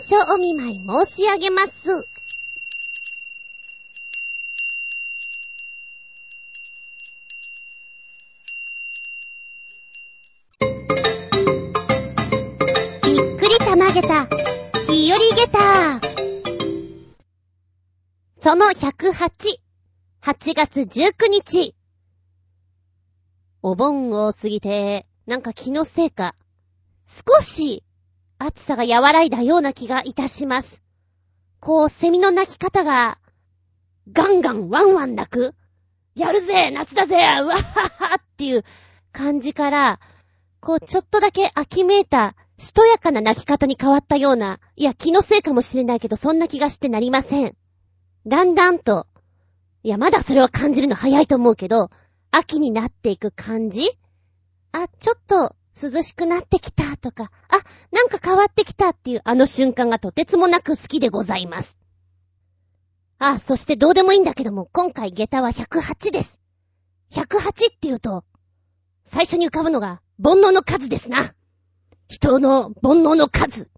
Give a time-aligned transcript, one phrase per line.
[0.00, 2.06] 書お見舞い申し上げます。
[13.04, 14.26] びっくりたまげた、
[14.86, 16.00] 日和げた。
[18.40, 19.60] その108、
[20.22, 21.74] 8月19日。
[23.62, 26.34] お盆を過ぎて、なんか気のせいか、
[27.06, 27.84] 少し
[28.42, 30.80] 暑さが和らいだような気がいたします。
[31.60, 33.18] こう、セミの鳴き方が、
[34.10, 35.54] ガンガンワンワン鳴く
[36.14, 38.64] やるぜ夏だぜうわははっていう
[39.12, 40.00] 感じから、
[40.60, 47.54] こう、ちょっとだけ秋めいた、しとやかな鳴き方に変わったような、いや、気のせいかもしれないけど、そんな気がしてなりません。
[48.26, 49.06] だんだんと、
[49.82, 51.90] いや、まだそれは感じるの早いと思うけど、
[52.30, 53.90] 秋になっていく感じ？
[54.72, 57.56] あ、ちょっと涼しくなってきたとか、あ、
[57.92, 61.76] なんか変わってきたっていうあの瞬間がとてつもなく好きでございます。
[63.18, 66.40] あ、そしてどうでもいいんだけども、今回下駄は108です。
[67.12, 68.24] 108って言うと、
[69.04, 71.34] 最初に浮かぶのが煩悩の数ですな。
[72.08, 73.70] 人の煩悩の数。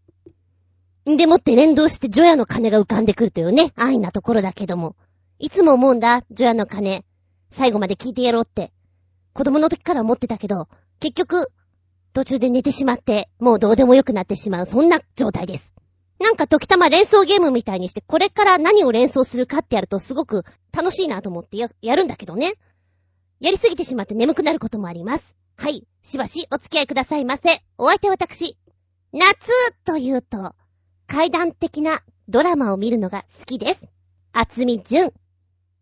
[1.04, 4.96] でもって連動して除夜の鐘が浮かんでくるというね、安易なところだけども。
[5.38, 7.04] いつも思うんだ、除夜の鐘。
[7.50, 8.72] 最後まで聞いてやろうって。
[9.32, 10.68] 子供の時から思ってたけど、
[11.00, 11.50] 結局、
[12.12, 15.72] 途中で寝てしまって、もうどうでもよくなってしまう、そんな状態です。
[16.20, 22.52] なんか時たま連想ゲームみたいにして、これから何を連想するかってやるとすごく楽しいなと思ってや、やるんだけどね。
[23.40, 25.34] やりすぎてしまって眠くなることもあります。
[25.56, 25.84] はい。
[26.02, 27.62] しばしお付き合いくださいませ。
[27.76, 28.56] お相手は私。
[29.12, 30.54] 夏というと、
[31.06, 33.84] 階段的なドラマを見るのが好きです。
[34.32, 35.12] 厚み純。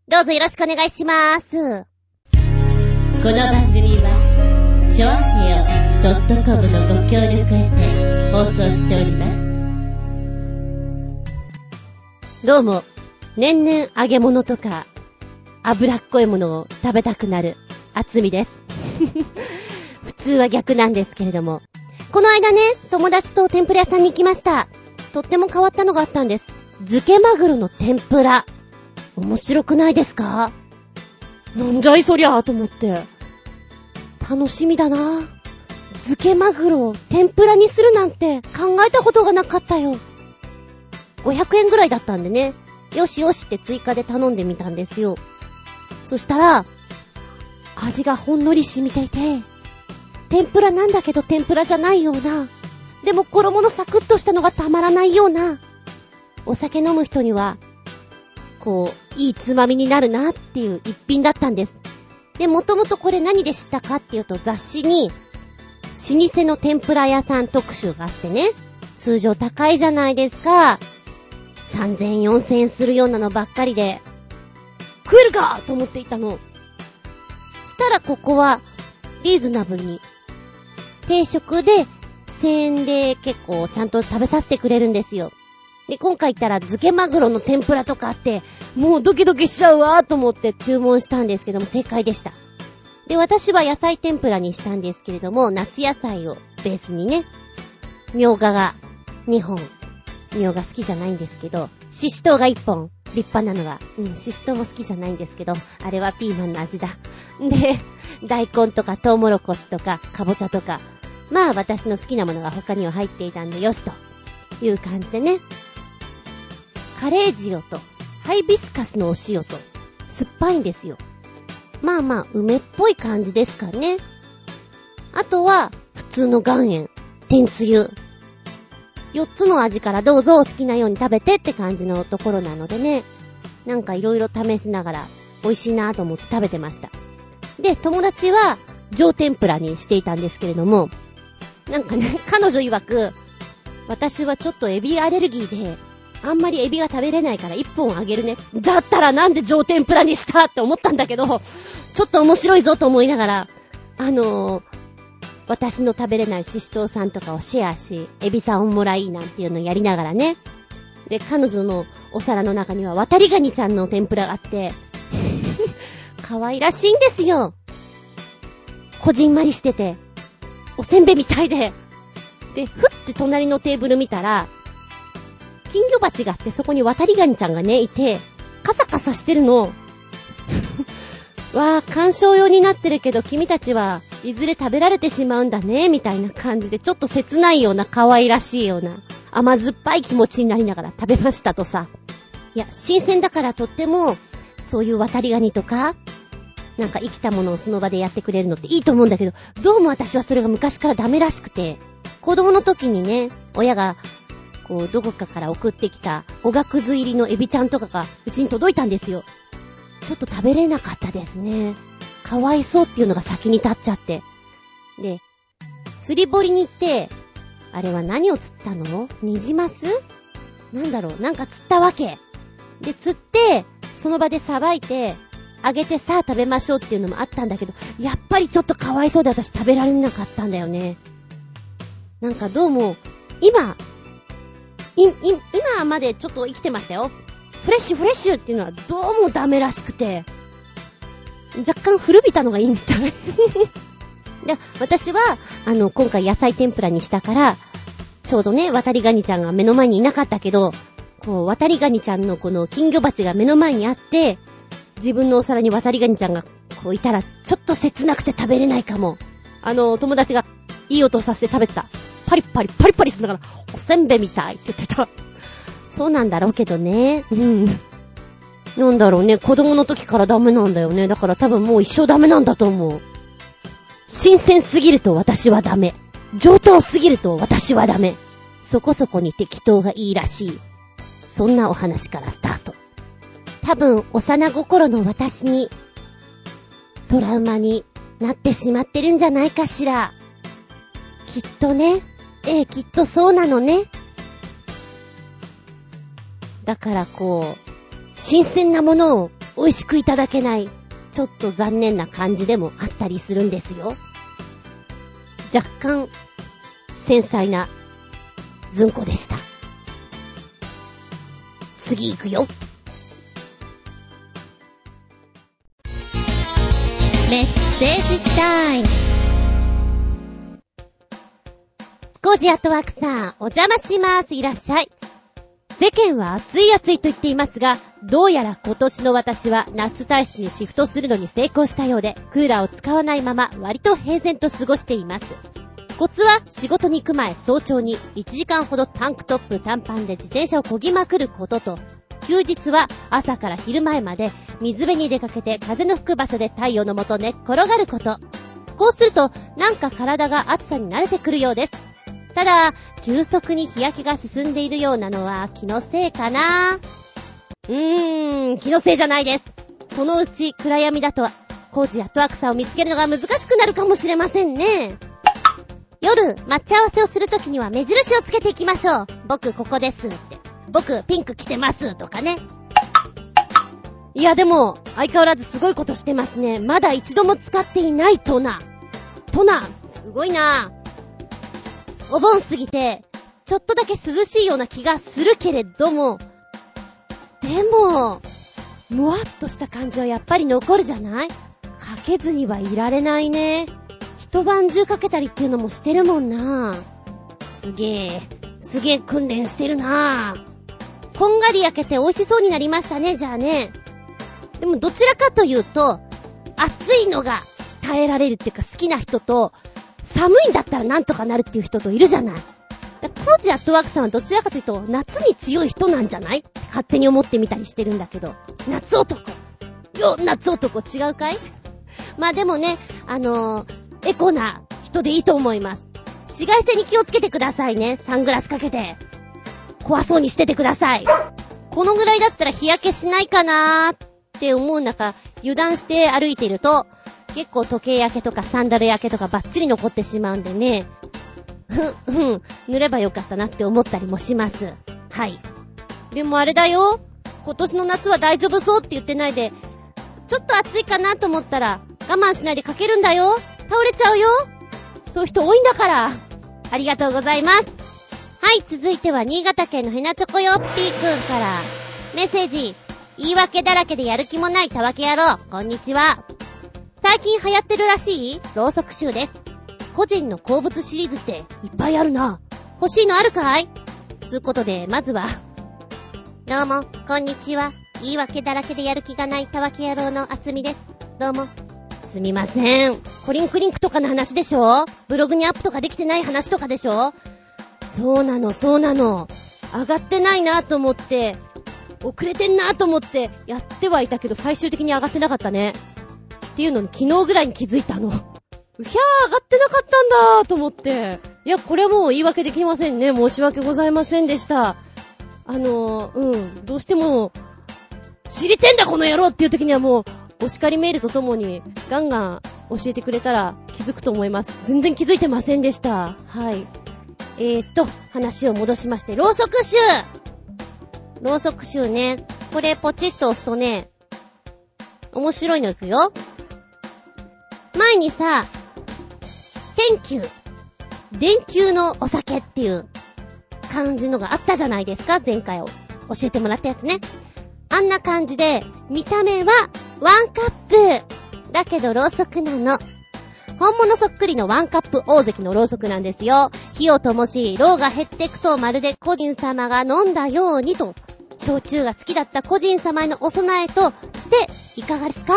[0.07, 1.85] どうぞよろしくお願いしまーす。
[3.23, 4.20] この番組は、
[4.93, 5.13] ちょあ
[5.45, 5.63] へよ
[6.45, 9.41] .com のご協力へて放送しております。
[12.45, 12.83] どうも、
[13.37, 14.85] 年々揚げ物とか、
[15.63, 17.55] 脂っこいものを食べたくなる、
[17.93, 18.59] 厚みです。
[20.03, 21.61] 普通は逆なんですけれども。
[22.11, 24.67] この間ね、友達と天ぷら屋さんに行きました。
[25.13, 26.47] とっても変わったのがあったんです。
[26.79, 28.45] 漬けマグロの天ぷら。
[29.15, 30.51] 面白くないですか？
[31.55, 33.01] なんじゃいそりゃーと思って。
[34.31, 35.19] 楽しみだな
[35.91, 39.97] 漬けマグロを天ぷらにするなんて考えたことがなかったよ。
[41.25, 42.53] 500円ぐらいだったんでね。
[42.95, 45.17] よしよしって追加で頼んでみたんですよ。
[46.05, 46.65] そしたら、
[47.75, 49.43] 味がほんのり染みていて、
[50.29, 52.47] 天ぷらなんだけど天ぷらじゃないような、
[53.03, 55.59] でも衣のサクッとしたのがたまらないような、
[56.45, 57.57] お酒飲む人には、
[58.61, 61.80] こう、いいつまみになるなっていう一品だったんです。
[62.41, 68.49] で、もともとこれ何で知ったかっていうと雑誌に、老舗の天ぷら屋さん特集があってね、
[68.97, 70.79] 通常高いじゃないですか。
[71.69, 74.01] 3000、4000円するようなのばっかりで、
[75.05, 76.39] 食えるかと思っていたの。
[77.67, 78.59] したらここは、
[79.21, 80.01] リーズナブルに、
[81.05, 81.85] 定食で
[82.41, 85.31] 1000円で結構ちゃんと食べさせてくれるんですよ。
[85.91, 88.43] で、今回行ったら漬けマグロの天ぷらとかあって、
[88.77, 92.31] もうドキドキしちゃうわーと思って注文したんですけども、正解でした。
[93.09, 97.25] で、私は野菜天ぷらにしたんですけれども、夏野菜をベースにね、
[98.13, 98.73] みょうがが
[99.27, 99.57] 2本、
[100.33, 105.51] みょうが好きじゃないんですけど、ししとうが1本、立派なのが、うん、ししとうも好きじゃないんですけど、
[105.83, 106.87] あれはピーマンの味だ。
[107.41, 107.75] で、
[108.25, 110.79] 大根とかトウモロコシとか、かぼちゃとか、
[111.31, 113.91] まあ私の好きなものが他には入っていたんでよしと
[114.61, 115.39] いう感じでね。
[117.01, 117.79] カレー塩と
[118.23, 119.57] ハイビスカスのお塩と
[120.05, 120.97] 酸っぱいんですよ。
[121.81, 123.97] まあまあ梅っぽい感じですかね。
[125.11, 126.91] あとは普通の岩塩、
[127.27, 127.89] 天つゆ。
[129.15, 133.01] 4つの味からどうぞお好きなように食べてって感じのところなのでね。
[133.65, 135.05] なんか色々試しながら
[135.41, 136.91] 美味しいなぁと思って食べてました。
[137.59, 138.59] で、友達は
[138.91, 140.91] 上天ぷらにしていたんですけれども、
[141.67, 143.11] なんかね、彼女曰く、
[143.87, 145.90] 私はちょっとエビアレルギーで、
[146.23, 148.37] あんまりエビが食べれないから一本あげるね。
[148.55, 151.41] だったらなんで上天ぷらにしたって思ったんだけど、
[151.93, 153.47] ちょっと面白いぞと思いながら、
[153.97, 154.63] あのー、
[155.47, 160.37] 私の食べれないシシトウさんとかをシェアし、エビさんをもらいなんていうのをやりながらね。
[161.09, 164.71] で、彼女のお皿の中には渡りガニちゃんの天ぷらがあって、
[166.21, 167.53] 可愛らしいんですよ。
[169.01, 169.97] こじんまりしてて。
[170.77, 171.73] おせんべいみたいで。
[172.55, 174.47] で、ふって隣のテーブル見たら、
[175.71, 178.19] 金魚鉢があってそこに渡りガニちゃんがね、いて、
[178.63, 179.71] カサカサしてるの。
[181.53, 189.01] わあ、干渉用になってるけど君たちはいずれ食べられてしまうんだね、みたいな感じで、ちょっと切ないような可愛らしいような
[189.31, 191.87] 甘酸っぱい気持ちになりながら食べましたとさ。
[192.53, 194.17] いや、新鮮だからとっても、
[194.65, 195.95] そういう渡りガニとか、
[196.77, 201.77] なんか生きたものをその場でやってくれるのっていいと思うんだけど、どうも私はそれが昔からダメらしくて、
[202.21, 203.95] 子供の時にね、親が、
[204.71, 209.25] こう、どこかから送ってきた、おがくず入りのエビちゃんとかが、うちに届いたんですよ。
[209.99, 211.75] ちょっと食べれなかったですね。
[212.23, 214.23] かわいそうっていうのが先に立っちゃって。
[214.97, 215.19] で、
[215.99, 217.09] 釣り堀に行って、
[217.73, 219.09] あれは何を釣ったの？
[219.21, 219.87] ニジマス？
[220.71, 221.21] なんだろう？
[221.21, 222.17] なんか釣ったわけ。
[222.79, 223.65] で、釣って、
[223.95, 225.17] その場でさばいて、
[225.61, 230.95] あげてさあ食べましょうっていうのもあったんだけど、やっぱりちょっとかわいそうで私食べられなかったんだよね。
[232.21, 232.95] なんかどうも、
[233.41, 233.75] 今、
[234.95, 237.11] 今までちょっと生きてましたよ。
[237.63, 240.25] フレッシュフレッシュっていうのはどうもダメらしくて、
[241.57, 243.13] 若干古びたのがいいみたい。
[244.45, 245.19] で、私は、
[245.65, 247.57] あの、今回野菜天ぷらにしたから、
[248.23, 250.71] ちょうどね、渡りガニちゃんが目の前にいなかったけど、
[251.19, 254.39] こう、渡りガニちゃんのこの金魚鉢が目の前にあって、
[254.97, 256.43] 自分のお皿に渡りガニちゃんが
[256.83, 259.17] こういたら、ちょっと切なくて食べれないかも。
[259.61, 260.45] あの、友達が
[260.89, 261.87] いい音させて食べてた。
[262.31, 263.39] パリパリ、パリパリするから、
[263.73, 265.09] おせんべいみたいって言ってた。
[265.89, 267.25] そうなんだろうけどね。
[267.29, 267.65] うん。
[268.77, 271.09] なんだろうね、子供の時からダメなんだよね。
[271.09, 273.01] だから多分もう一生ダメなんだと思う。
[274.07, 275.93] 新鮮すぎると私はダメ。
[276.37, 278.15] 上等すぎると私はダメ。
[278.63, 280.59] そこそこに適当がいいらしい。
[281.29, 282.73] そんなお話からスタート。
[283.61, 285.69] 多分、幼心の私に、
[287.09, 287.83] トラウマに
[288.21, 290.13] なってしまってるんじゃないかしら。
[291.27, 292.10] きっとね。
[292.47, 293.83] ええ、きっとそうなのね。
[296.63, 297.71] だからこう、
[298.15, 300.69] 新鮮なものを美味しくいただけない、
[301.11, 303.95] ちょっと残念な感じでもあったりするんですよ。
[305.53, 306.07] 若干、
[307.05, 307.67] 繊細な、
[308.71, 309.35] ずんこでした。
[311.77, 312.47] 次行くよ。
[317.29, 317.45] メッ
[317.79, 319.10] セージタイム。
[322.23, 324.35] コージアットワークさん、お邪魔します。
[324.35, 324.91] いらっしゃい。
[325.71, 335.25] 世間は暑い暑いと言っていますが、どうやら今年の私は夏体質にシフトするのに成功したようで、クーラーを使わないまま割と平然と過ごしています。
[335.97, 341.79] コツは仕事に行く前早朝に1時間ほどタンクトップ短パンで自転車を漕ぎまくることと、
[342.27, 344.29] 休日は朝から昼前まで
[344.61, 348.19] 水辺に出かけて風の吹く場所で太陽の下寝っ転がること。
[348.77, 351.90] こうすると、なんか体が暑さに慣れてくるようです。
[352.31, 352.73] ただ、
[353.03, 356.79] 急速に日焼けが進んでいるようなのは気のせいかな
[357.67, 359.45] うーん、気のせいじゃないです。
[359.95, 361.27] そのうち暗闇だと、
[361.71, 364.97] 工事やトワクさんを見つけるのが難しくなるかもしれませんね。
[366.01, 369.07] 夜、待ち合わせをするときには目印をつけていきましょう。
[369.27, 370.37] 僕ここですって。
[370.69, 372.37] 僕ピンク着てますとかね。
[374.13, 376.59] いやでも、相変わらずすごいことしてますね。
[376.59, 378.59] まだ一度も使っていないトナ。
[379.31, 380.71] トナ、すごいな
[382.11, 383.03] お盆過ぎて、
[383.45, 386.19] ちょっとだけ涼しいような気がするけれども、
[387.41, 388.21] でも、
[388.89, 391.27] もわっとした感じはやっぱり残るじゃない？
[391.29, 391.35] か
[392.05, 393.65] けずにはいられないね。
[394.19, 396.73] 一晩中かけたりっていうのもしてるもんな。
[397.49, 398.21] すげえ、
[398.59, 400.35] すげえ訓練してるな。
[401.17, 403.71] こんがり焼けて美味しそうになりましたね、じゃあね。
[404.59, 405.99] でもどちらかというと、
[406.57, 407.41] 暑いのが
[407.81, 409.53] 耐えられるっていうか好きな人と、
[410.03, 412.35] 寒いんだったらなんとかなるっていう人といるじゃない。
[413.01, 416.39] コージアットワークさんはどちらかというと、夏に強い人なんじゃない？
[416.39, 418.35] って勝手に思ってみたりしてるんだけど。
[418.67, 419.19] 夏男。
[419.97, 421.37] よ、夏男違うかい？
[422.17, 422.77] まあでもね、
[423.07, 425.87] あのー、エコな人でいいと思います。
[426.27, 427.97] 紫外線に気をつけてくださいね。
[427.97, 428.95] サングラスかけて。
[429.83, 431.05] 怖そうにしててください。
[431.71, 433.97] このぐらいだったら日焼けしないかなーっ
[434.39, 436.85] て思う中、油断して歩いていると、
[437.35, 440.85] 結構時計焼けとかサンダル焼けとかバッチリ残ってしまうんでね、
[441.69, 444.73] ふん、 ふん、塗ればよかったなって思ったりもします。
[445.09, 445.39] はい。
[446.13, 446.99] でもあれだよ。
[447.45, 449.51] 今年の夏は大丈夫そうって言ってないで、
[450.27, 453.37] ちょっと暑いかなと思ったら、我慢しないでかけるんだよ。
[453.69, 454.27] 倒れちゃうよ。
[455.07, 456.11] そういう人多いんだから。
[456.71, 457.65] ありがとうございます。
[458.41, 461.61] はい、続いては新潟県のヘナチョコヨッピーくんから、
[462.15, 462.75] メッセージ。
[463.17, 465.37] 言い訳だらけでやる気もないたわけ野郎。
[465.49, 466.23] こんにちは。
[467.03, 468.41] 最近流行ってるらしい？
[468.55, 469.33] ろうそく集です。
[469.95, 472.39] 個人の好物シリーズっていっぱいあるな。
[472.79, 473.67] 欲しいのあるかい？
[474.27, 475.25] つうことで、まずは。
[476.45, 477.73] どうも、こんにちは。
[478.01, 480.87] 言い訳だらけでやる気がないたわけ野郎のあつみです。
[481.19, 481.47] どうも。
[482.05, 482.95] すみません。
[483.25, 484.85] コリンクリンクとかの話でしょ？
[485.07, 487.13] ブログにアップとかできてない話とかでしょ？
[487.81, 489.27] そうなの、そうなの。
[489.73, 491.35] 上がってないなと思って、
[492.03, 495.73] 遅れてんなと思ってやってはいたけど最終的に上がってなかったね。
[496.51, 498.09] っていうのに昨日ぐらいに気づいたの。
[498.09, 498.11] う
[498.83, 501.19] ひゃー上がってなかったんだーと思って。
[501.45, 503.15] いや、これはもう言い訳できませんね。
[503.15, 504.75] 申し訳ございませんでした。
[505.45, 507.31] あの、うん、どうしても、
[508.27, 510.05] 知りてんだこの野郎っていう時にはもう、
[510.45, 514.57] お叱りメールとともに、ガンガン教えてくれたら気づくと思います。
[514.67, 516.15] 全然気づいてませんでした。
[516.27, 516.65] はい。
[517.37, 519.77] えーっと、話を戻しまして、ろうそく臭
[521.21, 522.25] ろうそく臭ね。
[522.53, 523.89] これポチッと押すとね、
[525.13, 526.13] 面白いのいくよ。
[527.77, 528.43] 前にさ、
[529.75, 530.21] 天球、
[531.17, 532.87] 電球のお酒っていう
[533.71, 535.73] 感じのがあったじゃないですか前回を教
[536.23, 536.99] えてもらったやつね。
[537.69, 539.53] あんな感じで、見た目は
[540.01, 542.77] ワンカップだけどろうそくなの。
[543.57, 546.51] 本物そっくりのワンカップ大関のろうそくなんですよ。
[546.73, 550.93] 火を灯し、ろうが減っていくとまるで個人様が飲んだようにと、
[551.37, 555.35] 焼酎が好きだった個人様へのお供えとしていかがですか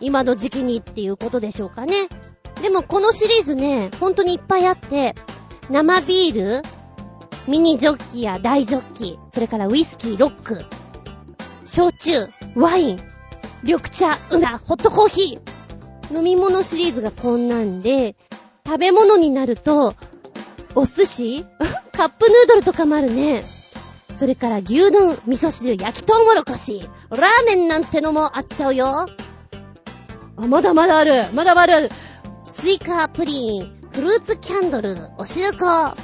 [0.00, 2.08] 今の時期にっていうことでしょうかね。
[2.60, 5.14] でもこのシリーズね、本当にいっぱいあって、
[5.70, 6.62] 生ビール、
[7.46, 10.64] ミニジョッキや大ジョッキ、それからウイスキー、ロック、
[11.64, 12.98] 焼酎、ワイン、
[13.62, 18.16] 緑茶、うな、ホットコーヒー、飲み物シリーズがこんなんで、
[18.66, 19.94] 食べ物になると、
[20.74, 21.46] お寿司
[21.92, 23.44] カップヌードルとかもあるね。
[24.16, 29.06] それから牛丼、味噌汁、焼きとうもろこし、ラーメンなんてのもあっちゃうよ。
[30.38, 31.24] あ、まだまだある。
[31.34, 31.90] まだまだある。
[32.44, 35.94] スイカ、プリン、フルーツキャンドル、おしるこ、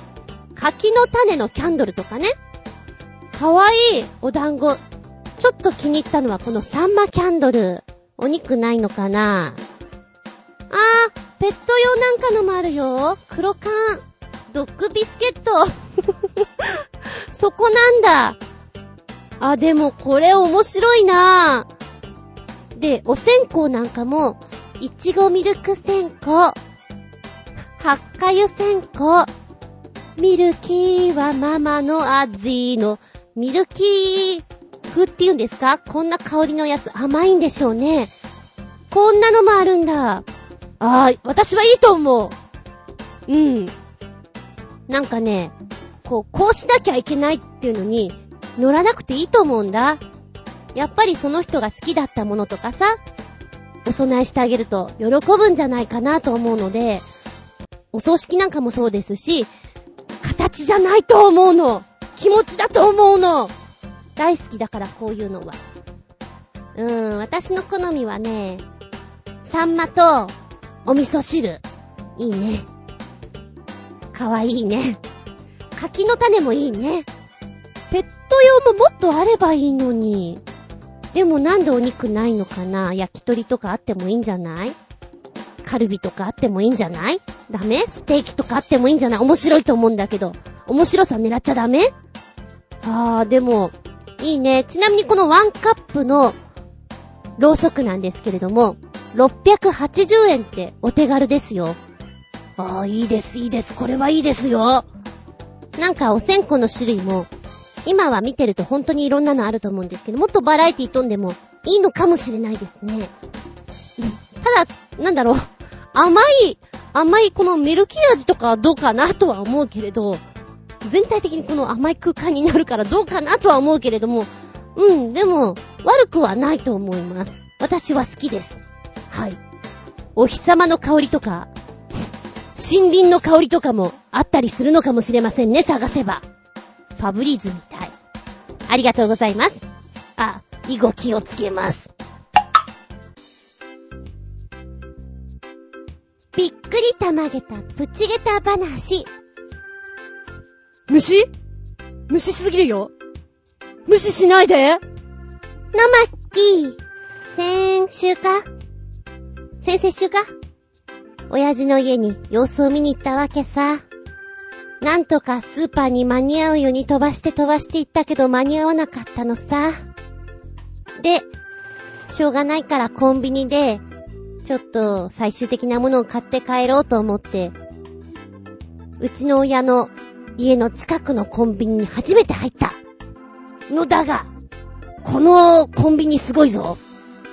[0.54, 2.28] 柿の種のキャンドルとかね。
[3.38, 4.76] かわいいお団子。
[5.38, 7.84] ちょっと気に入ったのはこのサンマキャンドル。
[8.16, 13.18] お肉ないのかなあー、ペット用なんかのもあるよ。
[13.28, 13.72] 黒缶。
[14.52, 15.66] ドッグビスケット。
[17.32, 18.36] そこなんだ。
[19.40, 21.73] あ、でもこれ面白いなぁ
[22.84, 24.38] で、お線香なんかも、
[24.78, 26.52] いちごミルク線香、
[27.78, 29.24] 八花湯線香、
[30.18, 32.98] ミルキーはママの味の、
[33.36, 34.44] ミルキー
[34.90, 35.78] 風って言うんですか？
[35.78, 38.06] こんな香りのやつ甘いんでしょうね。
[38.90, 40.16] こんなのもあるんだ。
[40.16, 40.22] あ
[40.78, 42.30] あ、私はいいと思
[43.26, 43.32] う。
[43.32, 43.66] うん。
[44.88, 45.52] なんかね、
[46.06, 48.12] こう、こうしなきゃいけないっていうのに、
[48.58, 49.96] 乗らなくていいと思うんだ。
[50.74, 52.86] やっぱりその人が好きだったものとかさ、
[53.86, 57.00] お供えしてあげると喜ぶんじゃないかなと思うので、
[57.92, 59.46] お葬式なんかもそうですし、
[60.22, 61.82] 形じゃないと思うの。
[62.16, 63.48] 気持ちだと思うの。
[64.14, 65.52] 大好きだからこういうのは。
[66.76, 68.56] うーん、私の好みはね、
[69.44, 70.26] サンマと
[70.86, 71.60] お味噌汁。
[72.18, 72.64] いいね。
[74.12, 74.98] かわいいね。
[75.80, 77.04] 柿の種もいいね。
[77.90, 80.40] ペット用ももっとあればいいのに。
[81.14, 82.92] でもなんでお肉ないのかな？
[82.92, 84.72] 焼き鳥とかあってもいいんじゃない？
[85.64, 87.20] カルビとかあってもいいんじゃない？
[87.50, 87.84] ダメ？
[87.88, 89.18] ステーキとかあってもいいんじゃない？
[89.20, 90.32] 面白いと思うんだけど。
[90.66, 91.92] 面白さ狙っちゃダメ？
[92.82, 93.70] あー、でも、
[94.22, 94.64] いいね。
[94.64, 96.34] ちなみにこのワンカップの
[97.38, 98.76] ろうそくなんですけれども、
[99.14, 101.74] 680円ってお手軽ですよ。
[102.56, 103.74] ああ、いいです、いいです。
[103.74, 104.84] これはいいですよ。
[105.78, 107.26] なんかお線香の種類も、
[107.86, 111.32] 今は見てると本当にいろんなのあると思うんですけど、もっとバラエティ飛んでも
[111.64, 113.08] いいのかもしれないですね。
[114.42, 115.36] ただ、なんだろう、
[115.92, 116.58] 甘い、
[116.92, 120.16] 甘いこのミルキー味とかはどうかなとは思うけれど、
[120.90, 124.24] 全体的にこの甘い空間になるからどうかなとは思うけれども、
[124.76, 127.32] うん、でも、悪くはないと思います。
[127.60, 128.64] 私は好きです。
[129.10, 129.36] はい。
[130.16, 131.48] お日様の香りとか、
[132.56, 136.22] 森林の香りとかもあったりするのかもしれませんね、探せば。
[136.98, 137.73] ファブリーズみたい。
[138.74, 139.54] ありがとうございます。
[140.16, 141.94] あ、以後気をつけます。
[146.36, 149.04] びっくりたまげたプチゲタ話。
[150.88, 151.24] 虫
[152.08, 152.90] 虫しすぎるよ。
[153.86, 154.80] 無視しないでのまっ
[156.32, 156.76] きー。
[157.36, 158.42] 先週か？
[159.62, 160.18] 先々週か？
[161.30, 163.83] 親父の家に様子を見に行ったわけさ。
[164.80, 169.70] なんとかスーパーに間に合うように飛ばして飛ばして行ったけど間に合わなかったのさ。
[171.02, 171.22] で、
[172.08, 173.80] しょうがないからコンビニで、
[174.44, 177.50] ちょっと最終的なものを買って帰ろうと思って、
[179.00, 179.88] うちの親の
[180.36, 182.72] 家の近くのコンビニに初めて入った。
[183.70, 184.26] のだが、
[185.02, 186.76] このコンビニすごいぞ。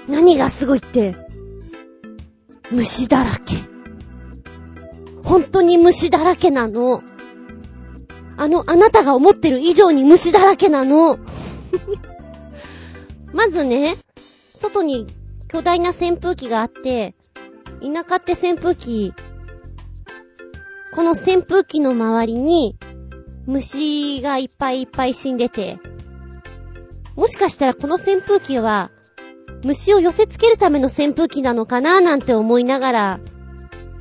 [0.07, 1.15] 何がすごいって、
[2.71, 3.55] 虫だらけ。
[5.23, 7.01] 本当に虫だらけなの。
[8.41, 11.19] あの、あなたが思ってる以上に虫だらけなの。
[13.33, 13.97] まずね、
[14.55, 15.05] 外に
[15.47, 17.13] 巨大な扇風機があって、
[17.83, 19.13] 田舎って扇風機、
[20.95, 22.77] この扇風機の周りに、
[23.45, 25.77] 虫がいっぱいいっぱい死んでて、
[27.15, 28.89] もしかしたらこの扇風機は、
[29.63, 33.19] 虫を寄せ付けるための扇風機なのかななんて思いながら、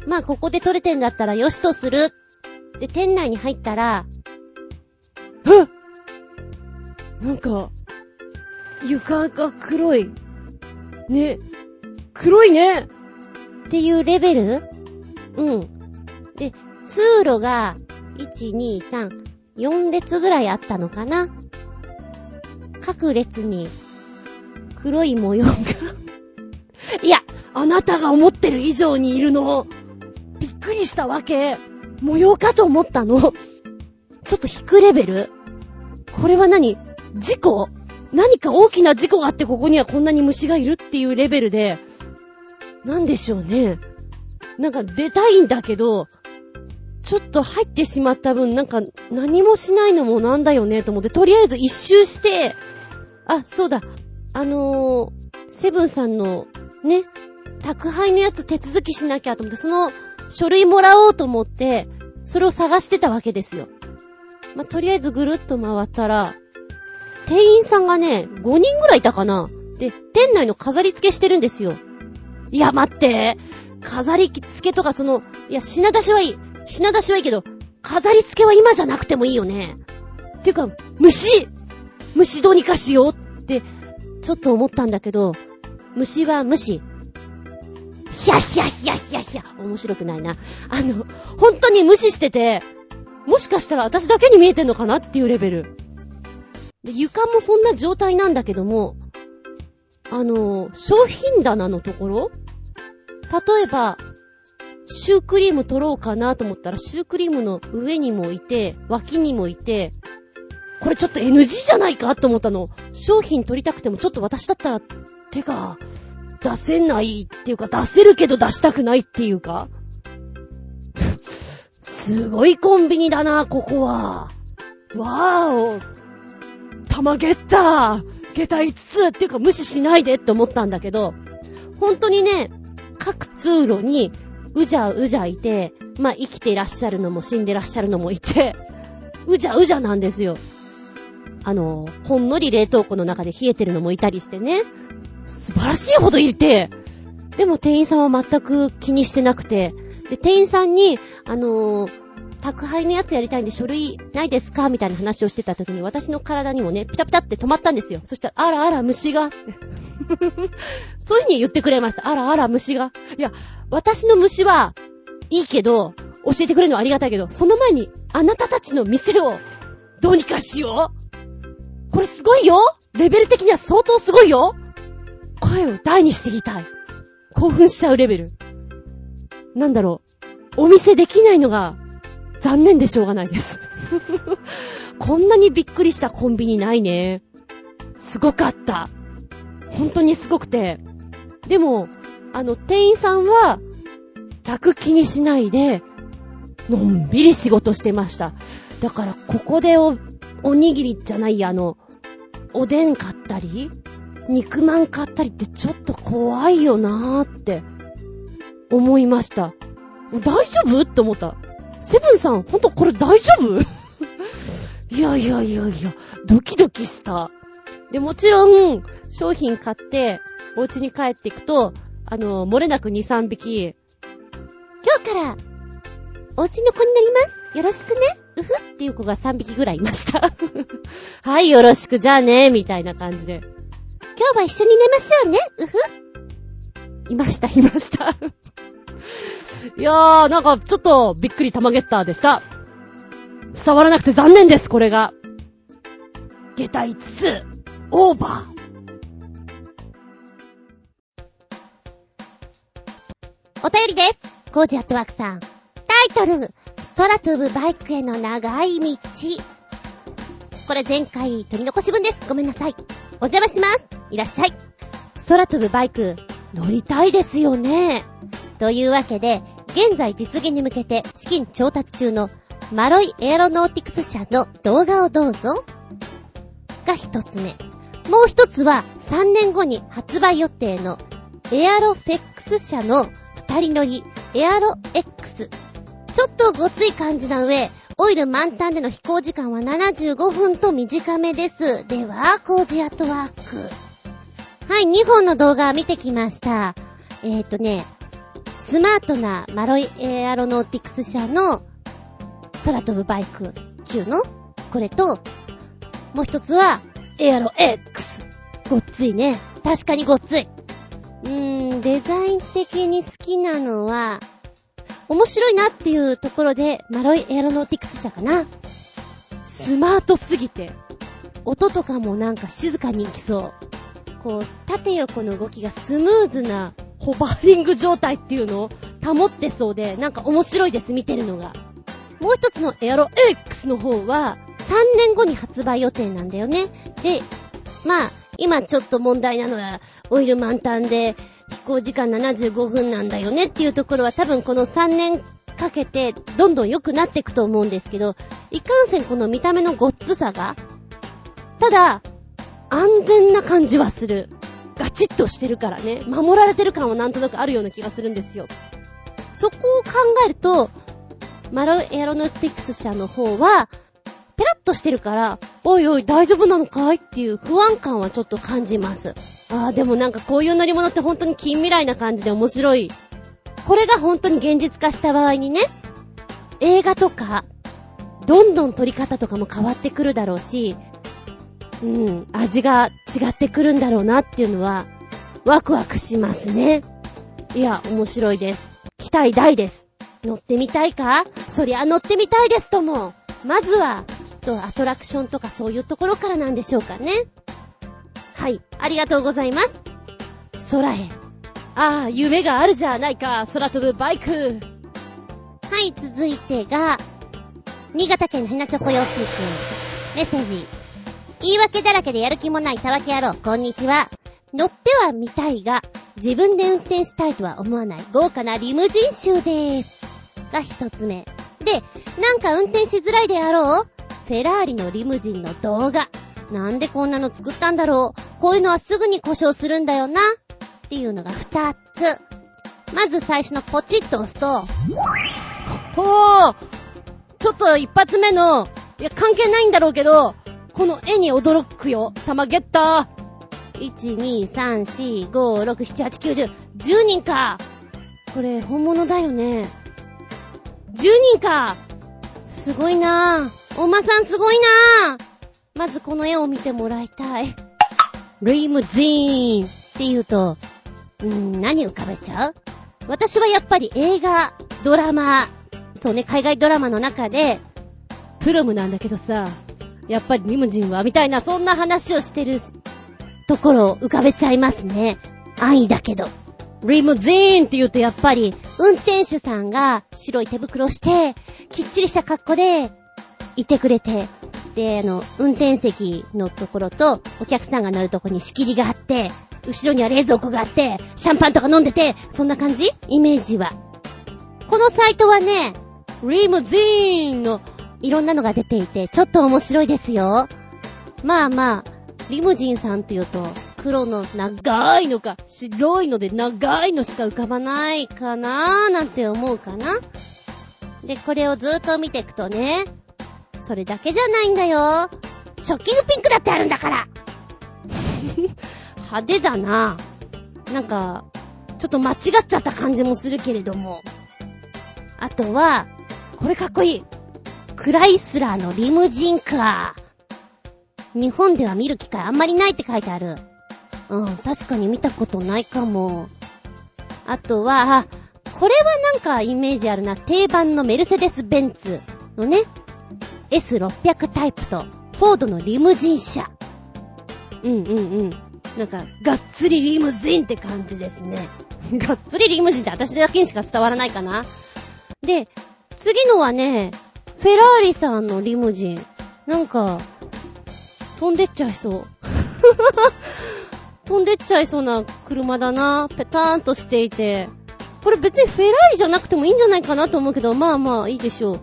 [0.06, 2.14] まあここで取れてんだったらよしとする。
[2.78, 4.06] で、店内に入ったら、
[5.44, 5.66] ふっ
[7.22, 7.70] なんか、
[8.86, 10.10] 床が黒い。
[11.08, 11.38] ね。
[12.14, 12.86] 黒いねっ
[13.68, 14.62] ていうレベル？
[15.36, 15.60] うん。
[16.36, 16.52] で、
[16.86, 17.76] 通路が、
[18.16, 21.28] 1、2、3、4列ぐらいあったのかな？
[22.80, 23.68] 各列に、
[24.82, 25.52] 黒い模様が
[27.02, 27.18] いや、
[27.52, 29.66] あなたが思ってる以上にいるの。
[30.38, 31.58] びっくりしたわけ。
[32.00, 33.34] 模様かと思ったの。
[34.30, 35.30] ちょっと低レベル？
[36.12, 36.78] これは何？
[37.16, 37.68] 事故？
[38.12, 41.78] 何か大きな事故があってここにはこんなに虫がいるっていうレベルで、
[42.84, 43.80] なんでしょうね。
[44.56, 46.06] なんか出たいんだけど、
[47.02, 50.84] ちょっと入ってしまった分、なんか何もしないのもなんだよね？
[50.84, 52.54] と思って、とりあえず一周して、
[53.26, 53.80] あ、そうだ、
[54.32, 56.46] あのー、セブンさんの、
[56.84, 57.02] ね、
[57.62, 59.90] 宅配のやつ手続きしなきゃと思って、その
[60.28, 61.88] 書類もらおうと思って、
[62.22, 63.66] それを探してたわけですよ。
[64.56, 66.34] まあ、とりあえずぐるっと回ったら、
[67.26, 71.74] 店員さんがね、5人ぐらいいたかなで、店内の飾り付けしてるんですよ。
[72.50, 73.36] いや、待って。
[73.80, 76.38] 飾り付けとかその、いや、品出しはいい。
[76.66, 77.44] 品出しはいいけど、
[77.82, 79.76] 飾り付けは今じゃなくてもいいよね。
[80.42, 81.48] ていうか、虫
[82.14, 83.62] 虫どうにかしようって、
[84.22, 85.32] ちょっと思ったんだけど、
[85.96, 86.82] 虫は虫。
[88.12, 89.42] ひゃひゃひゃひゃひゃ。
[89.58, 90.36] 面白くないな。
[90.68, 91.06] あの、
[91.38, 92.62] 本当に無視してて、
[93.26, 95.76] もしかしたら私だけに見えてんのかなっていうレベル。
[96.82, 98.96] で、床もそんな状態なんだけども、
[100.10, 102.30] あの、商品棚のところ
[103.30, 103.96] 例えば、
[104.86, 109.92] シュークリーム取ろうかなと思ったら、シュークリームの上にもいて、脇にもいて、
[110.80, 112.68] これちょっと NG じゃないかと思ったの。
[112.92, 114.80] 商品取りたくてもちょっと私だったら
[115.30, 115.78] 手が
[116.42, 119.68] 出せないっていうか、出せるけど出したくないっていうか。
[121.82, 124.28] すごいコンビニだな、ここは。
[124.96, 125.80] わーお。
[126.88, 131.14] 玉ゲッター下駄5つっていうか無視しないでって思ったんだけど、
[131.78, 132.50] 本当にね、
[132.98, 134.12] 各通路に
[134.54, 138.54] うじゃうじゃいて、まあ、生きていらっしゃるのも死んでらっしゃるのもいて、
[139.26, 140.36] うじゃうじゃなんですよ。
[141.44, 144.62] あの、ほんのり冷凍庫の中で冷えてるのもいたりしてね。
[145.26, 146.68] 素晴らしいほどいて、
[147.36, 149.72] でも店員さんは全く気にしてなくて、
[150.10, 150.98] で、店員さんに、
[151.30, 151.90] あのー、
[152.42, 158.00] 宅配のやつやりたいんで書類ないですかみたいな話をしてた時に私の体にもね、ピタピタって止まったんですよ。
[158.04, 159.30] そしたら、あらあら虫が。
[160.98, 162.08] そういう風に言ってくれました。
[162.08, 162.90] あらあら虫が。
[163.16, 163.30] いや、
[163.70, 164.74] 私の虫は
[165.28, 169.34] いいけど、教えてくれるのはありがたいけど、その前にあなたたちの店を
[170.00, 171.92] どうにかしよう。
[171.92, 172.58] これすごいよ
[172.94, 174.56] レベル的には相当すごいよ
[175.38, 176.64] 声を大にして言いたい。
[177.36, 178.30] 興奮しちゃうレベル。
[179.54, 180.09] なんだろう
[180.56, 180.62] う。
[180.62, 181.76] お店できないのが
[182.40, 183.60] 残念でしょうがないです
[184.98, 187.22] こんなにびっくりしたコンビニないね。
[187.98, 188.88] すごかった。
[189.70, 190.80] 本当にすごくて。
[191.48, 191.88] でも、
[192.32, 193.58] あの、店員さんは、
[194.42, 195.82] 客気にしないで、
[196.68, 198.32] のんびり仕事してました。
[198.80, 199.96] だから、ここでお、
[200.42, 201.76] おにぎりじゃないや、あの、
[202.52, 203.70] おでん買ったり、
[204.28, 207.62] 肉まん買ったりってちょっと怖いよなーって
[208.70, 209.54] 思いました。
[210.12, 210.80] 大丈夫？
[210.82, 211.36] って思った。
[211.80, 213.60] セブンさん、ほんとこれ大丈夫？
[214.90, 215.94] いやいやいやいや、
[216.26, 217.30] ドキドキした。
[217.92, 220.20] で、もちろん、商品買って、
[220.56, 221.72] お家に帰っていくと、
[222.06, 223.74] あの、漏れなく2、3匹、今
[225.04, 225.36] 日から、
[226.36, 227.20] お家の子になりま
[227.52, 227.58] す。
[227.58, 228.00] よろしくね。
[228.36, 230.32] うふっていう子が3匹ぐらいいました。
[231.22, 233.40] はい、よろしく、じゃあね、みたいな感じで。
[234.16, 235.38] 今日は一緒に寝ましょうね。
[235.58, 238.16] うふいました、いました
[239.76, 242.42] いやー、なんかちょっとびっくり玉ゲッターでした。
[243.64, 245.12] 伝わらなくて残念です、これが。
[246.56, 247.42] 下駄5つ、
[247.90, 248.60] オーバー。
[253.62, 254.18] お便りです。
[254.52, 255.40] コージアットワークさん。
[255.40, 255.46] タ
[256.22, 256.54] イトル、
[256.96, 258.96] 空飛ぶバイクへの長い道。
[260.66, 262.28] これ前回取り残し分です。
[262.28, 262.76] ごめんなさい。
[263.20, 263.84] お邪魔します。
[264.10, 264.54] いらっしゃい。
[265.28, 266.16] 空飛ぶバイク、
[266.54, 268.02] 乗りたいですよね。
[268.60, 272.28] というわけで、現在実現に向けて資金調達中の
[272.72, 275.64] マロイエアロノーティクス社の動画をどうぞ。
[276.86, 277.56] が一つ目。
[278.10, 280.98] もう一つは3年後に発売予定の
[281.50, 285.48] エアロフェックス社の二人乗りエアロ X。
[286.12, 291.88] ちょっとごつい感じな上、オイル満タンでの飛行時間は75分と短めです。
[291.88, 294.70] では、工事アットワーク。
[294.70, 296.74] はい、2本の動画見てきました。
[297.22, 297.84] えっ、ー、とね、
[298.60, 301.62] スマートなマロイエアロノーティクス社の
[302.64, 303.54] 空飛ぶバイク
[303.86, 304.22] 中の
[304.70, 305.18] これと、
[306.14, 306.82] もう一つは
[307.18, 308.22] エアロ X。
[308.68, 309.36] ごっついね。
[309.64, 310.48] 確かにごっつい。
[311.24, 314.20] うーん、デザイン的に好きなのは、
[315.08, 318.44] 面白いなっていうところで、マロイエアロノーティクス社かな。
[319.46, 320.70] スマートすぎて、
[321.46, 323.52] 音とかもなんか静かに行きそう。
[324.22, 328.70] こう、縦横の動きがスムーズなホバーリング状態っていうのを
[329.02, 331.52] 保ってそうで、なんか面白いです、見てるのが。
[332.20, 336.66] もう一つのエアロ X の方は、3年後に発売予定なんだよね。
[337.02, 337.22] で、
[337.86, 341.16] まあ、今ちょっと問題なのは、オイル満タンで
[341.48, 345.20] 飛行時間75分なんだよねっていうところは多分この3年
[345.58, 348.14] かけてどんどん良くなっていくと思うんですけど、
[348.50, 350.56] いかんせんこの見た目のごっつさが、
[351.58, 352.02] ただ、
[352.70, 354.28] 安全な感じはする。
[354.80, 356.00] ガチッとしてるからね。
[356.06, 358.46] 守られてる感はなんとなくあるような気がするんですよ。
[359.34, 359.90] そこを考
[360.24, 360.70] えると、
[361.52, 363.68] マロエロノティクス社の方は、
[364.38, 369.14] ペラッとしてるから、おいおい大丈夫なのかいっていう不安感はちょっと感じます。
[369.52, 372.90] ああ、でもなんかこういう乗り物って本当に近未来な感じで面白い。
[373.66, 375.60] これが本当に現実化した場合にね、
[376.60, 377.44] 映画とか、
[378.24, 380.74] どんどん撮り方とかも変わってくるだろうし、
[381.82, 384.86] うん、味が違ってくるんだろうなっていうのは、
[385.44, 386.82] ワクワクしますね。
[387.54, 388.72] いや、面白いです。
[388.98, 389.88] 期待大です。
[390.22, 391.24] 乗ってみたいか？
[391.48, 393.14] そりゃ乗ってみたいですとも。
[393.46, 397.12] まずは、きっとアトラクションとかそういうところからなんでしょうかね。
[398.34, 399.62] はい、ありがとうございま
[400.52, 400.76] す。
[400.76, 400.96] 空へ。
[401.74, 404.60] ああ、夢があるじゃないか、空飛ぶバイク。
[405.70, 406.98] はい、続いてが、
[407.94, 409.24] 新潟県のひなチョコヨッピーくん。
[410.16, 410.79] メッセージ。
[411.42, 414.10] 言い訳だらけでやる気もないたわけ野郎、こんにちは。
[414.52, 415.80] 乗ってはみたいが、
[416.16, 420.02] 自分で運転したいとは思わない豪華なリムジン集でーす。
[420.52, 421.24] が一つ目。
[421.64, 421.82] で、
[422.20, 423.88] なんか運転しづらいであろう？
[424.28, 426.10] フェラーリのリムジンの動画。
[426.52, 428.40] なんでこんなの作ったんだろう？
[428.40, 430.20] こういうのはすぐに故障するんだよな。
[430.20, 432.20] っていうのが二つ。
[432.94, 434.60] まず最初のポチッと押すと、
[435.96, 436.54] ほー
[437.38, 440.34] ちょっと一発目の、いや関係ないんだろうけど、
[440.80, 442.14] この絵に驚くよ。
[442.24, 443.80] 玉ゲッター。
[443.80, 446.50] 1、2、3、4、5、6、7、8、9、10。
[446.78, 447.58] 10人か。
[448.32, 449.68] これ、本物だよね。
[450.94, 451.76] 10人か。
[452.56, 453.78] すごいなぁ。
[453.78, 454.54] おまさんすごい
[455.06, 455.18] なぁ。
[455.74, 457.54] まずこの絵を見てもらいたい。
[458.40, 460.56] リムジーンって言うと、
[461.22, 462.54] んー、何浮かべちゃう？
[463.06, 465.46] 私はやっぱり映画、ドラマ、
[466.00, 467.60] そうね、海外ドラマの中で、
[468.38, 469.46] プロムなんだけどさ、
[470.10, 472.56] やっぱりリムジンは、みたいな、そんな話をしてる
[473.46, 475.18] ところを浮かべちゃいますね。
[475.60, 476.26] 安易だけど。
[476.82, 482.90] リムジーンって言うとやっぱり、運転手さんが白い手袋して、きっちりした格好で、
[483.54, 484.26] いてくれて、
[484.74, 489.30] で、あの、運転席のところと、お客さんが乗るとこに仕切りがあって、
[489.68, 492.90] 後ろには冷蔵庫があって、シャンパンとか飲んでて、そんな感じ？
[493.08, 493.72] イメージは。
[494.66, 495.74] このサイトはね、
[496.24, 497.60] リムジーンの
[498.02, 500.48] いろんなのが出ていて、ちょっと面白いですよ。
[501.22, 501.84] まあまあ、
[502.30, 503.46] リムジンさんというと、
[503.82, 509.98] 黒の長いのか、白いので長いのしか浮かばないかなーなんて思うかな。
[511.04, 512.84] で、これをずーっと見ていくとね、
[513.60, 515.10] それだけじゃないんだよ。
[515.60, 517.08] ショッキングピンクだってあるんだから
[518.96, 519.96] 派手だな。
[520.72, 521.24] なんか、
[521.78, 524.02] ちょっと間違っちゃった感じもするけれども。
[525.18, 525.86] あとは、
[526.36, 527.04] これかっこいい。
[527.80, 531.18] クライスラーのリムジンカー。
[531.18, 533.36] 日本では見る機会あんまりないって書いてある。
[534.10, 536.28] うん、確かに見たことないかも。
[537.26, 538.04] あとは、
[538.60, 540.14] これはなんかイメージあるな。
[540.14, 542.02] 定番のメルセデス・ベンツ
[542.36, 542.64] のね、
[543.48, 544.84] S600 タイプと、
[545.16, 546.50] フォードのリムジン車。
[547.62, 548.30] うんうんうん。
[548.76, 551.48] なんか、がっつりリムジンって感じですね。
[551.96, 554.44] がっつりリムジンって私だけにしか伝わらないかな。
[555.22, 555.48] で、
[555.96, 556.90] 次のはね、
[557.40, 559.00] フェラーリさんのリムジン。
[559.46, 559.98] なんか、
[561.18, 562.06] 飛んでっちゃいそう。
[564.04, 566.06] 飛んでっちゃいそうな車だな。
[566.14, 567.48] ペターンとしていて。
[568.04, 571.60] これ別にフェラーリじゃなくてもいいんじゃないかなと思うけど、まあまあいいでしょう。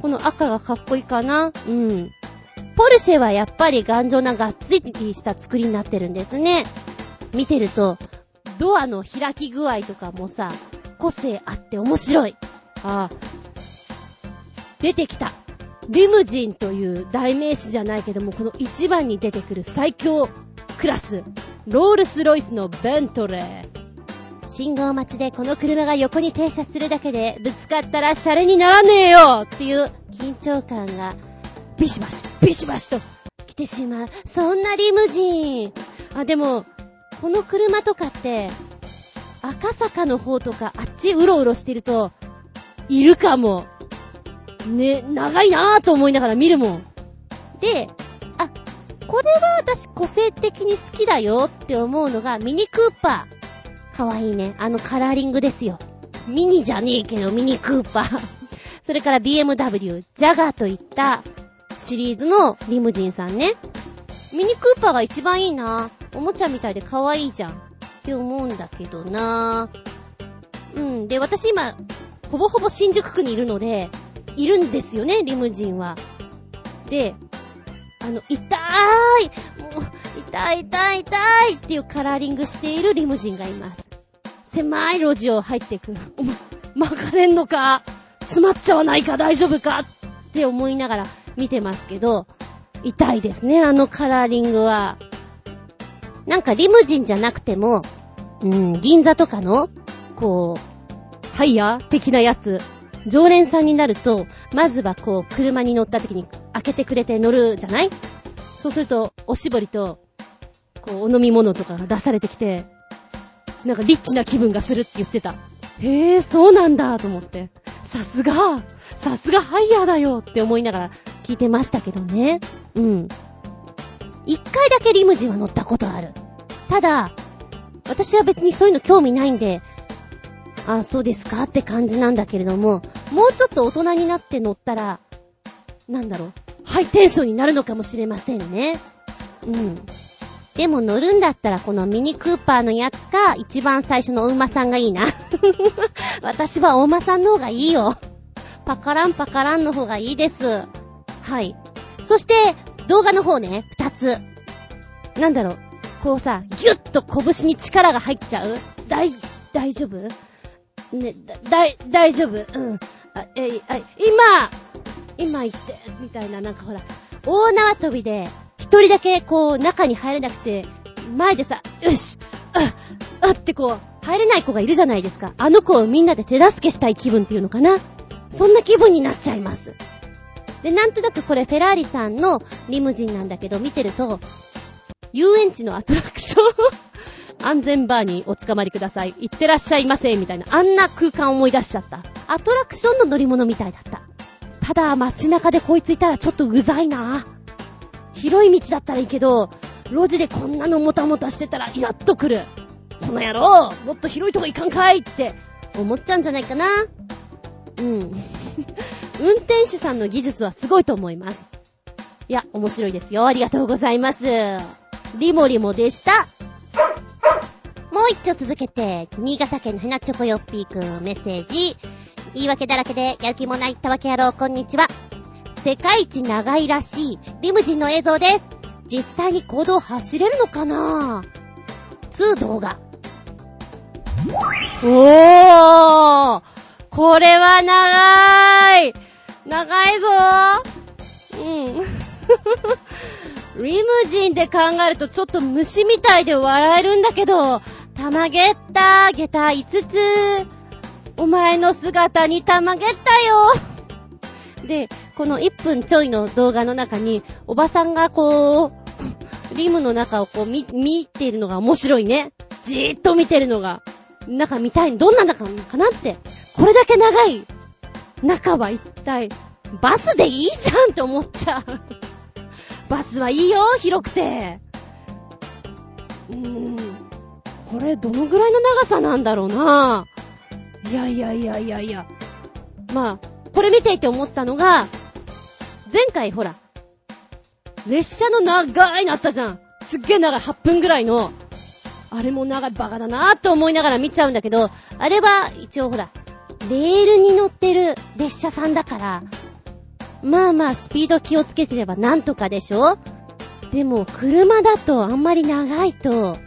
[0.00, 2.10] この赤がかっこいいかなうん。
[2.74, 6.64] ポルシェはやっぱり頑丈ながっつりした作りになってるんですね。
[7.34, 7.98] 見てると、
[8.58, 10.50] ドアの開き具合とかもさ、
[10.98, 12.36] 個性あって面白い。
[12.84, 13.43] ああ。
[14.84, 15.32] 出てきた。
[15.88, 20.28] リムジンという代名詞じゃないけども、この一番に出てくる最強
[20.78, 21.24] クラス。
[21.66, 24.46] ロールスロイスのベントレー。
[24.46, 31.14] 信号待ちでこの車が横に停車するだけで、ぶつかったらシャレにならねえよっていう緊張感が、
[31.78, 32.98] ビシバシ、ビシバシと
[33.46, 34.08] 来てしまう。
[34.26, 35.72] そんなリムジン。
[36.14, 36.66] あ、でも、
[37.22, 38.48] この車とかって、
[39.40, 42.12] 赤坂の方とかあっちうろうろしてると、
[42.90, 43.64] いるかも。
[44.66, 46.86] ね、長いなぁと思いながら見るもん。
[47.60, 47.88] で、
[48.38, 48.48] あ、
[49.06, 53.96] これは私個性的に好きだよって思うのがミニクーパー。
[53.96, 54.54] かわいいね。
[54.58, 55.78] あのカラーリングですよ。
[56.26, 58.20] ミニじゃねえけどミニクーパー。
[58.84, 61.22] それから BMW、ジャガーといった
[61.78, 63.54] シリーズのリムジンさんね。
[64.32, 65.90] ミニクーパーが一番いいな。
[66.14, 67.50] おもちゃみたいで可愛いじゃん。
[67.50, 67.54] っ
[68.02, 69.68] て思うんだけどな。
[70.74, 71.08] うん。
[71.08, 71.76] で、私今、
[72.30, 73.88] ほぼほぼ新宿区にいるので、
[74.36, 75.94] いるんですよね、リムジンは。
[76.88, 77.14] で、
[78.00, 79.84] あの、痛いもう、
[80.28, 81.16] 痛い痛い痛
[81.50, 83.84] いっていうカラーリングしているリムジンがいます。
[84.44, 85.92] 狭い路地を入っていく。
[86.74, 87.82] ま、 巻かれんのか？
[88.20, 89.16] 詰まっちゃわないか？
[89.16, 89.80] 大丈夫か？
[89.80, 89.84] っ
[90.32, 92.26] て思いながら見てますけど、
[92.82, 94.98] 痛いですね、あのカラーリングは。
[96.26, 97.82] なんかリムジンじゃなくても、
[98.42, 99.68] うん、銀座とかの、
[100.16, 102.60] こう、ハイヤー的なやつ、
[103.06, 107.90] 常連さんになると、まずはこう、車に乗った時に開けてくれて乗るじゃない？
[108.58, 109.98] そうすると、おしぼりと、
[110.80, 112.64] こう、お飲み物とかが出されてきて、
[113.64, 115.34] なんかリッチな気分がするって言ってた。
[115.80, 117.50] へえ、そうなんだと思って。
[117.84, 118.62] さすが、
[118.96, 120.90] さすがハイヤーだよって思いながら
[121.24, 122.40] 聞いてましたけどね。
[122.74, 123.08] うん。
[124.26, 126.12] 一回だけリムジンは乗ったことある。
[126.68, 127.12] ただ、
[127.88, 129.60] 私は別にそういうの興味ないんで、
[130.66, 135.00] あ、そうですかって感じなんだけれども、もうちょっと大人になって乗ったら、
[135.88, 136.32] なんだろう、
[136.64, 138.78] ハイテンションになるのかもしれませんね。
[139.46, 139.78] うん。
[140.54, 145.02] でも乗るんだったらこのミニクーパーのやつか、一番最初のお馬さんがいいな。
[146.22, 147.96] 私はお馬さんの方がいいよ。
[148.64, 150.62] パカランパカランの方がいいです。
[151.22, 151.56] はい。
[152.04, 152.34] そして、
[152.86, 154.18] 動画の方ね、二つ。
[155.20, 155.58] なんだろう、
[156.02, 158.56] こうさ、ギュッと拳に力が入っちゃう
[158.88, 159.10] 大、
[159.52, 160.08] 大丈夫？
[160.94, 161.14] ね、
[161.48, 162.74] だ、い大丈夫うん。
[163.14, 164.50] あ、え、あ、今
[165.16, 166.80] 今言って、みたいな、なんかほら、
[167.26, 168.26] 大縄跳びで、
[168.58, 170.64] 一人だけこう、中に入れなくて、
[171.16, 172.18] 前でさ、よし
[172.52, 172.74] あ、
[173.28, 175.32] あってこう、入れない子がいるじゃないですか。
[175.38, 177.78] あの子をみんなで手助けしたい気分っていうのかな
[178.30, 179.74] そんな気分になっちゃいます。
[180.62, 184.20] で、なんとなくこれフェラーリさんのリムジンなんだけど、見てると、
[185.12, 186.44] 遊園地のアトラクション
[187.42, 189.14] 安全バーにお捕まりください。
[189.18, 190.16] 行ってらっしゃいませ。
[190.16, 190.46] みたいな。
[190.50, 192.00] あんな空間思い出しちゃった。
[192.28, 194.02] アトラクションの乗り物みたいだった。
[194.60, 197.26] ただ、街中でこいついたらちょっとうざいな。
[198.14, 199.50] 広い道だったらいいけど、
[199.90, 202.40] 路地でこんなのもたもたしてたらイラッとくる。
[203.06, 205.34] この野郎もっと広いとこ行かんかいって
[205.76, 206.66] 思っちゃうんじゃないかな。
[207.78, 207.98] うん。
[209.20, 211.50] 運転手さんの技術はすごいと思います。
[212.28, 213.26] いや、面白いですよ。
[213.26, 214.24] ありがとうございます。
[215.18, 216.12] リモリモでした。
[217.94, 221.76] もう一丁続けて、新潟県のヘナチョコヨッピーくんメッセージ。
[222.34, 224.88] 言い訳だらけでやる気もないったわけやろう、こんにちは。
[225.58, 228.40] 世界一長いらしいリムジンの映像です。
[228.88, 231.22] 実際に行動走れるのかな
[232.10, 232.80] ？2動画。
[234.82, 236.42] おー
[236.90, 238.92] これは長い
[239.46, 241.84] 長いぞーうん。
[243.62, 247.62] リムジンで考えるとちょっと虫みたいで笑えるんだけど、
[247.94, 250.46] たまげった、げた5つ。
[251.16, 253.52] お前の姿にたまげったよ。
[254.66, 262.32] で、この1分ちょいの動画の中に、おばさんがこう、リムの中をこう見、見ているのが面白いね。
[262.64, 263.82] じーっと見てるのが。
[264.26, 266.16] 中見たい、どんな中かなって。
[266.56, 267.46] これだけ長い
[268.22, 269.28] 中は一体、
[269.80, 271.64] バスでいいじゃんって思っちゃう。
[272.88, 274.60] バスはいいよ、広くて。
[276.30, 276.73] うーん。
[277.74, 280.06] これどのぐらいの長さなんだろうな
[280.88, 282.06] いやいやいやいやいや。
[282.92, 284.86] まあ、これ見ていて思ったのが、
[285.92, 286.54] 前回ほら、
[287.88, 289.60] 列車の長いのあったじゃん。
[289.82, 291.32] すっげえ長い、8分ぐらいの。
[292.10, 296.10] あれも長いバカだなーって思いながら見ちゃうんだけど、あれは一応ほら、
[296.70, 299.22] レールに乗ってる列車さんだから、
[300.22, 302.98] まあまあスピード気をつけてればなんとかでしょ
[303.72, 306.38] でも車だとあんまり長いと、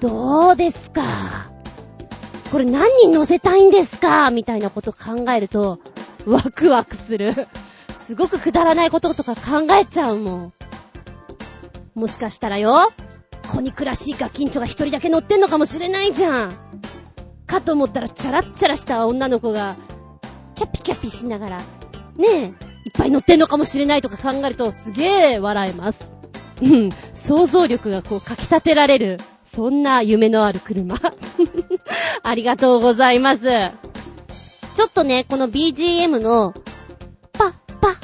[0.00, 1.50] どうですか？
[2.50, 4.30] これ何人乗せたいんですか？
[4.30, 5.78] みたいなこと考えると、
[6.26, 7.34] ワクワクする。
[7.94, 10.52] すごくくだらないこととか考えちゃうもん。
[11.94, 12.90] もしかしたらよ、
[13.52, 16.52] 子憎らしいガキンチョが一人だけ乗ってんのかもしれないじゃん。
[17.46, 19.76] かと思ったらチャラッチャラした女の子が、
[20.54, 21.64] キャピキャピしながら、ね
[22.28, 22.52] え、いっ
[22.94, 26.04] ぱい乗ってんのかもしれないとか考えるとすげえ笑えます。
[26.62, 29.18] うん、想像力がこうかき立てられる、
[29.52, 30.96] そんな夢のある車。
[32.22, 33.48] ありがとうございます。
[34.76, 36.54] ちょっとね、この BGM の、
[37.32, 37.96] パッパッ、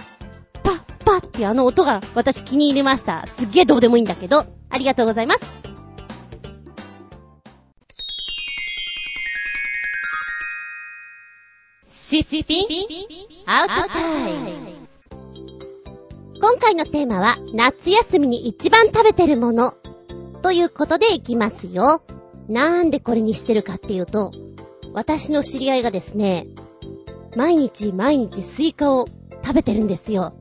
[0.65, 3.25] パッパッっていうあの音が私気に入りました。
[3.27, 5.41] すっげえどうでもいいんだけど、ありがとうございます。
[11.87, 12.67] シシピン？
[13.47, 14.77] アウトタイム
[16.41, 19.75] 今回のテーマは、夏休みに一番食べてるもの。
[20.43, 22.03] ということでいきますよ。
[22.49, 24.33] なんでこれにしてるかっていうと、
[24.93, 26.47] 私の知り合いがですね、
[27.37, 29.07] 毎日毎日スイカを
[29.45, 30.35] 食べてるんですよ。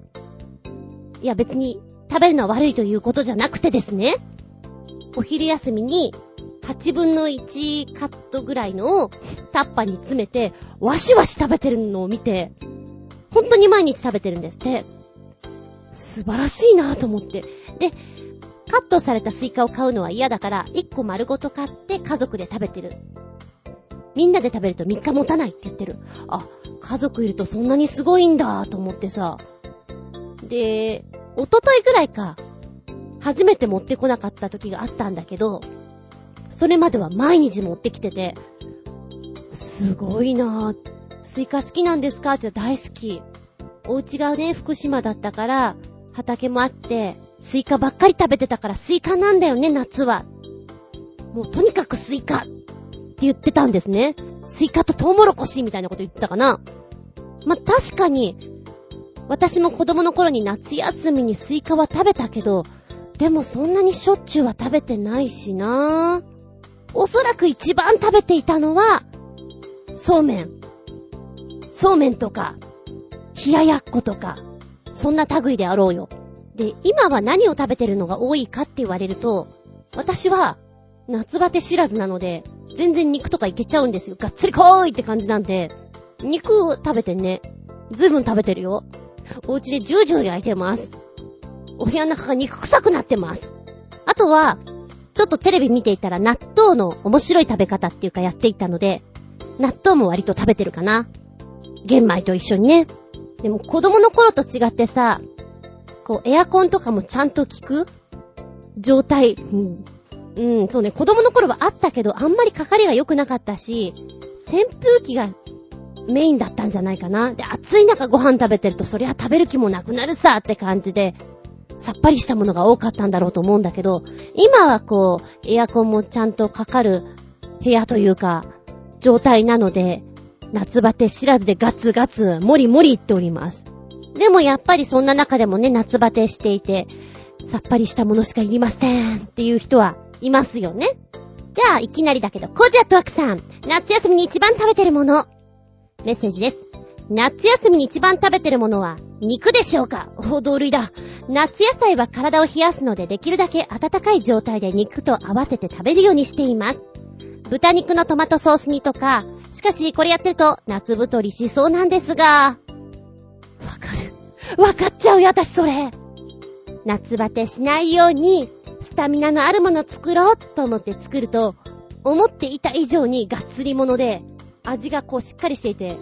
[1.21, 4.15] いや別に食べるのは悪いということじゃなくてですね、
[5.15, 6.13] お昼休みに
[6.62, 9.10] 8分の1カットぐらいのを
[9.51, 12.51] タッパに詰めて、わしわし食べてるのを見て、
[13.31, 14.86] 本当に毎日食べてるんですって。
[15.93, 17.41] 素晴らしいなぁと思って。
[17.79, 17.91] で、
[18.75, 22.91] カットされたスイカを買うのは嫌だから、1個丸ごと買って家族で食べてる。
[24.15, 25.95] みんなで食べると3日持たないって言ってる。
[26.27, 26.45] あ、
[26.81, 29.38] 家族いるとそんなにすごいんだと思ってさ。
[30.43, 31.05] で、
[31.38, 32.35] おとといぐらいか、
[33.21, 35.61] 初めて持ってこなかった時があったんだけど、
[36.49, 38.35] それまでは毎日持ってきてて、
[39.53, 40.77] すごいなぁ。
[41.21, 43.21] スイカ好きなんですかって大好き。
[43.88, 45.75] お家がね、福島だったから、
[46.11, 50.25] 畑もあって、スイカばっかり食べてたからスイカなんだよね、夏は。
[51.36, 52.47] もうとにかくスイカって
[53.21, 54.15] 言ってたんですね。
[54.45, 56.60] スイカとトウモロコシみたいなこと言ってたかな。
[57.45, 58.36] ま確かに、
[59.27, 62.63] 私も子供の頃に夏休みにスイカは食べたけど、
[63.19, 66.23] でもそんなにしょっちゅうは食べてないしな
[66.95, 69.03] おそらく一番食べていたのは、
[69.93, 70.49] そうめん。
[71.69, 72.55] そうめんとか、
[73.45, 74.39] 冷ややっことか、
[74.93, 76.10] そんな類であろうよ。
[76.55, 79.47] で、今は何を食べてるのが多いかって言われると、
[79.95, 80.57] 私は、
[81.07, 82.43] 夏バテ知らずなので、
[82.75, 84.15] 全然肉とかいけちゃうんですよ。
[84.17, 85.71] がっつりこーいって感じなんで、
[86.23, 87.41] 肉を食べてね、
[87.91, 88.83] ずいぶん食べてるよ。
[89.47, 90.91] お家でジュージュー焼いてます。
[91.77, 93.53] お部屋の中が肉臭くなってます。
[94.05, 94.57] あとは、
[95.13, 99.01] ちょっとテレビ見ていたら納豆の面白い食べ方っていうかやっていたので、
[99.59, 101.07] 納豆も割と食べてるかな。
[101.85, 102.87] 玄米と一緒にね。
[103.41, 105.21] でも子供の頃と違ってさ、
[106.05, 107.87] こうエアコンとかもちゃんと効く？
[108.77, 109.33] 状態。
[109.33, 109.85] うん。
[110.37, 113.93] うん、そうね、子供の頃はあったけど、あんまりかかりが良くなかったし、
[114.47, 115.29] 扇風機が
[116.09, 117.33] メインだったんじゃないかな。
[117.33, 121.15] で、暑い中ご飯食べてると、そりゃ食べる気もなくなるさって感じで、
[121.79, 127.03] さっぱりしたものが多かったんだろうと思うんだけど、今はこう、エアコンもちゃんとかかる
[127.63, 128.43] 部屋というか、
[128.99, 130.03] 状態なので、
[130.51, 133.65] 夏バテ知らずでガツガツ、もりもり言っております。
[134.15, 136.88] でもやっぱりそんな中でもね、夏バテしていて、
[137.51, 140.97] さっぱりしたものしかいりませんっていう人はいますよね。
[141.54, 145.28] じゃあ、いきなりだけど、コジアットワークさん、夏休みに一番食べてるもの。
[146.04, 146.58] メッセージです。
[147.10, 150.10] 夏休みに一番食べてるものは、肉でしょうか？
[150.17, 150.91] お、同類だ。
[151.30, 156.80] 夏野菜は体を冷やすので、できるだけ温かい状態で肉と合わせて食べるようにしています。
[157.49, 162.58] 豚肉のトマトソース煮とか、しかしこれやってると夏太りしそうなんですが。
[164.58, 164.88] わか。
[164.88, 165.91] っちゃうよ、私それ。
[166.86, 168.50] 夏バテしないように、
[168.81, 171.56] スタミナのあるもの作ろうと思って作ると、
[172.04, 174.23] 思っていた以上にがっつりもので、
[174.63, 175.96] 味がこうしっかりしていて、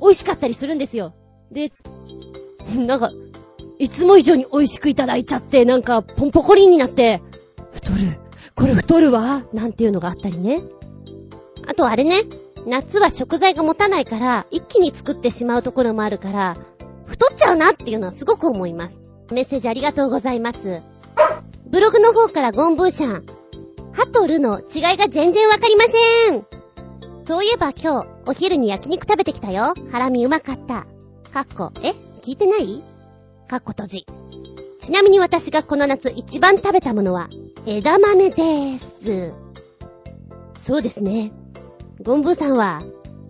[0.00, 1.14] 美味しかったりするんですよ。
[1.50, 1.72] で、
[2.76, 3.12] なんか、
[3.78, 7.20] いつも以上に美味しくいただいちゃって、なんか、ポンポコリンになって、
[7.72, 7.98] 太る。
[8.54, 9.44] これ太るわ。
[9.52, 10.60] なんていうのがあったりね。
[11.66, 12.22] あとあれね、
[12.66, 16.56] 夏は食材が持たないから、一気に作ってしまうところもあるから、
[17.12, 19.02] 太っちゃうなっていうのはすごく思います。
[19.30, 20.80] メッセージありがとうございます。
[21.66, 23.26] ブログの方からゴンブーシャン。
[23.92, 26.46] ハとルの違いが全然わかりません。
[27.26, 29.74] そういえば今日、お昼に焼肉食べてきたよ。
[29.90, 30.86] ハラミうまかった。
[31.32, 31.92] かっこ、え？
[32.22, 32.82] 聞いてない？
[33.48, 34.06] かっこ閉じ。
[34.80, 37.28] ちなみに私がこの夏一番食べたものは、
[37.66, 39.32] 枝豆でーす。
[40.58, 41.32] そうですね。
[42.02, 42.82] ゴンブーさんは、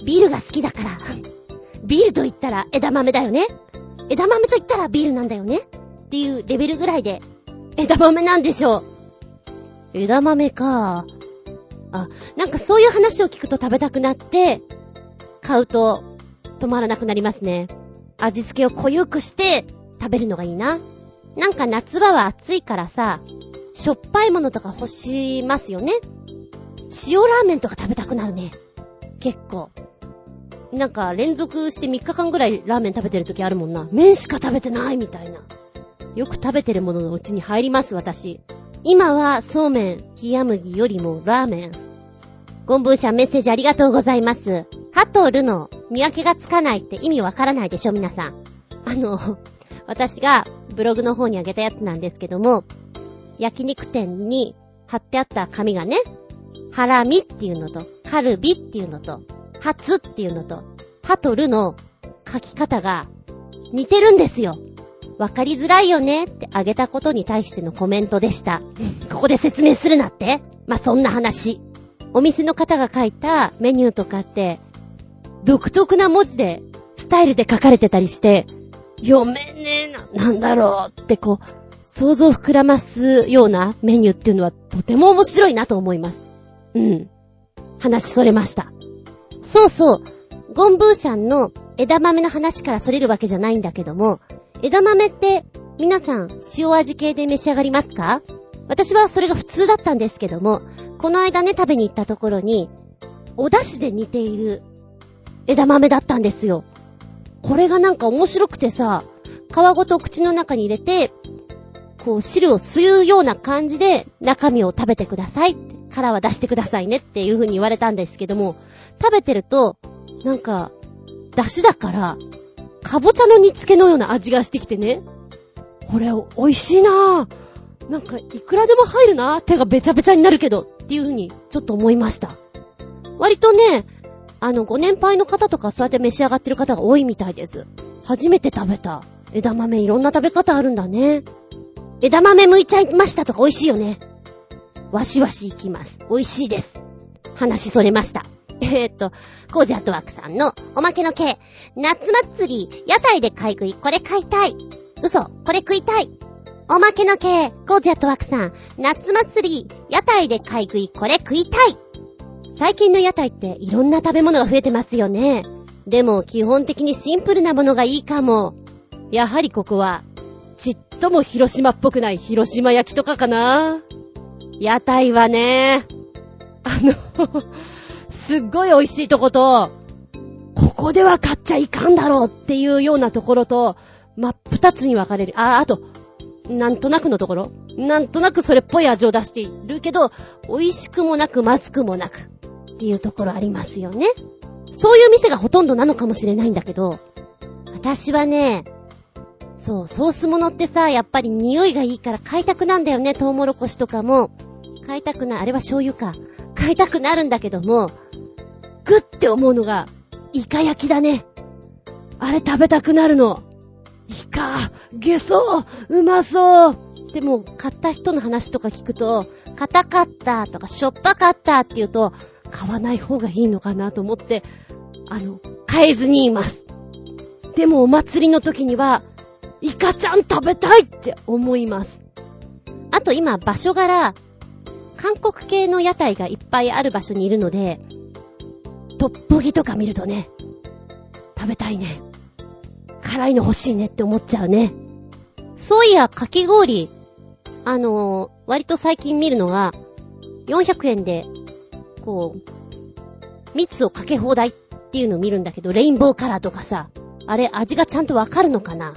[0.04, 0.98] ビールが好きだから。
[1.84, 3.48] ビールと言ったら枝豆だよね。
[4.08, 7.20] 枝豆と言ったらビールなんだよねっていうレベルぐらいで、
[7.76, 8.84] 枝豆なんでしょう。
[9.94, 11.06] 枝豆か。
[11.92, 14.60] あ、なんかそういう話を聞くと食べたくなって、
[15.42, 16.02] 買うと
[16.60, 17.68] 止まらなくなりますね。
[18.18, 19.64] 味付けを濃ゆくして
[20.00, 20.78] 食べるのがいいな。
[21.36, 23.20] なんか夏場は暑いからさ、
[23.74, 25.92] しょっぱいものとか欲しますよね。
[27.08, 28.52] 塩ラーメンとか食べたくなるね。
[29.18, 29.70] 結構。
[30.72, 33.88] なんか連続して3日間ぐらいラーメン食べてる時あるもんな。
[33.92, 35.40] 麺しか食べてないみたいな。
[36.14, 38.40] よく食べてるもののうちに入ります、私。
[38.84, 41.72] 今はそうめん、冷麦よりもラーメン。
[42.64, 44.66] ゴンブーシャメッセージありがとうございます。
[44.92, 48.34] ハとルの見分けがつかないって意味わからないでしょ、皆さん。
[48.86, 49.18] あの、
[49.86, 52.64] 私がブログの方にあげたやつなんですけども、
[53.38, 54.54] 焼肉店に
[54.86, 55.98] 貼ってあった紙がね、
[56.70, 59.20] ハラミっていうのと、カルビっていうのと、
[59.62, 60.64] ハツっていうのと、
[61.04, 61.76] ハとルの
[62.30, 63.06] 書き方が
[63.72, 64.58] 似てるんですよ。
[65.18, 68.60] わかりづらいよねってあげたことに対してのコメントでした。
[69.08, 71.60] ここで説明するなってまあ、そんな話。
[72.12, 74.58] お店の方が書いたメニューとかって、
[75.44, 76.62] 独特な文字で、
[76.96, 78.46] スタイルで書かれてたりして、
[78.98, 81.44] 読めねえな、なんだろうってこう、
[81.84, 86.18] 想像膨らますようなメニューっていうのはとても面白いなと思います。
[86.74, 87.10] うん。
[87.78, 88.72] 話それました。
[89.42, 90.02] そうそう。
[90.54, 94.20] ゴンブーシャンの枝豆の話からそれるわけじゃないんだけども、
[94.62, 95.44] 枝豆って
[95.78, 96.28] 皆さん
[96.58, 98.22] 塩味系で召し上がりますか？
[98.68, 100.62] 私はそれが普通だったんですけども、
[100.98, 102.70] この間ね食べに行ったところに、
[103.36, 104.62] お出汁で煮ている
[105.46, 106.64] 枝豆だったんですよ。
[107.42, 109.02] これがなんか面白くてさ、
[109.50, 111.12] 皮ごと口の中に入れて、
[112.04, 115.56] こう汁を吸うような感じで中身を食べてください。
[115.90, 118.56] 殻は出してくださいねっていう風に言われたんですけども、
[119.00, 119.76] 食べてると、
[120.24, 120.70] なんか、
[121.34, 122.16] 出汁だから、
[122.82, 125.02] かぼちゃの煮付けのような味がしてきてね。
[125.90, 127.90] これ、美味しいなぁ。
[127.90, 132.30] なんか、いくらでも入るなぁ手がべちゃべちゃになるけど、っていう風に、ちょっと思いました。
[133.18, 133.86] 割とね、
[134.40, 137.66] あの、ご年配の方とかそうやって召し上がってる方が多いみたいです。
[138.04, 139.02] 初めて食べた。
[139.32, 141.22] 枝豆いろんな食べ方あるんだね。
[142.00, 143.98] 枝豆剥いちゃいましたとか美味しいよね。
[144.90, 146.00] わしわしいきます。
[146.10, 146.82] 美味しいです。
[147.36, 148.24] 話それました。
[148.62, 149.12] えー、っと、
[149.52, 151.38] コージアットワークさんのおまけの系。
[151.76, 154.56] 夏祭り、屋台で買い食い、これ買いたい。
[155.02, 156.10] 嘘、これ食いたい。
[156.68, 161.76] おまけの系、コージアットワークさん、夏祭り、屋台で買い食い、これ食いたい。
[162.58, 165.42] 最近の屋台っていろんな食べ物が増えてますよね。
[165.86, 168.54] でも基本的にシンプルなものがいいかも。
[169.10, 170.02] やはりここは、
[170.56, 173.82] ちっとも広島っぽくない広島焼きとかかな。
[174.60, 175.84] 屋台はね、
[176.62, 176.94] あの
[178.12, 179.70] すっごい美味しいとこと、
[180.54, 183.74] ここでは買っちゃいかんだろうっていうようなところと、
[184.16, 185.32] 真っ二つに分かれる。
[185.36, 185.80] あ、あと、
[186.48, 190.10] なんとなくのところなんとなくそれっぽい味を出しているけど、
[190.46, 194.06] 美味しくもなく、まずくもなく、っていうところありますよね。
[194.70, 196.98] そういう店がほとんどなのかもしれないんだけど、
[197.72, 198.64] 私はね、
[199.56, 204.30] そう、ソースものってさ、やっぱり匂いがいいから買いたくなんだよね、トウモロコシとかも。
[204.86, 206.12] 買いたくな、あれは醤油か。
[206.54, 207.90] 買いたくなるんだけども、
[208.84, 209.86] グって思うのが、
[210.32, 211.24] イカ焼きだね。
[212.18, 213.42] あれ食べたくなるの。
[214.08, 214.56] イカ、
[214.92, 216.76] ゲソ、うまそう。
[217.12, 219.26] でも、買った人の話とか聞くと、
[219.56, 222.12] 硬かったとか、しょっぱかったって言うと、
[222.50, 224.42] 買わない方がいいのかなと思って、
[225.08, 226.66] あの、買えずにいます。
[227.54, 229.02] でもお祭りの時には、
[229.60, 232.02] イカちゃん食べたいって思います。
[232.90, 234.14] あと今、場所柄、
[234.96, 237.80] 韓国系の屋台がいっぱいある場所にいるので、
[239.02, 240.28] トッポギとか見るとね、
[241.36, 242.00] 食べたいね。
[243.02, 244.72] 辛いの欲しいねって思っちゃうね。
[245.56, 246.88] そういや、かき氷、
[247.64, 249.72] あのー、割と最近見るのが、
[250.46, 251.24] 400円で、
[252.04, 254.52] こう、蜜をかけ放題っ
[254.92, 256.88] ていうのを見るんだけど、レインボーカラーとかさ、
[257.26, 258.94] あれ味がちゃんとわかるのかな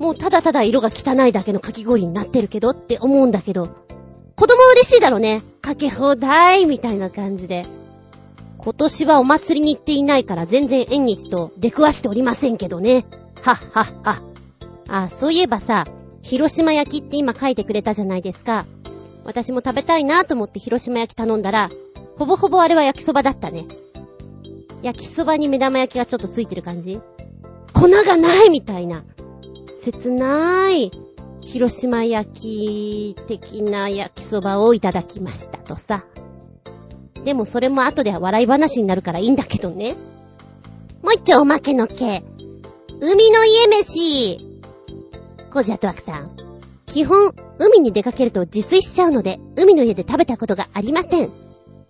[0.00, 3.68] もうただただ色が汚いだけのかき氷になってるけどって思うんだけど、
[4.34, 5.44] 子供嬉しいだろうね。
[5.62, 7.64] かけ放題みたいな感じで。
[8.58, 13.06] 今年はお祭りに行っていないから全然縁日と出くわしておりませんけどね。
[13.42, 14.22] はっはっは。
[14.88, 15.86] あ、そういえばさ、
[16.22, 18.66] 広島焼きって今書いてくれたじゃないですか。
[19.24, 21.70] 私も食べたいなと思って広島焼き頼んだら、
[22.18, 23.66] ほぼほぼあれは焼きそばだったね。
[24.82, 27.00] 焼きそばに目玉焼きがちょっとついてる感じ
[27.72, 29.04] 粉がないみたいな。
[29.82, 30.90] 切ない。
[31.42, 36.04] 広島焼き的な焼きそばをいただきましたとさ。
[37.28, 39.96] でもそれも後で笑い話になるからいいんだけどね。
[41.02, 42.24] もう一丁おまけの系。
[43.02, 44.38] 海の家飯。
[45.52, 46.30] コージアトワクさん。
[46.86, 51.28] 基本、海に出かけると自炊しちゃうので、海の家で食べたことがありません。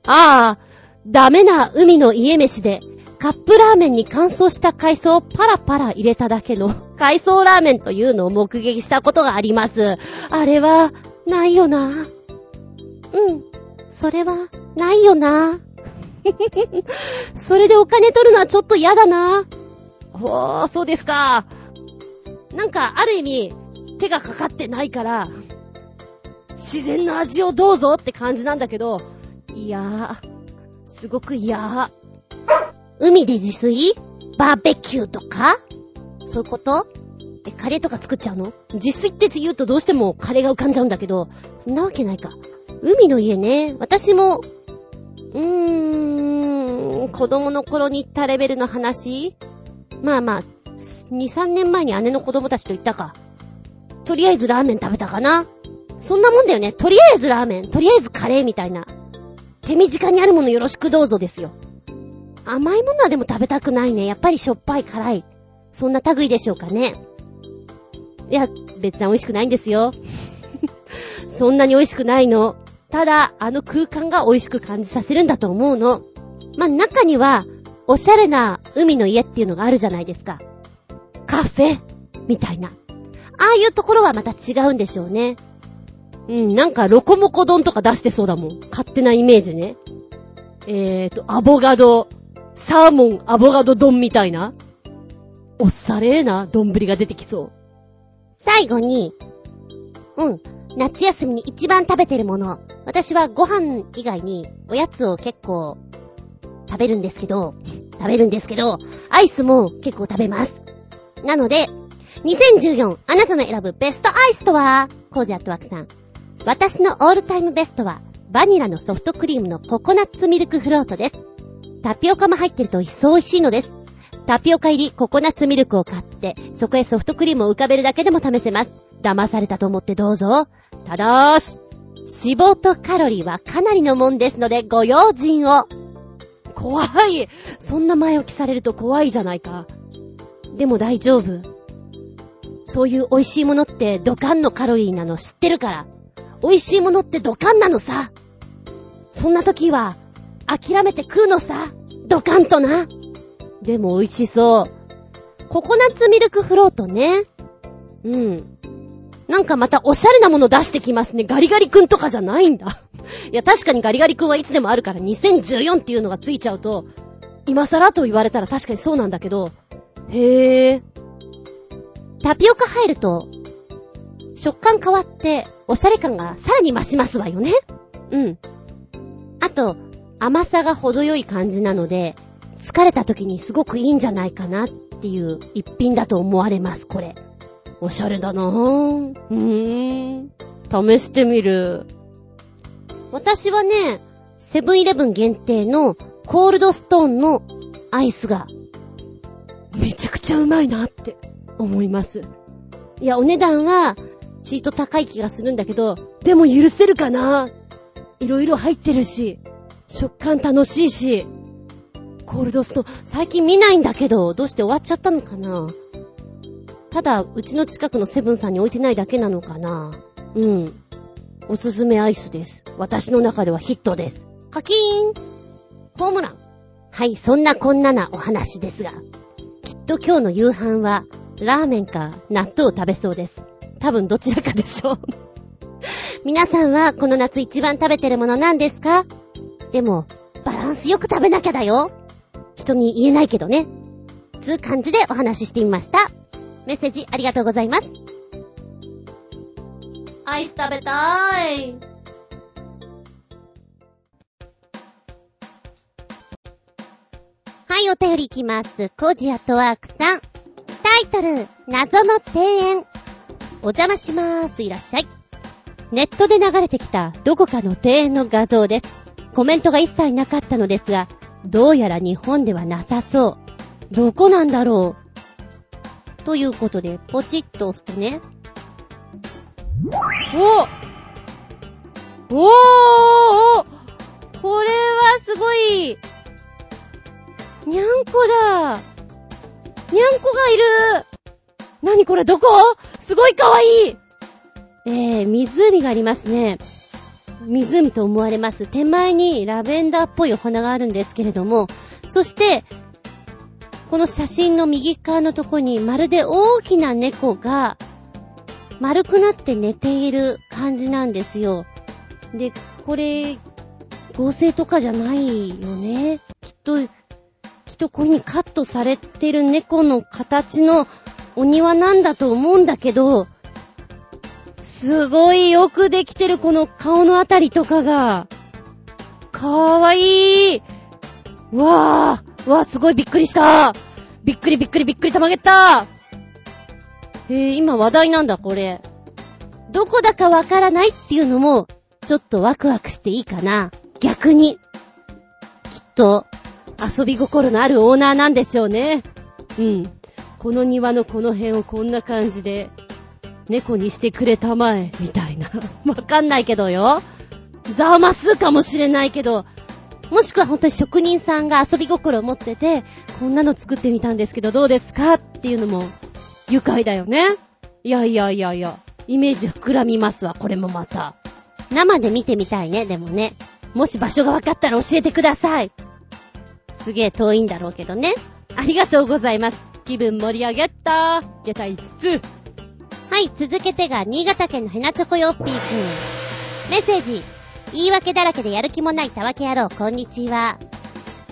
[0.07, 0.59] ああ、
[1.07, 2.81] ダメな海の家飯で、
[3.21, 9.99] カップラーメンに乾燥した海藻をパラパラ入れただけの海藻ラーメンというのを目撃したことがあります。
[10.31, 10.93] あれは、
[11.29, 11.87] ないよな。
[11.87, 13.48] うん。
[13.91, 15.61] それは、ないよな。
[17.35, 19.45] それでお金取るのはちょっと嫌だな。
[20.13, 21.47] ほー、そうですか。
[22.55, 23.55] なんか、ある意味、
[23.99, 25.29] 手がかかってないから、
[26.53, 29.01] 自然の味をどうぞって感じなんだけど、
[29.55, 30.29] いやー、
[30.85, 31.91] すごく嫌。
[32.99, 33.95] 海で自炊？
[34.39, 35.57] バーベキューとか？
[36.25, 36.87] そういうこと？
[37.47, 38.53] え、カレーとか作っちゃうの？
[38.75, 41.29] 自炊って言うとどうしてもカレーが浮かんじゃうんだけど、
[41.61, 42.31] そんなわけないか。
[42.83, 44.41] 海の家ね、私も、
[45.33, 49.35] うーん、子供の頃に行ったレベルの話
[50.03, 50.43] まあまあ、
[50.77, 53.15] 2、3年前に姉の子供たちと行ったか。
[54.05, 55.47] とりあえずラーメン食べたかな。
[56.01, 56.73] そんなもんだよね。
[56.73, 58.87] とりあえずラーメン、とりあえずカレーみたいな。
[59.63, 61.51] 手短にあるものよろしくどうぞですよ。
[62.45, 64.07] 甘いものはでも食べたくないね。
[64.07, 65.25] やっぱりしょっぱい、辛い。
[65.73, 66.95] そんな類でしょうかね。
[68.31, 68.49] いや、
[68.81, 69.93] 別に美味しくないんですよ。
[71.29, 72.57] そんなに美味しくないの。
[72.91, 76.03] ただ、あの空間が美味しく感じさせるんだと思うの。
[76.57, 77.45] まあ、中には、
[77.87, 80.39] おしゃれな海の家っていうのがあるじゃないですか。
[81.27, 81.81] カフェ
[82.27, 82.69] みたいな。
[82.69, 82.73] あ
[83.39, 85.37] あいうところはまた違うんでしょうね。
[86.29, 88.61] うん、なんかロコモコ丼とか出してそうだもん。
[88.71, 89.77] 勝手なイメージね。
[90.67, 92.09] えーと、アボガド、
[92.55, 94.53] サーモンアボガド丼みたいな。
[95.59, 97.51] おっされーな丼が出てきそう。
[98.39, 99.15] 最後に、
[100.17, 100.41] うん、
[100.77, 102.61] 夏休みに一番食べてるもの。
[102.89, 105.77] 私はご飯以外におやつを結構
[106.67, 107.55] 食べるんですけど、
[107.93, 108.79] 食べるんですけど、
[109.11, 110.63] アイスも結構食べます。
[111.23, 111.67] なので、
[112.25, 114.89] 2014あなたの選ぶベストアイスとは？
[115.11, 115.89] コージアットワークさん。
[116.47, 121.21] 私のオールタイムベストは、バニラのソフトクリームのココナッツミルクフロートです。
[121.83, 123.75] タピオカも入ってると一層美味しいのです。
[124.25, 128.71] タピオカ入りココナッツミルクを買って、そこへソフトクリームを浮かべるだけでも試せます。
[129.03, 130.49] 騙されたと思ってどうぞ。
[130.87, 131.59] ただーし、
[132.09, 135.69] 脂肪とカロリーはかなりのもんですのでご用心を。
[136.55, 137.29] 怖い。
[137.61, 139.67] そんな前置きされると怖いじゃないか。
[140.57, 141.43] でも大丈夫。
[142.65, 145.87] そういう美味しいものってドカンのカロリーなの知ってるから。
[146.43, 148.11] 美味しいものってドカンなのさ。
[149.13, 149.97] そんな時は、
[150.47, 151.73] 諦めて食うのさ。
[152.07, 152.87] ドカンとな。
[153.63, 155.49] でも美味しそう。
[155.49, 157.25] ココナッツミルクフロートね。
[158.05, 158.58] うん。
[159.29, 161.25] なんかまたおしゃれなもの出してきますね。
[161.25, 162.81] ガリガリ君とかじゃないんだ。
[163.31, 166.87] いや、確かにガリガリ君はいつでもあるから2014っていうのがついちゃうと、
[167.47, 169.51] 今更と言われたら確かにそうなんだけど、
[170.09, 170.83] へえ。
[172.23, 173.29] タピオカ入ると、
[174.35, 177.53] 食感変わって、おしゃれ感がさらに増しますわよね。
[178.11, 178.39] うん。
[179.41, 179.77] あと、
[180.19, 182.17] 甘さが程よい感じなので、
[182.59, 187.15] 疲れた時にすごくいいんじゃないかなっていう一品だと思われます、これ。
[187.81, 189.15] おしゃれだなぁ。
[189.31, 190.31] うーん。
[190.71, 191.87] 試してみる。
[193.13, 194.01] 私はね、
[194.39, 195.95] セブンイレブン限定の
[196.27, 197.43] コールドストーンの
[197.91, 198.47] アイスが、
[199.77, 201.17] めちゃくちゃうまいなって
[201.59, 202.23] 思います。
[203.01, 203.97] いや、お値段は、
[204.43, 207.51] チート高い気がするんだけど、でも許せるかな
[208.21, 209.39] いろいろ入ってるし、
[209.87, 211.27] 食感楽しいし、
[212.27, 215.69] コールドストーン、最近見ないんだけど、どうして終わっちゃったのかな
[216.91, 219.93] ただ、うちの近くのセブンさんに置いてないだけなのかな
[220.35, 220.73] うん。
[221.49, 222.65] おすすめアイスです。
[222.79, 224.27] 私の中ではヒットです。
[224.51, 225.15] カキーン
[225.99, 226.37] ホームラン
[226.91, 228.93] はい、そんなこんななお話ですが、
[229.63, 231.05] きっと今日の夕飯は、
[231.41, 233.43] ラーメンか納豆を食べそうです。
[233.79, 234.99] 多分どちらかでしょう
[236.25, 239.05] 皆さんはこの夏一番食べてるもの何ですか？
[239.71, 240.07] でも、
[240.45, 241.91] バランスよく食べなきゃだよ。
[242.57, 243.67] 人に言えないけどね。
[244.41, 245.99] つう感じでお話ししてみました。
[246.69, 247.91] メッセージありがとうございます。
[250.27, 251.77] アイス食べたーい。
[257.69, 258.91] はい、お便りいきます。
[258.99, 260.21] コジアトワークさん。
[260.83, 262.85] タイトル、謎の庭園。
[263.63, 264.63] お邪魔しまーす。
[264.63, 265.09] いらっしゃい。
[265.91, 268.95] ネットで流れてきたどこかの庭園の画像です。
[269.33, 271.09] コメントが一切なかったのですが、
[271.47, 273.39] どうやら日本ではなさそ
[273.91, 273.95] う。
[273.95, 275.08] どこなんだろう
[276.29, 278.21] ということで、ポチッと押すとね。
[282.31, 282.37] お！
[282.37, 282.45] お
[283.61, 283.65] お
[284.43, 285.97] これはすごい。
[287.67, 288.77] にゃんこだ。
[289.91, 291.07] にゃんこがいる。
[291.83, 292.47] なにこれどこ？
[293.01, 293.97] すごいかわいい。
[294.85, 296.59] えー、湖がありますね。
[297.47, 298.67] 湖と思われます。
[298.67, 301.69] 手前にラベンダーっぽいお花があるんですけれども、
[302.07, 302.67] そして、
[303.91, 307.77] この写真の右側のとこにまるで大きな猫が
[308.81, 311.65] 丸くなって寝ている感じなんですよ。
[312.35, 312.53] で、
[312.87, 313.37] これ、
[314.17, 316.21] 合成とかじゃないよね。
[316.41, 316.89] きっと、きっ
[317.77, 320.87] とこういう風にカットされてる猫の形の
[321.35, 323.27] お庭なんだと思うんだけど、
[324.61, 328.29] すごいよくできてるこの顔のあたりとかが、
[329.33, 330.63] かわいい
[331.53, 333.73] わーわすごいびっくりした
[334.25, 335.87] びっくりびっくりびっくりたまげった
[337.31, 338.81] えー、今話題なんだこれ。
[339.71, 341.69] どこだかわからないっていうのも、
[342.07, 343.71] ちょっとワクワクしていいかな。
[344.01, 344.57] 逆に。
[344.57, 344.61] きっ
[345.95, 346.27] と、
[346.81, 349.03] 遊び心のあるオーナーなんでしょうね。
[349.59, 349.93] うん。
[350.39, 352.71] この庭のこの辺をこんな感じで
[353.49, 355.51] 猫にしてくれたまえ、みたいな。
[355.85, 357.03] わかんないけどよ。
[357.77, 359.45] ザーマスかもしれないけど、
[360.11, 362.83] もしくは本当に職人さんが遊び心を持ってて、
[363.21, 365.85] こんなの作ってみたんですけどどうですかっていうのも、
[366.49, 367.27] 愉快だよね。
[367.85, 371.15] いやいやいやいや、イメージ膨らみますわ、これもまた。
[371.71, 373.35] 生で見てみたいね、でもね。
[373.75, 375.71] もし場所が分かったら教えてください。
[376.75, 378.15] すげえ遠いんだろうけどね。
[378.57, 379.69] ありがとうございます。
[379.85, 381.45] 気分盛り上げったー。
[381.45, 382.23] 下体5つ。
[383.11, 386.71] はい、続けてが、新潟県のヘナチョコヨッピーくん。
[386.71, 387.23] メッセージ。
[387.73, 390.59] 言い訳だらけでやる気もないたわけ野郎、こんにちは。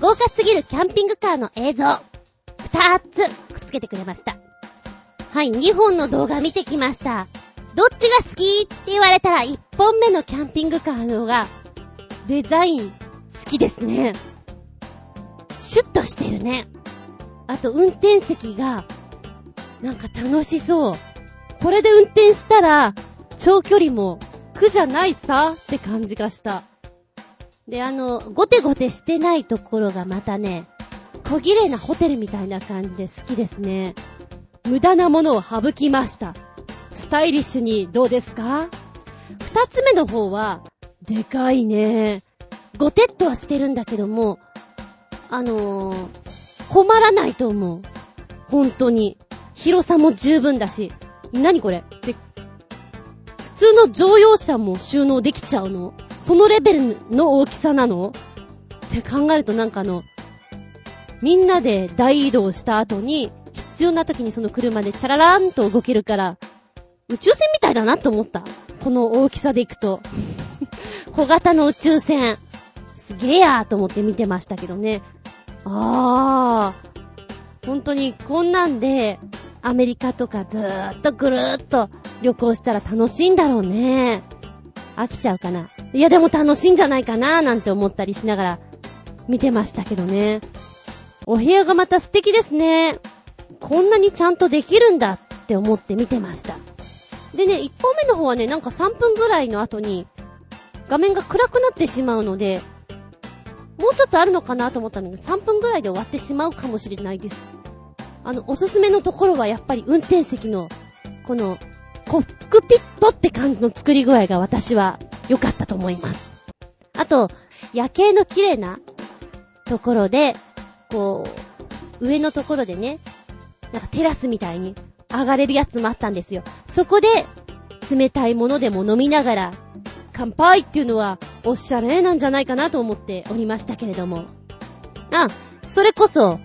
[0.00, 1.84] 豪華すぎるキャンピングカーの映像。
[2.58, 4.36] 二つ、くっつけてくれました。
[5.32, 7.26] はい、2本の動画見てきました。
[7.74, 11.46] どっちが好きって言われたら1本目のキャンピングカーの方が、
[12.28, 14.12] デザイン好きですね。
[15.58, 16.68] シュッとしてるね。
[17.46, 18.84] あと、運転席が、
[19.80, 20.94] なんか楽しそう。
[21.62, 22.94] これで運転したら、
[23.38, 24.18] 長距離も
[24.56, 26.62] 苦じゃないさって感じがした。
[27.68, 30.64] で、あの、ゴテゴテしてないところがまたね、
[31.28, 33.94] 小綺麗なホテルみたいな感じで好きですね。
[34.64, 36.34] 無駄なものを省きました。
[36.92, 38.68] スタイリッシュにどうですか？
[39.40, 40.62] 二つ目の方は、
[41.02, 42.22] でかいね。
[42.78, 44.38] ゴテッとはしてるんだけども、
[45.30, 47.82] あのー、困らないと思う。
[48.48, 49.18] 本当に。
[49.54, 50.92] 広さも十分だし、
[51.32, 51.82] 何これ？
[52.02, 52.18] で、普
[53.56, 55.94] 通の乗用車も収納できちゃうの？
[56.20, 58.12] そのレベルの大きさなの？
[58.86, 60.04] って考えるとなんかあの、
[61.22, 66.36] みんなで大移動した後に、必要な時にその車でチャララーンと動けるから、
[67.08, 68.42] 宇宙船みたいだなと思った。
[68.84, 70.00] この大きさで行くと。
[71.12, 72.38] 小型の宇宙船。
[72.94, 75.00] すげえやーと思って見てましたけどね。
[75.64, 77.66] あー。
[77.66, 79.18] 本当にこんなんで、
[79.66, 81.88] アメリカとかずーっとぐるーっと
[82.22, 84.22] 旅行したら楽しいんだろうね。
[84.94, 85.70] 飽きちゃうかな。
[85.92, 88.58] いやでも楽しいんじゃないかななんて思ったりしながら
[89.26, 90.40] 見てましたけどね。
[91.26, 93.00] お部屋がまた素敵ですね。
[93.58, 96.54] こんなにちゃんとできるんだって思って見てました。
[97.36, 100.06] でね、1本目の方はね、なんか3分ぐらいの後に
[100.88, 102.60] 画面が暗くなってしまうので、
[103.78, 107.65] もうちょっとあるのかなと思ったんだけど、3分ぐらいで終わってしまうかもしれないです。
[108.26, 110.68] あの、おすすめのところはやっぱり運転席の、
[111.28, 111.58] この、
[112.08, 114.98] コックピットって感じの作り具合が私は
[115.28, 116.44] 良かったと思います。
[116.98, 117.30] あと、
[117.72, 118.80] 夜景の綺麗な
[119.64, 120.34] ところで、
[120.90, 121.24] こ
[122.00, 122.98] う、上のところでね、
[123.72, 124.74] なんかテラスみたいに
[125.08, 126.42] 上がれるやつもあったんですよ。
[126.66, 127.08] そこで、
[127.88, 129.52] 冷たいものでも飲みながら、
[130.12, 134.24] 乾杯っていうのは、おしゃれなんじゃないかなと思っておりましたけれども。
[135.12, 135.28] あ、
[135.64, 136.40] それこそ、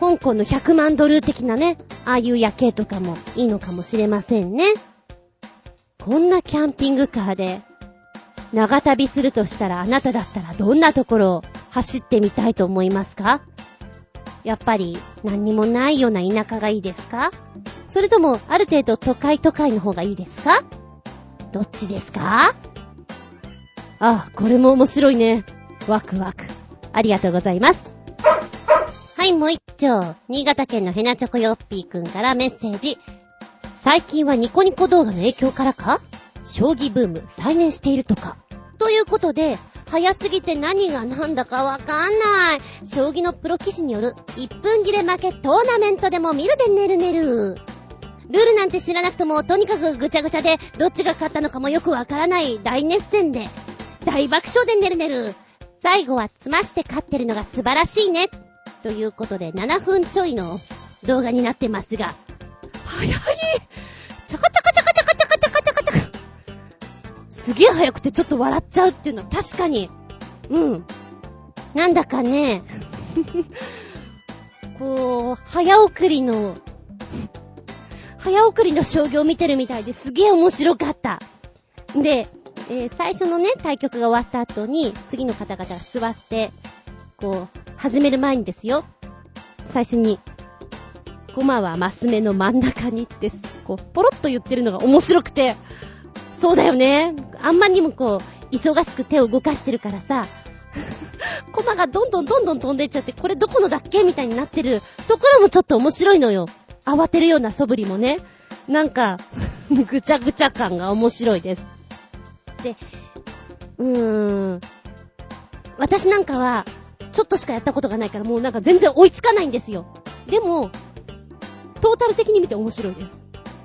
[0.00, 1.76] 香港の100万ドル的なね、
[2.06, 4.64] ああいう夜景とかもいいのかもしれませんね。
[6.02, 7.60] こんなキャンピングカーで、
[8.54, 13.42] 長旅するとしたらあなただったらどんなところを走ってみたいと思いますか？
[14.42, 17.30] やっぱり何にもないような田舎がいいですか？
[17.86, 20.64] それともある程度都会都会の方がいいですか？
[21.52, 22.54] どっちですか？
[23.98, 25.44] あ、これも面白いね。
[25.86, 26.44] ワクワク。
[26.92, 27.89] ありがとうございます。
[29.30, 30.14] い、もう一丁。
[30.28, 32.98] 新潟県のヘナチョコヨッピーくんからメッセージ。
[33.80, 36.00] 最近はニコニコ動画の影響からか？
[36.44, 38.36] 将棋ブーム再燃しているとか。
[38.78, 39.56] ということで、
[39.90, 42.86] 早すぎて何が何だかわかんない。
[42.86, 47.56] 将棋のプロ棋士による1分切れ負けトーナメントでも見るでねるねる。
[48.28, 53.46] ルールなんて知らなくとも、とにかくぐちゃぐちゃで、どっちが勝ったのかもよくわからない大熱戦で、
[54.04, 55.34] 大爆笑でねるねる。
[55.82, 58.28] 最後は詰まして勝ってるのが素晴らしいね。
[58.82, 60.58] ということで、7分ちょいの
[61.04, 62.14] 動画になってますが、
[62.84, 63.16] 早い！
[64.26, 66.18] チャカチャカチャカチャカチャカチャカチャカチャカ。
[67.30, 69.90] すげえ早くてちょっと笑っちゃうっていうのは確かに、
[70.48, 70.84] うん。
[71.74, 72.62] なんだかね、
[74.78, 76.56] こう、早送りの、
[78.18, 81.20] 早送りの将棋を見てるみたいですげえ面白かった。
[81.94, 82.28] で、
[82.68, 86.52] えー、最初のね、対局が終わった後に、次の方々が座って、
[87.20, 88.84] こう、始める前にですよ。
[89.64, 90.18] 最初に、
[91.34, 93.30] コマはマス目の真ん中にって、
[93.64, 95.56] こう、ポロッと言ってるのが面白くて、
[96.38, 97.14] そうだよね。
[97.42, 100.24] あんまりにもこう、忙しく手を動かしてるからさ、
[101.52, 106.46] コマがどんどんどんどん飛んでいっちゃって、これどこのだっけみたいになってるところもちょっと面白いのよ。
[106.84, 108.18] 慌てるような素振りもね。
[108.68, 109.18] なんか、
[109.70, 111.62] ぐちゃぐちゃ感が面白いです。
[112.62, 112.76] で、
[113.78, 114.60] うーん。
[115.78, 116.64] 私なんかは、
[117.12, 119.86] ちょっとしかやったことがないからもうなんか全然追いつかないんですよ。
[120.26, 120.70] でも、
[121.80, 123.06] トータル的に見て面白いです。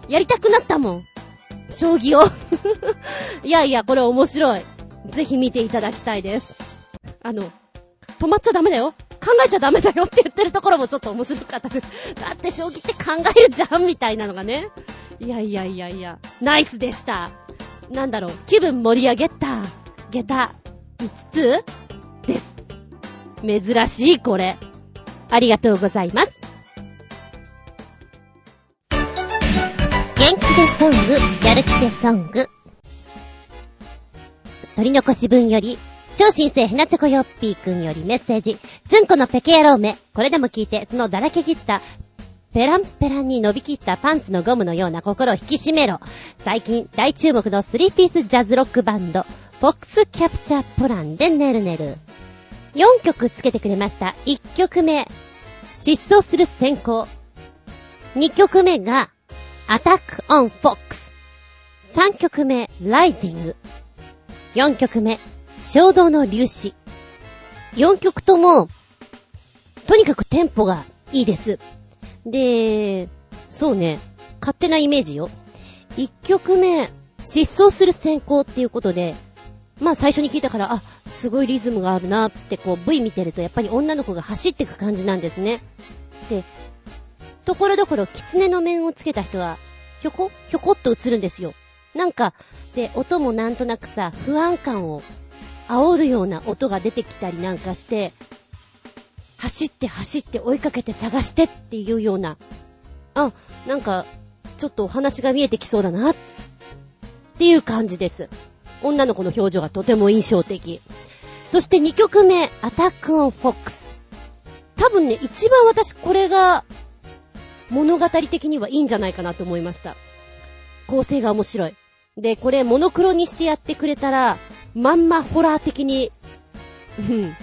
[0.07, 1.05] やりたくなったもん。
[1.69, 2.23] 将棋を
[3.43, 4.61] いやいや、これ面白い。
[5.09, 6.55] ぜひ見ていただきたいです。
[7.21, 7.43] あの、
[8.19, 8.93] 止まっちゃダメだよ。
[9.25, 11.91] 考えちゃダメだよって言ってるところもちょっと面白かったです。
[12.15, 14.69] だって将棋って考えるじゃんみたいなのがね。
[15.19, 17.31] いやいやいやいや、ナイスでした。
[17.89, 19.61] なんだろう、気分盛り上げた、
[20.11, 20.55] 下駄、
[20.99, 21.65] 5つ？
[22.27, 22.55] です。
[23.45, 24.57] 珍しいこれ。
[25.29, 26.31] ありがとうございます。
[30.15, 32.45] 元気でソング、やる気でソング。
[34.75, 35.77] 取り残し分より、
[36.15, 38.57] 超新星ヘナチョコヨッピーくんよりメッセージ。
[38.87, 39.97] ズンコのペケ野郎め。
[40.13, 41.81] これでも聞いて、そのだらけ切った
[42.53, 45.99] ペランペランに伸びきったパンツのゴムのような心を引き締めろ。
[46.39, 49.23] 最近大注目のスリーピースジャズロックバンド、
[49.59, 51.97] フォックスキャプチャープランでねるねる。
[52.76, 54.15] 4曲つけてくれました。
[54.26, 55.07] 1曲目、
[55.73, 57.07] 失踪する先行。
[58.15, 59.11] 2曲目が、
[59.67, 61.11] アタックオンフォックス。
[61.93, 63.55] 3曲目、ライジング。
[64.55, 65.19] 4曲目、
[65.57, 66.76] 衝動の粒子。
[67.76, 68.67] 4曲とも、
[69.88, 71.59] とにかくテンポがいいです。
[72.26, 73.07] で、
[73.47, 73.99] そうね、
[74.41, 75.30] 勝手なイメージよ。
[75.95, 79.15] 一曲目、失踪する先行っていうことで、
[79.82, 85.61] まあ最初に聞いたから、あ、すごいリズムがあるなってこう V 見てるとやっぱり女の子が走ってく感じなんですね。
[86.30, 86.43] で、
[87.45, 89.57] ところどころ狐の面をつけた人は、
[90.01, 91.53] ひょこひょこっと映るんですよ。
[91.93, 92.34] なんか、
[92.76, 95.01] で、音もなんとなくさ、不安感を
[95.67, 98.13] 煽るような音が出てきたりなんかして、
[99.38, 102.38] 走って走って追いかけて探してっていうような、
[103.13, 103.32] あ、
[103.67, 104.05] なんか、
[104.57, 106.15] ちょっとお話が見えてきそうだな、っ
[107.38, 108.30] ていう感じです。
[108.86, 110.81] 女の子の表情がとても印象的。
[111.47, 113.88] そして2曲目、アタックオンフォックス。
[114.75, 116.63] 多分ね、一番私これが
[117.69, 119.95] 物語的にはいいんじゃないかなと思いました。
[120.88, 121.75] 構成が面白い。
[122.17, 124.38] で、これモノクロにしてやってくれたら、
[124.73, 126.11] まんまホラー的に、
[126.99, 127.36] うん、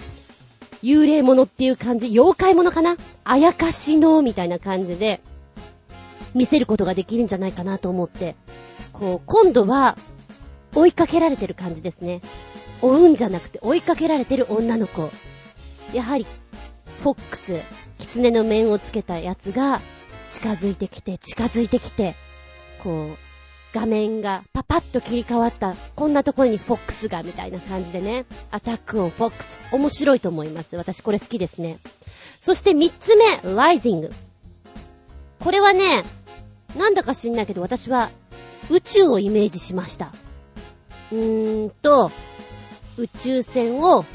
[0.83, 2.97] 幽霊物っていう感じ、妖怪物かな？
[3.25, 5.21] あやかしの、みたいな感じで、
[6.35, 8.37] 見せることができるんじゃないかなと思って、
[8.93, 9.97] こう、今度は、
[10.75, 12.21] 追いかけられてる感じですね。
[12.81, 15.11] 追うんじゃなくて追いかけられてる女の子。
[15.93, 16.27] やはり、
[17.01, 17.61] フォックス、
[17.99, 19.81] 狐の面をつけたやつが、
[20.31, 22.15] 近づいてきて、近づいてきて、
[22.83, 23.19] こう、
[23.75, 28.25] 画面がパパッと切り替わった、こんなところにフォックスが、みたいな感じでね。
[28.51, 29.59] アタックオンフォックス。
[29.73, 30.77] 面白いと思います。
[30.77, 31.79] 私これ好きですね。
[32.41, 34.11] そして三つ目、ライジング。
[35.41, 36.05] これはね、
[36.77, 38.11] なんだか知んないけど私は
[38.71, 40.13] 宇宙をイメージしました。
[41.13, 42.11] うーんと、
[42.97, 44.07] 宇宙船を、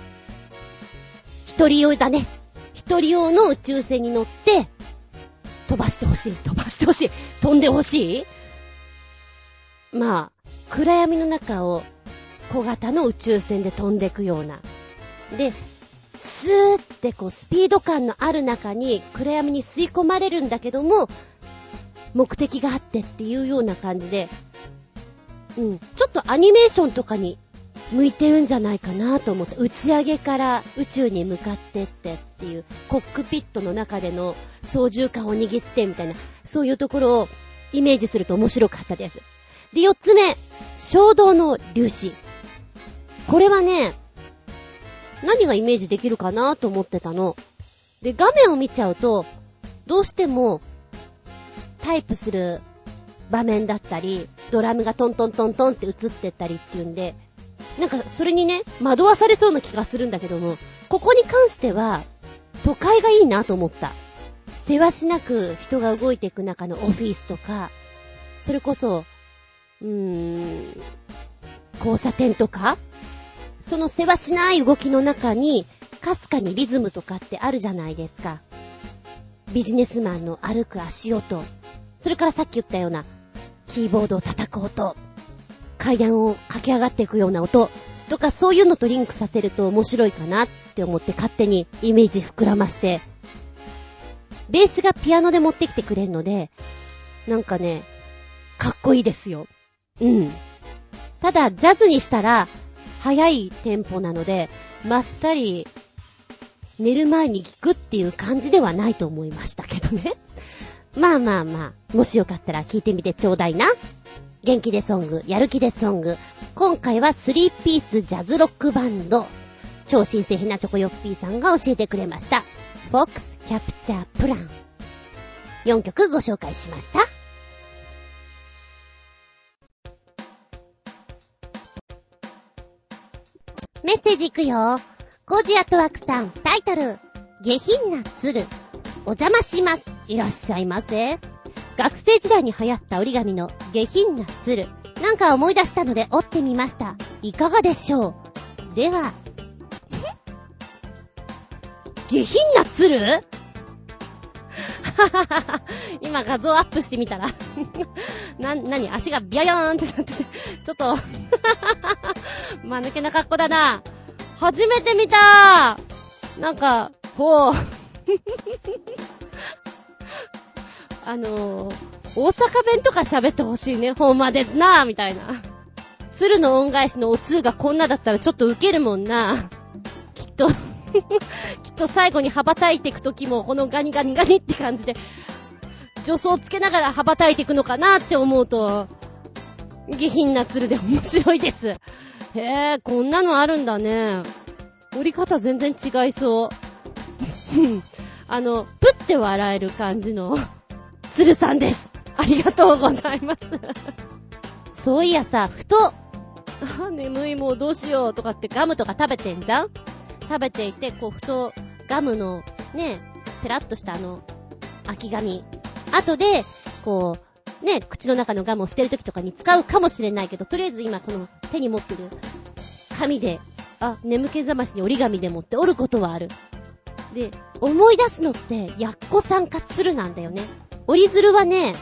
[1.48, 2.26] 一人用だね。
[2.74, 4.68] 一人用の宇宙船に乗って、
[5.68, 6.34] 飛ばしてほしい。
[6.34, 7.10] 飛ばしてほしい。
[7.42, 8.26] 飛んでほし
[9.94, 11.84] いまあ、暗闇の中を
[12.52, 14.60] 小型の宇宙船で飛んでいくような。
[15.38, 15.54] で、
[16.16, 21.10] スーってこうスピード感のある中に暗闇に吸い込まれるんだけども、
[22.14, 24.30] 目的があってっていうような感じで、
[25.58, 27.38] うん、ちょっとアニメーションとかに
[27.92, 37.28] 向いてるんじゃないかなと思って、打ち上げから宇宙に向かってってっていう、コックピットの中での操縦感を握ってみたいな、そういうところを
[37.74, 39.20] イメージすると面白かったです。
[39.74, 40.38] で、四つ目、
[40.76, 42.14] 衝動の粒子。
[43.28, 43.94] これはね、
[45.24, 47.36] 何がイメージできるかなと思ってたの。
[48.02, 49.26] で、画面を見ちゃうと、
[49.88, 50.62] どうしても、
[51.82, 52.62] タイプする
[53.30, 57.16] 場面だったり、ドラムがトントントントンって映ってったりっていうんで、
[57.80, 60.58] なんかそれにね、惑わされそうな気がするんだけども、
[60.90, 62.04] ここに関しては、
[62.64, 63.92] 都会がいいなと思った。
[64.66, 67.70] せわしなく人が動いていく中のオフィスとか、
[68.40, 69.06] それこそ、
[69.82, 70.82] うーん、
[71.80, 72.78] 交差点とか、
[73.62, 75.66] そのせわしない動きの中に、
[76.02, 78.42] かすかにリズムとかってあるじゃないですか。
[79.54, 81.44] ビジネスマンの歩く足音、
[81.98, 83.06] それからさっき言ったような、
[83.68, 84.96] キーボードを叩く音、
[85.78, 87.70] 階段を駆け上がっていくような音、
[88.10, 93.02] とかそういうのとリンクさせると面白いかなって思って勝手にイメージ膨らまして、
[94.50, 96.50] ベースがピアノで持ってきてくれるので、
[97.28, 97.84] なんかね、
[98.58, 99.48] かっこいいですよ。
[100.00, 100.32] うん。
[101.20, 102.48] ただ、ジャズにしたら、
[103.04, 104.50] 速いテンポなので、
[104.86, 105.68] まったり、
[106.80, 110.14] 寝る前に聞くっていう感じではないと思いましたけどね。
[110.98, 113.68] まあまあまあ、もしよかったら聞いてみてちょうだいな。
[114.44, 116.18] 元気でソング、やる気でソング。
[116.56, 119.28] 今回は3ピースジャズロックバンド、
[119.86, 122.44] 超新星ひなチョコヨッピーさんが教えてくれました。
[122.90, 124.50] フォックスキャプチャープラン。
[125.66, 127.00] 4曲ご紹介しました。
[133.84, 134.80] メッセージいくよ。
[135.28, 136.98] コジアットワクさん、タイトル、
[137.44, 138.42] 下品な鶴。
[139.08, 139.84] お邪魔します。
[140.10, 141.18] いらっしゃいませ。
[141.78, 144.68] 学生時代に流行った折り紙の下品な鶴。
[145.02, 146.98] なんか思い出したので折ってみました。
[147.22, 148.16] いかがでしょ
[148.74, 149.14] うでは、
[152.10, 153.00] 下品な鶴？
[153.00, 153.20] は
[155.14, 155.62] はは
[156.02, 157.28] 今画像アップしてみたら
[158.40, 160.98] な、なに足がビャヤーンってなってて、ちょっと
[162.68, 163.82] まぬけな格好だな。
[164.38, 165.78] 初めて見た
[166.42, 167.54] なんか、ほう
[171.06, 171.76] あのー、
[172.16, 173.94] 大阪弁とか喋ってほしいね。
[173.94, 175.22] ほんまですなみたいな。
[176.12, 179.50] 鶴の恩返しのお通がこんなだったらちょっとウケるもんな。
[180.16, 184.96] きっと きっと最後に羽ばたいていくときも、このガニガニガニって感じで、
[186.04, 188.88] 助走つけながら羽ばたいていくのかなって思うと、
[189.90, 191.70] 下品な鶴で面白いです。
[191.70, 191.78] へ
[192.36, 194.24] え、こんなのあるんだね。
[194.96, 196.50] 折り方全然違いそう。
[198.28, 200.38] あの、ぷって笑える感じの、
[201.14, 201.92] 鶴さんです。
[202.18, 203.40] ありがとうございます。
[204.72, 205.94] そういやさ、ふと、あ、
[206.92, 209.70] 眠いもうどうしようとかってガムとか食べてんじゃん？
[210.22, 211.54] 食べていて、こう、ふと、
[211.88, 213.00] ガムの、ね、
[213.44, 214.22] ペラッとしたあの、
[214.84, 215.44] 空き紙。
[215.92, 216.44] 後で、
[216.84, 217.18] こ
[217.62, 222.10] う、ね、口の中のガムを捨てるときとかに使うかもしれないけど、とりあえず今この手に持ってる
[223.00, 223.40] 紙で、
[223.80, 226.28] あ、眠気覚ましに折り紙で持って折ることはある。
[227.14, 230.42] で、思い出すのって、やっこさんか鶴なんだよね。
[230.88, 231.74] 折り鶴はね、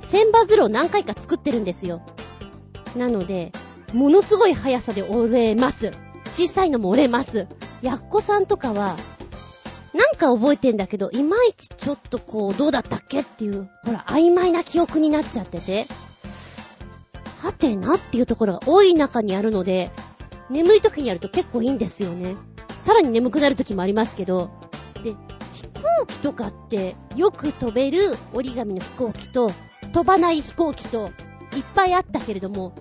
[0.00, 2.02] 千羽鶴を何回か作ってるんですよ。
[2.96, 3.52] なので、
[3.92, 5.90] ものすごい速さで折れます。
[6.26, 7.46] 小さいのも折れます。
[7.82, 8.96] やっこさんとかは、
[9.92, 15.86] なんか覚えてんだけど、いまいちちょっとこう、どうだったっけっていう、ほら、曖昧な記憶になっちゃってて、
[17.42, 19.90] はてなっていうところが多い中にあるので、
[20.50, 22.36] 眠い時にやると結構いいんですよね。
[22.76, 24.50] さらに眠くなる時もありますけど、
[25.02, 25.14] で、
[25.54, 27.98] 飛行機とかってよく飛べる
[28.32, 29.50] 折り紙の飛行機と、
[29.92, 31.10] 飛ばない飛行機と、
[31.56, 32.74] いっぱいあったけれども、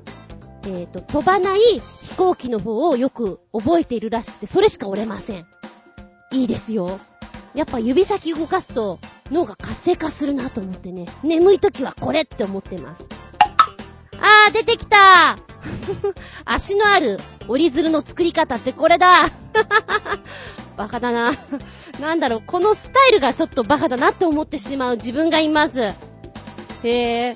[0.63, 5.47] えっ、ー、と、飛ばない飛行機の方をよく覚えているらしくて、それしか折れません。
[6.31, 6.99] いいですよ。
[7.55, 8.99] やっぱ指先動かすと
[9.31, 13.03] 脳が活性化するなと思ってね、眠い時はこれって思ってます。
[14.19, 15.37] あー、出てきた
[16.45, 19.29] 足のある折り鶴の作り方ってこれだ
[20.77, 21.31] バカだな。
[21.99, 25.81] なんだろう、このスタイルがちょっとバカだなって思ってしまう自分がいます。
[25.83, 25.93] へ
[26.83, 27.35] え。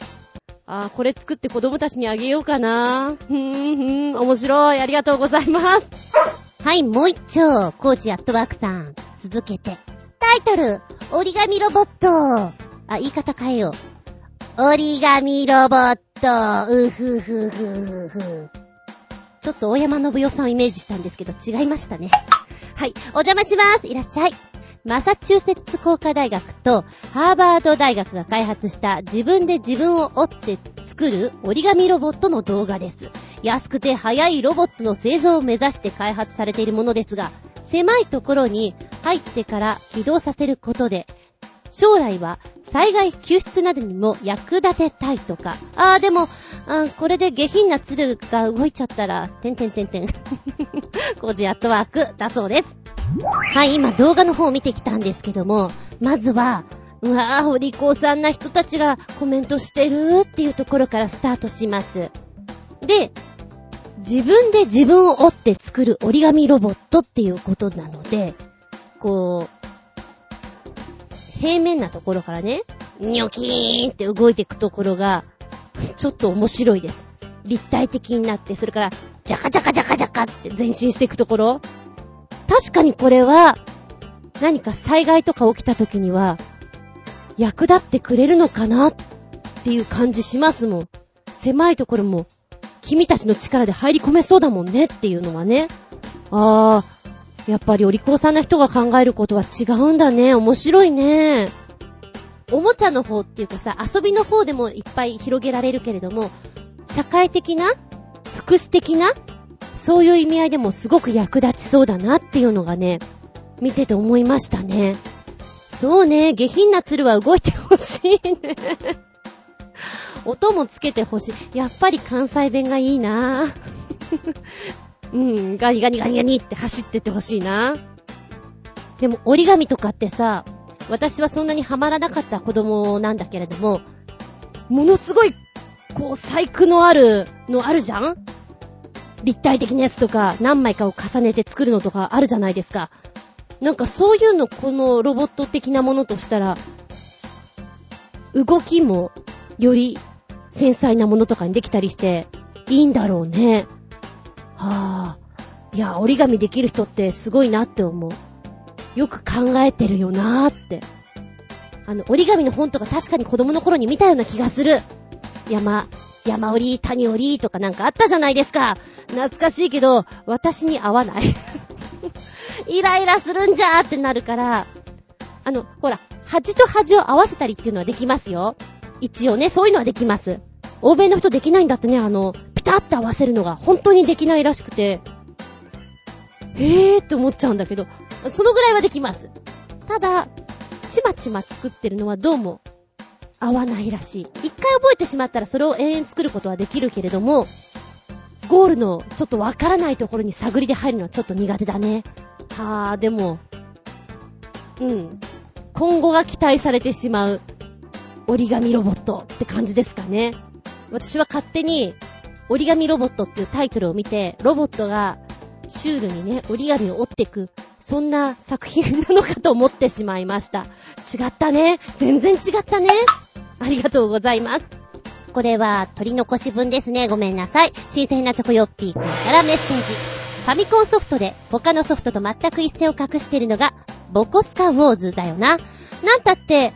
[0.66, 3.16] あー、これ作って子供たちにあげようかな。
[3.28, 4.80] ふーん、ふーん、面白い。
[4.80, 5.90] ありがとうございます。
[6.64, 8.96] はい、もう一丁、コーチアットワークさん。
[9.20, 9.78] 続けて。
[10.20, 12.54] タイトル、折り紙ロボット。
[12.88, 13.93] あ、言い方変えよう。
[14.56, 18.50] 折り紙ロボット、うふふふふふ。
[19.42, 22.12] ちょっと大山信代さんをイメージしたんですけど、違いましたね。
[22.76, 23.88] はい、お邪魔します。
[23.88, 24.32] いらっしゃい。
[24.86, 33.10] マサチューセッツ工科大学とハーバード大学が開発した自分で自分を折って作る折り紙ロボットの動画です。
[33.42, 37.32] 安くて速いロボットの製造を目指して開発されているものですが、
[37.70, 41.08] 狭いところに入ってから起動させることで、
[41.72, 42.38] 将来は
[42.74, 45.56] 災害救出などにも役立てたいとか。
[45.76, 46.28] あーでも、
[46.68, 50.08] あこれで下品な鶴が動いちゃったら、てんてんてんてん。
[51.22, 52.68] 工事アットワークだそうです。
[53.54, 55.70] はい、今動画の方を見てきたんですけども、
[56.02, 56.64] まずは、
[57.04, 62.10] うわぁ、お利口さんな人たちがコメントしてるっていうところからスタートします。
[62.82, 63.12] で、
[64.00, 68.34] 自分で自分を折って作る折り紙ロボットっていうことなので、
[69.00, 69.73] こう、
[71.44, 72.62] 平面なところからね、
[73.02, 75.26] ニョキーンって動いていくところが、
[75.98, 77.06] ちょっと面白いです。
[77.44, 78.90] 立体的になって、それから、
[79.26, 81.62] ジャカジャカジャカジャカって前進していくところ。
[82.48, 83.58] 確かにこれは、
[84.40, 86.38] 何か災害とか起きた時には、
[87.38, 88.96] 役立ってくれるのかなっ
[89.66, 90.90] ていう感じしますもん。
[91.28, 92.26] 狭いところも、
[92.80, 95.68] 君たちの力で入り込めそうだもんねっていうのはね。
[96.32, 96.93] あー、
[97.48, 100.34] やっぱりお利口さんな人が考えることは違うんだね。
[100.34, 101.48] 面白いね。
[102.52, 106.30] おもちゃの方っていうかさ、遊びの方でもいっぱい広げられるけれども、
[106.86, 107.72] 社会的な
[108.38, 109.12] 福祉的な
[109.80, 113.00] そういう意味合いでもすごく役立ちそうだなっていうのがね、
[113.60, 114.96] 見てて思いましたね。
[115.72, 118.56] そうね、下品な鶴は動いてほしいね。
[120.26, 121.58] 音もつけてほしい。
[121.58, 123.54] やっぱり関西弁がいいなぁ
[125.14, 127.76] うん、ガニガニガニガニって走ってってほしいな。
[129.00, 130.44] でも折り紙とかってさ、
[130.90, 133.82] 私はそんなにハマらなかった子供なんだけれども、
[134.70, 135.34] ものすごい、
[135.94, 138.26] こう、細工のあるのあるじゃん？
[139.24, 142.90] 立体的なやつとか、何枚かを重ねて作るのとかあるじゃないですか。
[143.62, 146.58] なんかそういうの、このロボット的なものとしたら、
[148.34, 149.12] 動きも
[149.60, 149.98] より
[150.50, 152.28] 繊細なものとかにできたりして、
[152.68, 153.68] いいんだろうね。
[154.70, 155.76] はぁ、あ。
[155.76, 158.12] いや、折り紙できる人ってすごいなって思う。
[159.00, 160.82] よく考えてるよなーって。
[161.86, 164.80] あの、折り紙の本とか確かに子供の頃に見たような気がする。
[165.50, 165.88] 山、
[166.26, 168.76] 山折り、谷折りとかなんかあったじゃないですか。
[169.08, 171.24] 懐かしいけど、私に合わない
[172.68, 174.66] イライラするんじゃーってなるから、
[175.44, 178.56] あの、ほら、端と端を合わせたりっていうのはできますよ。
[179.02, 180.40] 一応ね、そういうのはできます。
[180.82, 182.34] 欧米の人できないんだってね、あの、
[182.64, 185.02] ピタッと合わせるのが本当にできないらしくて、
[186.56, 187.88] へーって思っちゃうんだけど、
[188.32, 189.30] そのぐらいはできます。
[189.86, 190.28] ただ、
[190.90, 192.62] ちまちま作ってるのはどうも
[193.40, 194.28] 合わないらしい。
[194.44, 197.48] 一回覚えてしまったらそれを延々作ることはできるけれども、
[198.48, 202.04] ゴールのちょっとわからないところに探りで入るのはちょっと苦手だね。
[202.56, 203.40] はぁ、でも、
[204.80, 205.20] うん。
[205.74, 207.42] 今後が期待されてしまう
[208.28, 210.34] 折り紙ロボットって感じですかね。
[210.92, 211.96] 私は勝手に
[212.50, 215.18] 折り紙ロボットっていうタイトルを見て、ロボットが
[215.68, 220.60] シュールにね、折り紙を折っていく、そんな作品なのかと思ってしまいました。
[220.62, 221.80] 違ったね。
[221.98, 222.90] 全然違ったね。
[223.60, 224.66] ありがとうございます。
[225.34, 227.08] これは取り残し分ですね。
[227.08, 227.74] ごめんなさい。
[227.90, 229.84] 新鮮なチョコヨッピーくんからメッセージ。
[230.46, 233.74] ファミコンソフトで他のソフトと全く一線を隠してるのが、
[234.12, 235.58] ボコスカウォーズだよな。
[236.04, 236.74] なんたって、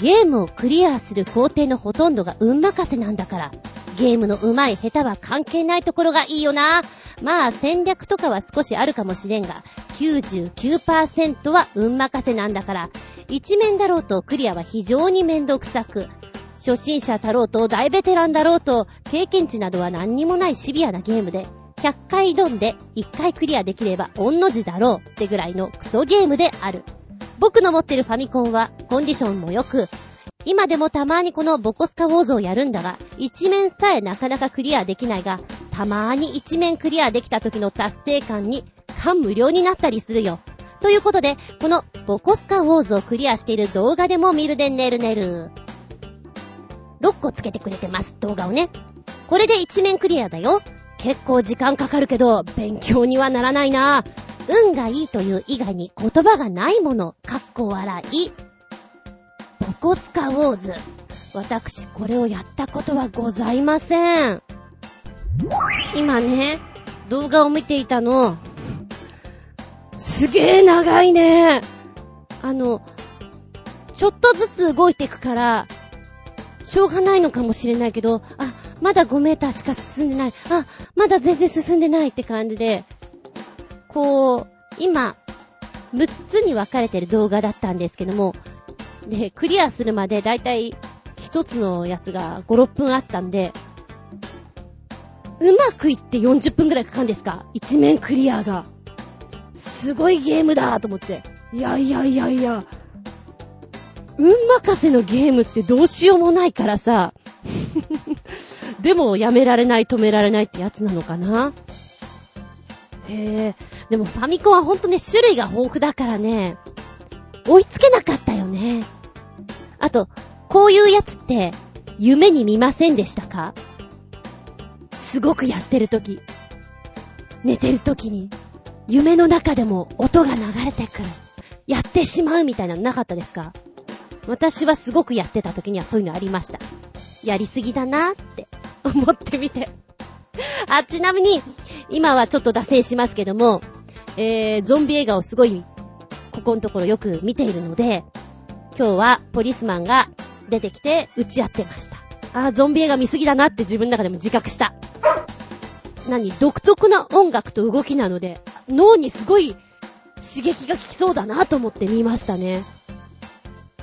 [0.00, 3.50] ゲームをクリアする工程のほとんどが運任せなんだから。
[3.96, 6.82] ゲームの上手い下手は関係ないところがいいよな。
[7.22, 9.62] まあ戦略とかは少しあるかもしれんが、
[9.98, 12.90] 99%は運任せなんだから、
[13.28, 16.08] 一面だろうとクリアは非常にめんどくさく、
[16.54, 26.84] 初心者だろうと大ベテランだろうと、経験値などは何にもないシビアなゲームで、100回挑んで1回クリアできれば御の字だろうってぐらいのクソゲームである。
[27.38, 29.88] 僕の持ってるファミコンはコンディションも良く、
[30.44, 35.40] 今でもたまにこのボコスカウォーズをやるんだが、一面さえなかなかクリアできないが、
[35.72, 38.64] たまーに一面クリアできた時の達成感に
[39.02, 40.38] 感無量になったりするよ。
[40.80, 45.50] ということで、このボコスカウォーズをクリアしている動画でも見るでねるねる。
[47.00, 48.68] 6個つけてくれてます、動画をね。
[49.26, 50.62] これで一面クリアだよ。
[50.98, 54.04] 結構時間かかるけど、勉強にはならないな。
[54.48, 58.30] 運がいいという以外に言葉がないもの、かっこ笑い。
[59.60, 60.74] ボコスカウォーズ。
[61.34, 64.42] 私、これをやったことはございません。
[65.94, 66.60] 今ね、
[67.08, 68.38] 動画を見ていたの、
[69.96, 71.60] すげー長いね。
[72.42, 72.80] あの、
[73.92, 75.66] ちょっとずつ動いていくから、
[76.62, 80.32] しょうがないのかもしれないけど、あ、まだ5メーターしか進んでない。
[80.50, 82.84] あ、まだ全然進んでないって感じで、
[83.96, 84.46] こう、
[84.78, 85.16] 今、
[85.94, 88.34] 6つに分かれてる動画だったんですけども、
[89.08, 90.74] で、クリアするまでだいたい
[91.16, 93.54] 1つのやつが5、6分あったんで、
[95.40, 97.46] うまくいって40分くらいかかるんですか？
[97.54, 98.66] 一面クリアが。
[99.54, 101.22] すごいゲームだと思って。
[101.54, 102.66] いやいやいやいや。
[104.18, 107.14] 運任せのゲームってどうしようもないからさ。
[108.82, 111.54] でもやめられない止められないってやつなのかな？
[113.08, 113.54] へえ。
[113.90, 116.56] でもファミコンはほんとね、種類が豊富だからね、
[117.46, 118.84] 追いつけなかったよね。
[119.78, 120.08] あと、
[120.48, 121.52] こういうやつって、
[121.98, 123.54] 夢に見ませんでしたか？
[124.92, 126.20] すごくやってる時、
[127.44, 128.30] 寝てる時に、
[128.88, 131.04] 夢の中でも音が流れてくる。
[131.66, 133.52] やってしまうみたいなのなかったですか？
[134.28, 136.58] 私はすごくやってた時にはそういうのありました。
[137.24, 138.46] やりすぎだなって
[138.84, 139.68] 思ってみて。
[140.68, 141.42] あ、ちなみに、
[141.88, 143.60] 今はちょっと脱線しますけども、
[144.16, 145.64] えー、ゾンビ映画をすごい、
[146.32, 148.04] ここのところよく見ているので、
[148.78, 150.08] 今日はポリスマンが
[150.48, 151.88] 出てきて打ち合ってまし
[152.32, 152.46] た。
[152.46, 154.74] あ、ゾンビ映画見すぎだなって自分の中でも自覚した。
[156.08, 156.30] 何？
[156.32, 159.56] 独特な音楽と動きなので、脳にすごい
[160.16, 162.62] 刺激が効きそうだなと思って見ましたね。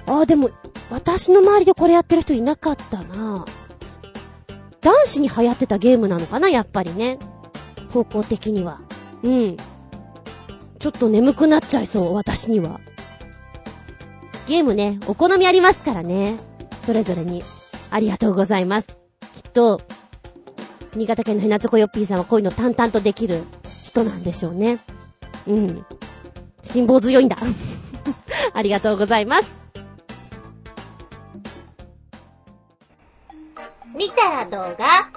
[0.05, 0.51] あでも、
[0.89, 3.45] 私の周りでこれやってる人いなかったな
[4.83, 7.17] 男子に流行ってたゲームなのかなやっぱりね。
[7.91, 8.81] 方向的には。
[9.23, 9.57] うん。
[10.79, 12.81] ちょっと眠くなっちゃいそう、私には。
[14.47, 16.37] ゲームね、お好みありますからね。
[16.85, 17.43] それぞれに。
[17.89, 18.87] ありがとうございます。
[18.87, 18.91] き
[19.47, 19.79] っと、
[20.95, 23.41] 新潟県のヘナチョコヨッピーさんはこういうの淡々とできる
[23.85, 24.79] 人なんでしょうね。
[25.47, 25.85] うん。
[26.61, 27.37] 辛抱強いんだ。
[28.53, 29.63] ありがとうございます。
[33.95, 35.11] 見た動画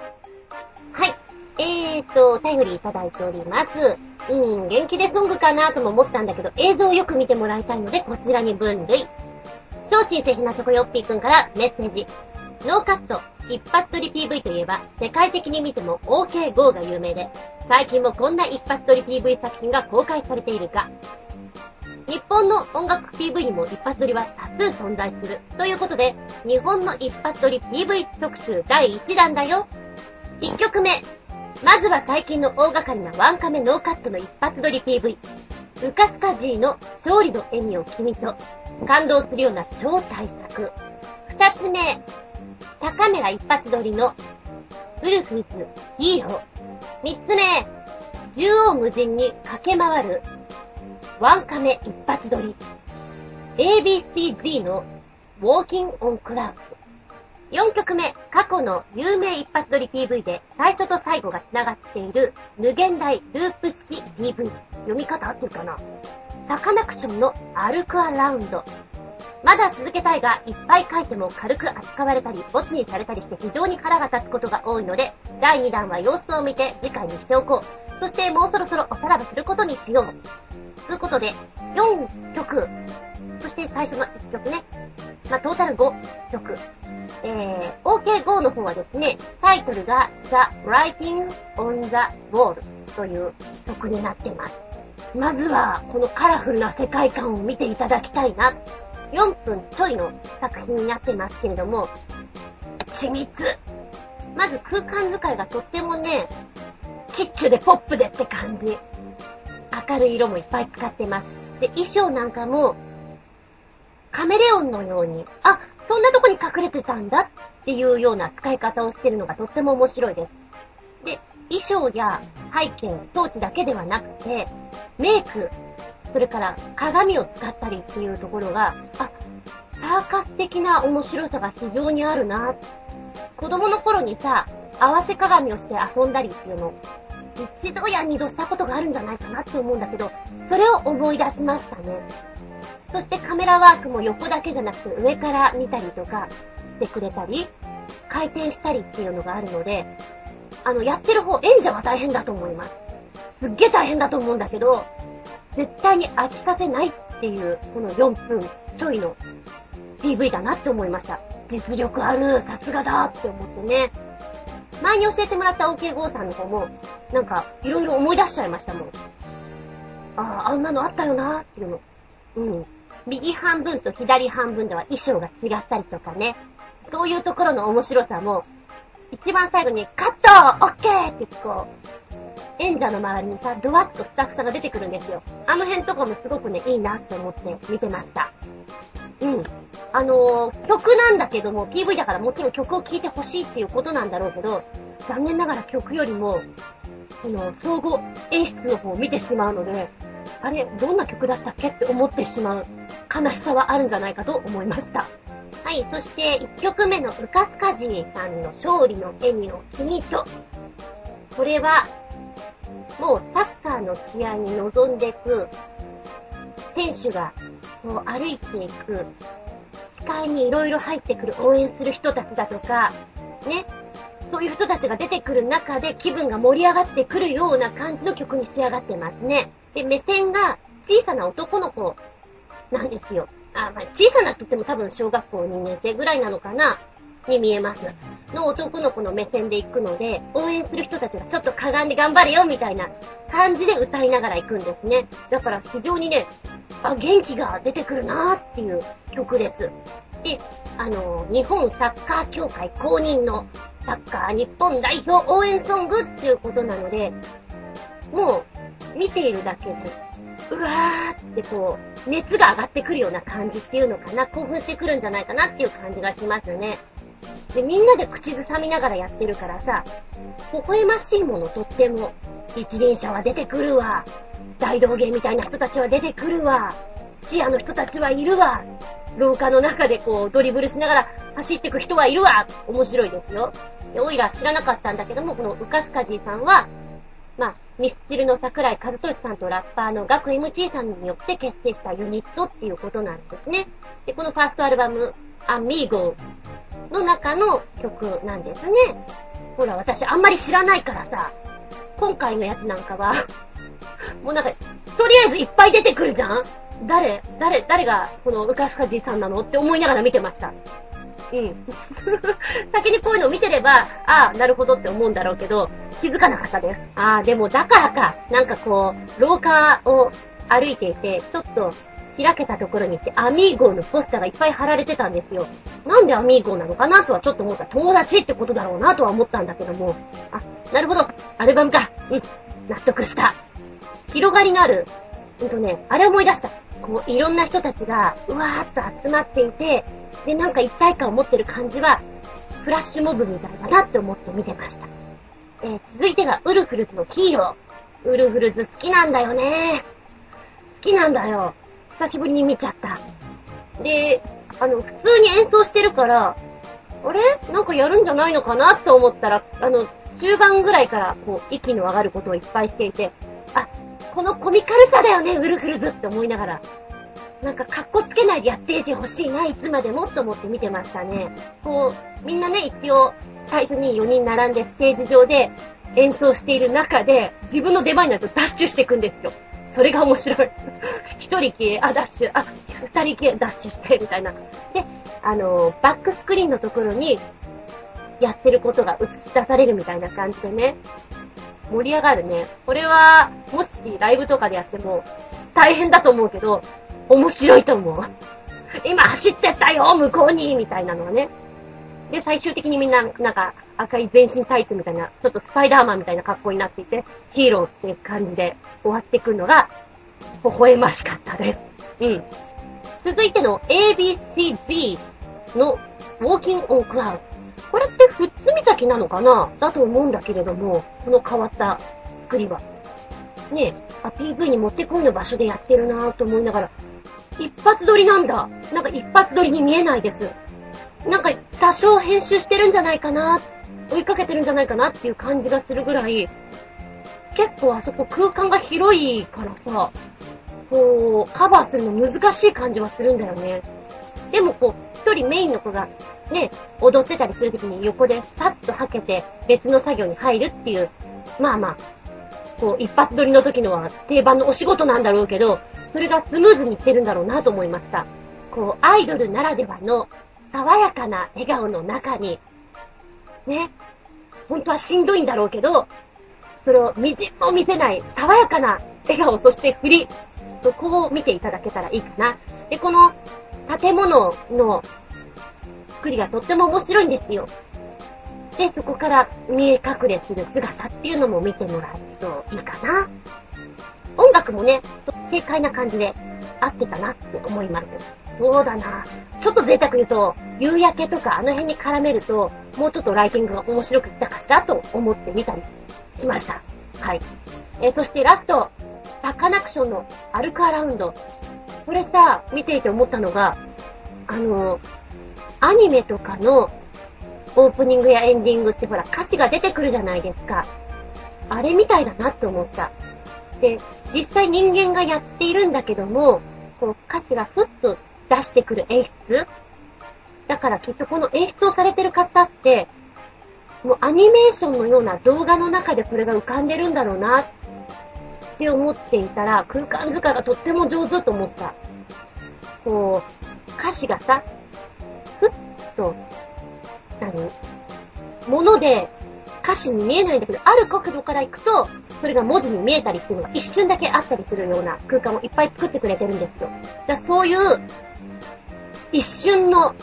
[0.91, 1.15] はい。
[1.59, 3.97] えーと、タイムリーいただいております。
[4.31, 9.07] うん、元気でソングかなとも思ったんだけど、映像をよく見てもらいたいので、こちらに分類。
[9.89, 12.05] 超新星ひなチョコヨッピーくんからメッセージ。
[12.67, 13.19] ノーカット、
[13.49, 17.29] 一発撮り PV といえば、世界的に見ても OK GO が有名で、
[17.67, 20.89] 最近もこんな一発撮り PV 作品が公開されているか。
[22.07, 25.39] 日本の音楽 PV にも一発撮りは多数存在する。
[25.57, 29.67] ということで、日本の一発撮り PV 特集第1弾だよ。
[30.39, 31.01] 1曲目。
[31.63, 35.17] まずは最近の大掛かりなワンカメノーカットの一発撮り PV。
[35.85, 38.35] ウカスカジーの勝利の笑みを君と、
[38.87, 40.71] 感動するような超大作。
[41.27, 42.01] 二つ目。
[42.79, 44.13] 高メラ一発撮りの
[45.03, 45.67] ウルフィズ
[45.99, 46.41] ヒーロー。
[47.03, 47.67] 三つ目。
[48.37, 50.21] 縦横無尽に駆け回る
[51.19, 52.55] ワンカメ一発撮り。
[53.57, 54.83] ABCD の
[55.41, 56.53] ウォーキンオンクラウ
[57.51, 57.57] ド。
[57.57, 64.51] 4曲目、過去の有名一発撮り PV で最初と最後が繋がっている無限大ループ式 PV。
[64.71, 65.75] 読み方合ってるかな？
[66.47, 68.63] サカナクションの歩くアラウンド。
[69.43, 77.99] まだ続けたいが、いっぱい書いても軽く扱われたり、ボツにされたりして非常に腹が立つことが多いので、第2弾は様子を見て次回にしておこう。
[77.99, 80.66] そしてもうそろそろおさらばすることにしよう。
[80.87, 81.33] ということで、
[81.75, 82.67] 4曲、
[83.39, 84.63] そして最初の1曲ね、
[85.29, 86.57] まあ、トータル5曲。
[87.23, 90.35] えー、OK Go の方はですね、タイトルが The
[90.65, 91.89] Writing on the
[92.31, 92.55] Wall
[92.95, 93.33] という
[93.65, 94.59] 曲になってます。
[95.15, 98.53] まずは、このカラフルな世界観を見ていただきたいな。
[99.11, 101.87] 4分ちょいの作品になってますけれども、
[102.87, 103.29] 緻密。
[104.35, 106.27] まず空間使いがとってもね、
[107.13, 108.77] キッチュでポップでって感じ。
[109.89, 111.25] 明るい色もいっぱい使ってます。
[111.59, 112.75] で、衣装なんかも、
[114.11, 117.29] カメレオンのように、あ、そんなとこに隠れてたんだ
[117.61, 121.05] っていうような使い方をしてるのがとっても面白いです。
[121.05, 121.19] で、
[121.49, 122.21] 衣装や
[122.53, 124.47] 背景、装置だけではなくて、
[124.97, 125.49] メイク、
[126.11, 129.09] それから鏡を使ったりっていうところが、あ、
[129.73, 132.55] サーカス的な面白さが非常にあるな。
[133.35, 134.45] 子供の頃にさ、
[134.79, 136.73] 合わせ鏡をして遊んだりっていうの、
[137.63, 140.11] 一度や二度したことがあるんじゃないかなって思うんだけど、
[140.49, 141.99] それを思い出しましたね。
[142.91, 147.47] そしてカメラワークも横だけじゃなくて上から見たりとかしてくれたり、
[148.09, 149.85] 回転したりっていうのがあるので、
[150.63, 152.75] あの、やってる方、演者は大変だと思います。
[153.39, 154.85] すっげえ大変だと思うんだけど、
[155.55, 158.39] 絶対に飽きさせないっていう、この4分
[158.77, 159.15] ちょいの
[159.99, 161.19] PV だなって思いました。
[161.49, 163.91] 実力ある、さすがだって思ってね。
[164.81, 166.67] 前に教えてもらった OK5 さんの方も、
[167.11, 168.89] なんか、いろいろ思い出しちゃいましたもん。
[170.17, 171.81] ああ、あんなのあったよなっていうの。
[172.37, 172.65] うん。
[173.05, 176.35] 右半分と左半分では衣装が違ったりとかね。
[176.91, 178.45] そういうところの面白さも、
[179.11, 180.09] 一番最後にカッ
[180.59, 185.21] トオッケーってこう、演者の周りにさ、ドワッとスタッフさんが出てくるんですよ。
[185.45, 188.31] あの辺とかもすごくね、いいなって思って見てました。
[189.21, 189.43] うん。
[189.93, 194.63] あのー、曲なんだけども、PV だからもちろん曲を聴いてほしいっていうことなんだろうけど、
[195.07, 196.41] 残念ながら曲よりも、
[197.21, 197.99] この、総合
[198.31, 199.89] 演出の方を見てしまうので、
[200.41, 202.65] あれ、どんな曲だったっけって思ってしまう
[203.13, 205.05] 悲しさはあるんじゃないかと思いました。
[205.63, 210.25] はい、そして1曲目のウカスカジーさんの勝利の笑みを君と。
[211.35, 211.85] これは、
[212.99, 215.47] もうサッカーの試合に臨んでいく、
[216.75, 217.33] 選手が
[217.83, 219.05] こう歩いていく、
[219.99, 222.91] 視界に色々入ってくる応援する人たちだとか、
[223.47, 223.65] ね、
[224.31, 229.51] そういう人たちが出てくる中で気分が盛り上がってくるような感じの曲に仕上がってますね。
[229.73, 230.57] で、目線が
[230.87, 231.95] 小さな男の子
[232.71, 233.27] なんですよ。
[233.53, 236.79] あ、まあ、小さなって言っても多分小学校2年生ぐらいなのかな
[237.27, 237.85] に見えます。
[238.33, 242.87] の男の子の目線で行くので、応援する人たちがちょっとかがんで頑張れよみたいな
[243.29, 245.07] 感じで歌いながら行くんですね。
[245.29, 246.25] だから非常にね、
[246.83, 248.79] あ、元気が出てくるなーっていう
[249.11, 249.69] 曲です。
[250.23, 250.37] で、
[250.77, 253.45] あの、日本サッカー協会公認の
[253.85, 257.11] サッカー日本代表応援ソングっていうことなので、
[258.11, 258.43] も
[258.95, 259.75] う、見ているだけで、
[260.51, 266.77] うわーってこう、熱が上がってくるような感じっていうのかな、興奮してくるんじゃないかなっていう感じがしますね。
[267.53, 269.83] で、みんなで口ずさみながらやってるからさ、
[270.53, 272.13] 微笑ましいものとっても、
[272.55, 274.05] 一輪車は出てくるわ。
[274.59, 276.73] 大道芸みたいな人たちは出てくるわ。
[277.21, 278.63] チアの人たちはいるわ。
[279.17, 282.47] 廊下の中でこう、ドリブルしながら走ってく人はいるわ。
[282.67, 283.51] 面白いですよ。
[283.93, 286.67] で、オイラ知らなかったんだけども、このウカスカジーさんは、
[287.37, 293.67] まあ、ミスチルの桜井和俊さんとラッパーのガク MC さんによって結成したユニットっていうことなんですね。
[294.05, 295.13] で、このファーストアルバム、
[295.45, 296.15] アミーゴ
[296.91, 298.71] の中の曲なんですね。
[299.55, 301.31] ほら、私あんまり知らないからさ、
[301.97, 303.13] 今回のやつなんかは
[304.23, 304.51] もうなんか、
[304.97, 306.43] とりあえずいっぱい出てくるじゃん？
[306.85, 309.41] 誰誰誰がこのウカスカジーさんなの？
[309.41, 310.53] って思いながら見てました。
[311.33, 311.65] うん。
[312.73, 315.67] 先にこういうのを見てれば、ああ、なるほどって思うんだろうけど、
[316.01, 316.79] 気づかなかったです。
[316.95, 320.09] ああ、でもだからか、なんかこう、廊下を
[320.47, 321.71] 歩いていて、ちょっと
[322.21, 325.45] 開けたところに行って、アミーゴのポスターがいっぱい貼られてたんですよ。
[325.85, 327.65] なんでアミーゴなのかなとはちょっと思った。
[327.65, 329.95] 友達ってことだろうなとは思ったんだけども。
[330.31, 330.39] あ、
[330.73, 331.07] なるほど。
[331.37, 331.89] アルバムか。
[332.09, 332.21] うん。
[332.69, 333.33] 納得した。
[334.17, 334.85] 広がりのある、
[335.41, 336.49] うんとね、あれ思い出した。
[336.81, 338.67] こう、いろんな人たちが、うわーっ
[339.01, 339.85] と集まっていて、
[340.25, 342.01] で、なんか一体感を持ってる感じは、
[342.63, 344.87] フラッシュモブみたいだなって思って見てました。
[345.61, 348.09] えー、続いてが、ウルフルズのヒーロー。
[348.09, 349.83] ウルフルズ好きなんだよね。
[350.81, 351.53] 好きなんだよ。
[351.99, 352.97] 久しぶりに見ちゃった。
[353.83, 354.23] で、
[354.59, 356.35] あの、普通に演奏してるから、
[357.05, 357.21] あれ？
[357.53, 359.81] なんかやるんじゃないのかなって思ったら、あの、
[360.19, 363.11] 中盤ぐらいから、こう、息の上がることをいっぱいしていて、
[363.59, 363.69] あ、
[364.13, 366.61] このコミカルさだよね、ウルフルズって思いながら、
[367.41, 371.29] なんか格好つけないでやっていてほしいな、いつまでもと思って見てましたね。
[371.63, 371.93] こ
[372.23, 373.13] う、みんなね、一応、
[373.45, 375.51] 最初に4人並んでステージ上で
[375.95, 379.31] 演奏している中で、自分の出番になるとダッシュしていくんですよ。
[379.75, 380.51] それが面白い。
[381.19, 382.43] 一人消え、あ、ダッシュ、あ、
[382.93, 384.31] 二人消え、ダッシュして、みたいな。
[384.31, 384.37] で、
[385.21, 387.19] あの、バックスクリーンのところに、
[388.19, 390.75] やってることが映し出されるみたいな感じでね、
[391.71, 392.45] 盛り上がるね。
[392.65, 395.03] これは、もしライブとかでやっても、
[395.53, 396.61] 大変だと思うけど、
[397.09, 398.05] 面白いと思う。
[398.85, 401.29] 今走ってったよ向こうにみたいなのはね。
[402.11, 409.69] で、最終的にみんな、なんか、赤い全身タイツみたいな、ちょっとスパイダーマンみたいな格好になっていて、ヒーローっていう感じで終わっていくのが、
[410.43, 411.59] 微笑ましかったです。
[411.99, 412.23] うん。
[413.05, 414.97] 続いての ABCD
[415.55, 415.77] の
[416.19, 417.19] Walking on Cloud。
[417.71, 418.35] これって富津
[418.65, 419.51] 岬なのかな？
[419.59, 421.79] だと思うんだけれども、この変わった
[422.23, 422.59] 作りは。
[423.51, 423.73] ねえ、
[424.03, 426.69] あ、PV に持ってこいの場所でやってるなぁと思いながら、
[427.39, 428.49] 一発撮りなんだ。
[428.73, 430.29] なんか一発撮りに見えないです。
[431.05, 433.39] なんか多少編集してるんじゃないかな、
[433.89, 436.27] 追いかけてるんじゃないかなっていう感じがするぐらい、
[437.35, 439.91] 結構あそこ空間が広いからさ、
[440.69, 443.61] こう、カバーするの難しい感じはするんだよね。
[444.31, 445.87] でもこう、一人メインの子が
[446.31, 446.51] ね、
[446.81, 450.89] 踊ってたりするときに横でサッとはけて別の作業に入るっていう、
[451.39, 451.77] まあまあ、
[452.59, 455.59] こう、一発撮りの時のは定番のお仕事なんだろうけど、
[455.93, 458.05] それがスムーズにいってるんだろうなと思いました。
[458.51, 460.07] こう、アイドルならではの
[460.51, 462.39] 爽やかな笑顔の中に、
[463.45, 463.69] ね、
[464.49, 465.87] 本当はしんどいんだろうけど、
[466.65, 470.07] それをみじんも見せない爽やかな笑顔、そして振り、
[470.61, 472.37] そこを見ていただけたらいいかな。
[472.69, 473.13] で、この
[473.79, 474.83] 建物の
[475.97, 477.45] 作りがとっても面白いんですよ。
[478.57, 483.07] で、そこから見え隠れする姿っていうのも見てもらうといいかな。
[484.17, 484.81] 音楽もね、
[485.29, 486.13] 軽快な感じで
[486.59, 487.87] 合ってたなって思います。
[488.39, 489.03] そうだな。
[489.41, 495.61] ちょっと贅沢言うと、夕焼けとかあの辺に絡めると、もうちょっとライティングが面白くいったかしらと思ってみたり
[496.19, 496.61] しました。
[496.99, 497.19] はい。
[497.81, 498.69] えー、そしてラスト、
[499.21, 501.13] サカナクションのアルクアラウンド。
[501.85, 503.55] これさ、見ていて思ったのが、
[504.27, 504.79] あの、
[505.59, 506.69] アニメとかの
[507.55, 510.65] オープニングやエンディングってほら歌詞が出てくるじゃないですか。
[511.49, 512.91] あれみたいだなって思った。
[513.61, 513.77] で、
[514.13, 516.41] 実際人間がやっているんだけども、
[516.79, 517.97] こう歌詞がふっと
[518.29, 519.47] 出してくる演出
[520.47, 522.87] だからきっとこの演出をされてる方って、
[523.83, 527.45] もうアニメーションのような動画の中でこれが浮かんでるんだろうなっ
[528.57, 531.73] て思っていたら、空間図鑑がとっても上手と思った。
[532.83, 533.21] こ
[533.67, 534.43] う、歌詞がさ、
[535.39, 535.49] ふっ
[535.95, 536.15] と、
[537.19, 537.49] 何？
[538.49, 539.09] もので
[539.63, 541.87] 歌詞に見えないんだけど、ある角度から行くと、
[542.21, 546.69] それが文字に見えたりっていうのが一瞬だけあったりするような空間をいっぱい作ってくれてるんですよ。
[547.07, 547.81] だからそういう、
[549.11, 549.95] 一瞬の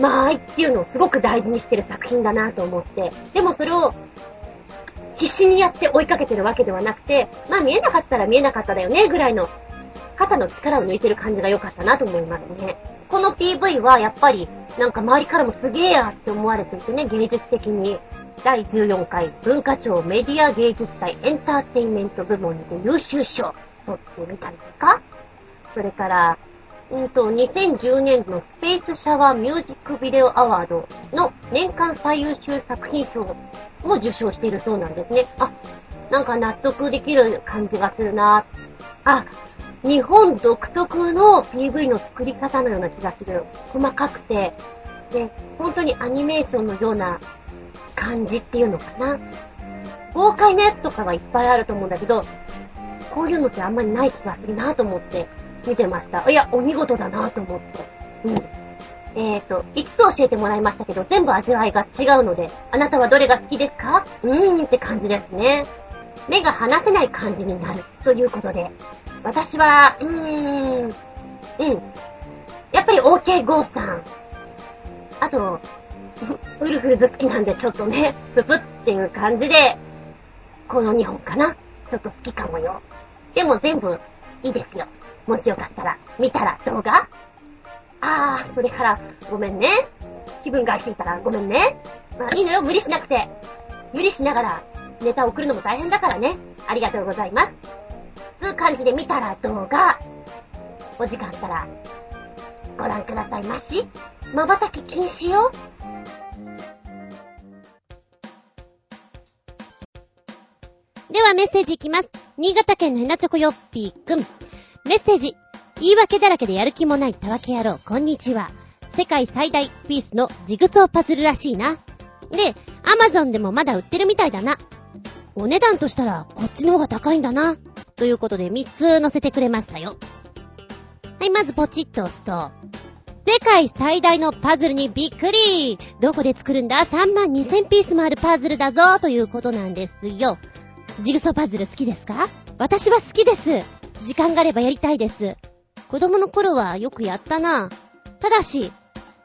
[0.00, 3.92] 間合いっていうのをすごく大事にしてる作品だなと思って、でもそれを
[5.16, 9.48] 必死にやって追いかけてるわけではなくて、まあ見えなかったら見えなかっただよね、ぐらいの
[10.18, 12.76] 肩の力を抜いてる感じが良かったなと思いますね。
[13.08, 17.98] この PV はやっぱりなんか周りからもすげえやって思われていてね、芸術的に
[18.44, 23.54] 第14回文化庁メディア芸術祭エンターテインメント部門にて優秀賞
[23.86, 25.00] 取ってみたりとか、
[25.74, 26.38] それから、
[26.90, 33.36] うんと、2010年のスペースシャワーミュージックビデオアワードの年間最優秀作品賞
[33.84, 35.26] も受賞しているそうなんですね。
[35.38, 35.50] あ、
[36.10, 38.44] なんか納得できる感じがするな
[39.04, 39.24] あ、
[39.82, 43.44] 日本独特の PV の作り方のような気がする。
[43.72, 44.52] 細かくて、
[45.10, 47.18] で、本当にアニメーションのような
[47.94, 49.18] 感じっていうのかな。
[50.14, 52.22] 豪快なやつとかはいっぱいあると思うんだけど、
[53.14, 55.26] こういうのってあんまりない気がするなと思って
[55.66, 56.30] 見てました。
[56.30, 57.84] いや、お見事だなと思って。
[58.24, 58.36] うん。
[59.14, 64.04] えーと、5つ教えてもらいましたけど、全部味わいが違うので、あなたはどれが好きですか？
[64.22, 65.64] うーんって感じですね。
[66.28, 67.82] 目が離せない感じになる。
[68.02, 68.70] ということで、
[69.22, 70.92] 私は、うーん、うん。
[72.72, 74.02] やっぱり OK ゴーさん。
[75.20, 75.60] あと、
[76.60, 79.76] ウルフルズ好きなんでちょっとね、ププっていう感じで、
[80.68, 81.54] この2本かな。
[81.90, 82.80] ちょっと好きかもよ。
[83.34, 83.98] でも全部
[84.42, 84.86] いいですよ。
[85.26, 87.08] もしよかったら、見たら動画
[88.00, 88.98] あー、それから、
[89.30, 89.68] ごめんね。
[90.44, 91.80] 気分害していたらごめんね。
[92.18, 93.28] まあいいのよ、無理しなくて。
[93.92, 94.62] 無理しながら、
[95.00, 96.36] ネタ送るのも大変だからね。
[96.66, 97.52] ありがとうございます。
[98.40, 99.98] つう感じで見たら動画、
[100.98, 101.66] お時間あったら、
[102.76, 103.86] ご覧くださいまし。
[104.32, 105.50] 瞬き禁止よ。
[111.10, 112.08] ではメッセージいきます。
[112.36, 114.18] 新潟県のヘナチョコヨッピーくん。
[114.84, 115.34] メッセージ。
[115.80, 118.50] 言い訳だらけでやる気もないたわけ野郎、こんにちは。
[118.94, 121.76] 世界最大ピースのジグソーパズルらしいな。
[122.30, 124.58] で、アマゾンでもまだ売ってるみたいだな。
[125.40, 127.56] お値段としたらこっちの方が高いんだな。
[127.96, 129.96] ということで3つ載せてくれましたよ。
[131.20, 132.50] はい、まずポチッと押すと、
[133.26, 140.38] 世界最大のパズルにびっくりどこで作るんだ ?3 万2000ピースもあるパズルだぞということなんですよ。
[141.02, 142.28] ジグソーパズル好きですか？
[142.58, 143.60] 私は好きです。
[144.06, 145.36] 時間があればやりたいです。
[145.88, 147.68] 子供の頃はよくやったな。
[148.20, 148.72] ただし、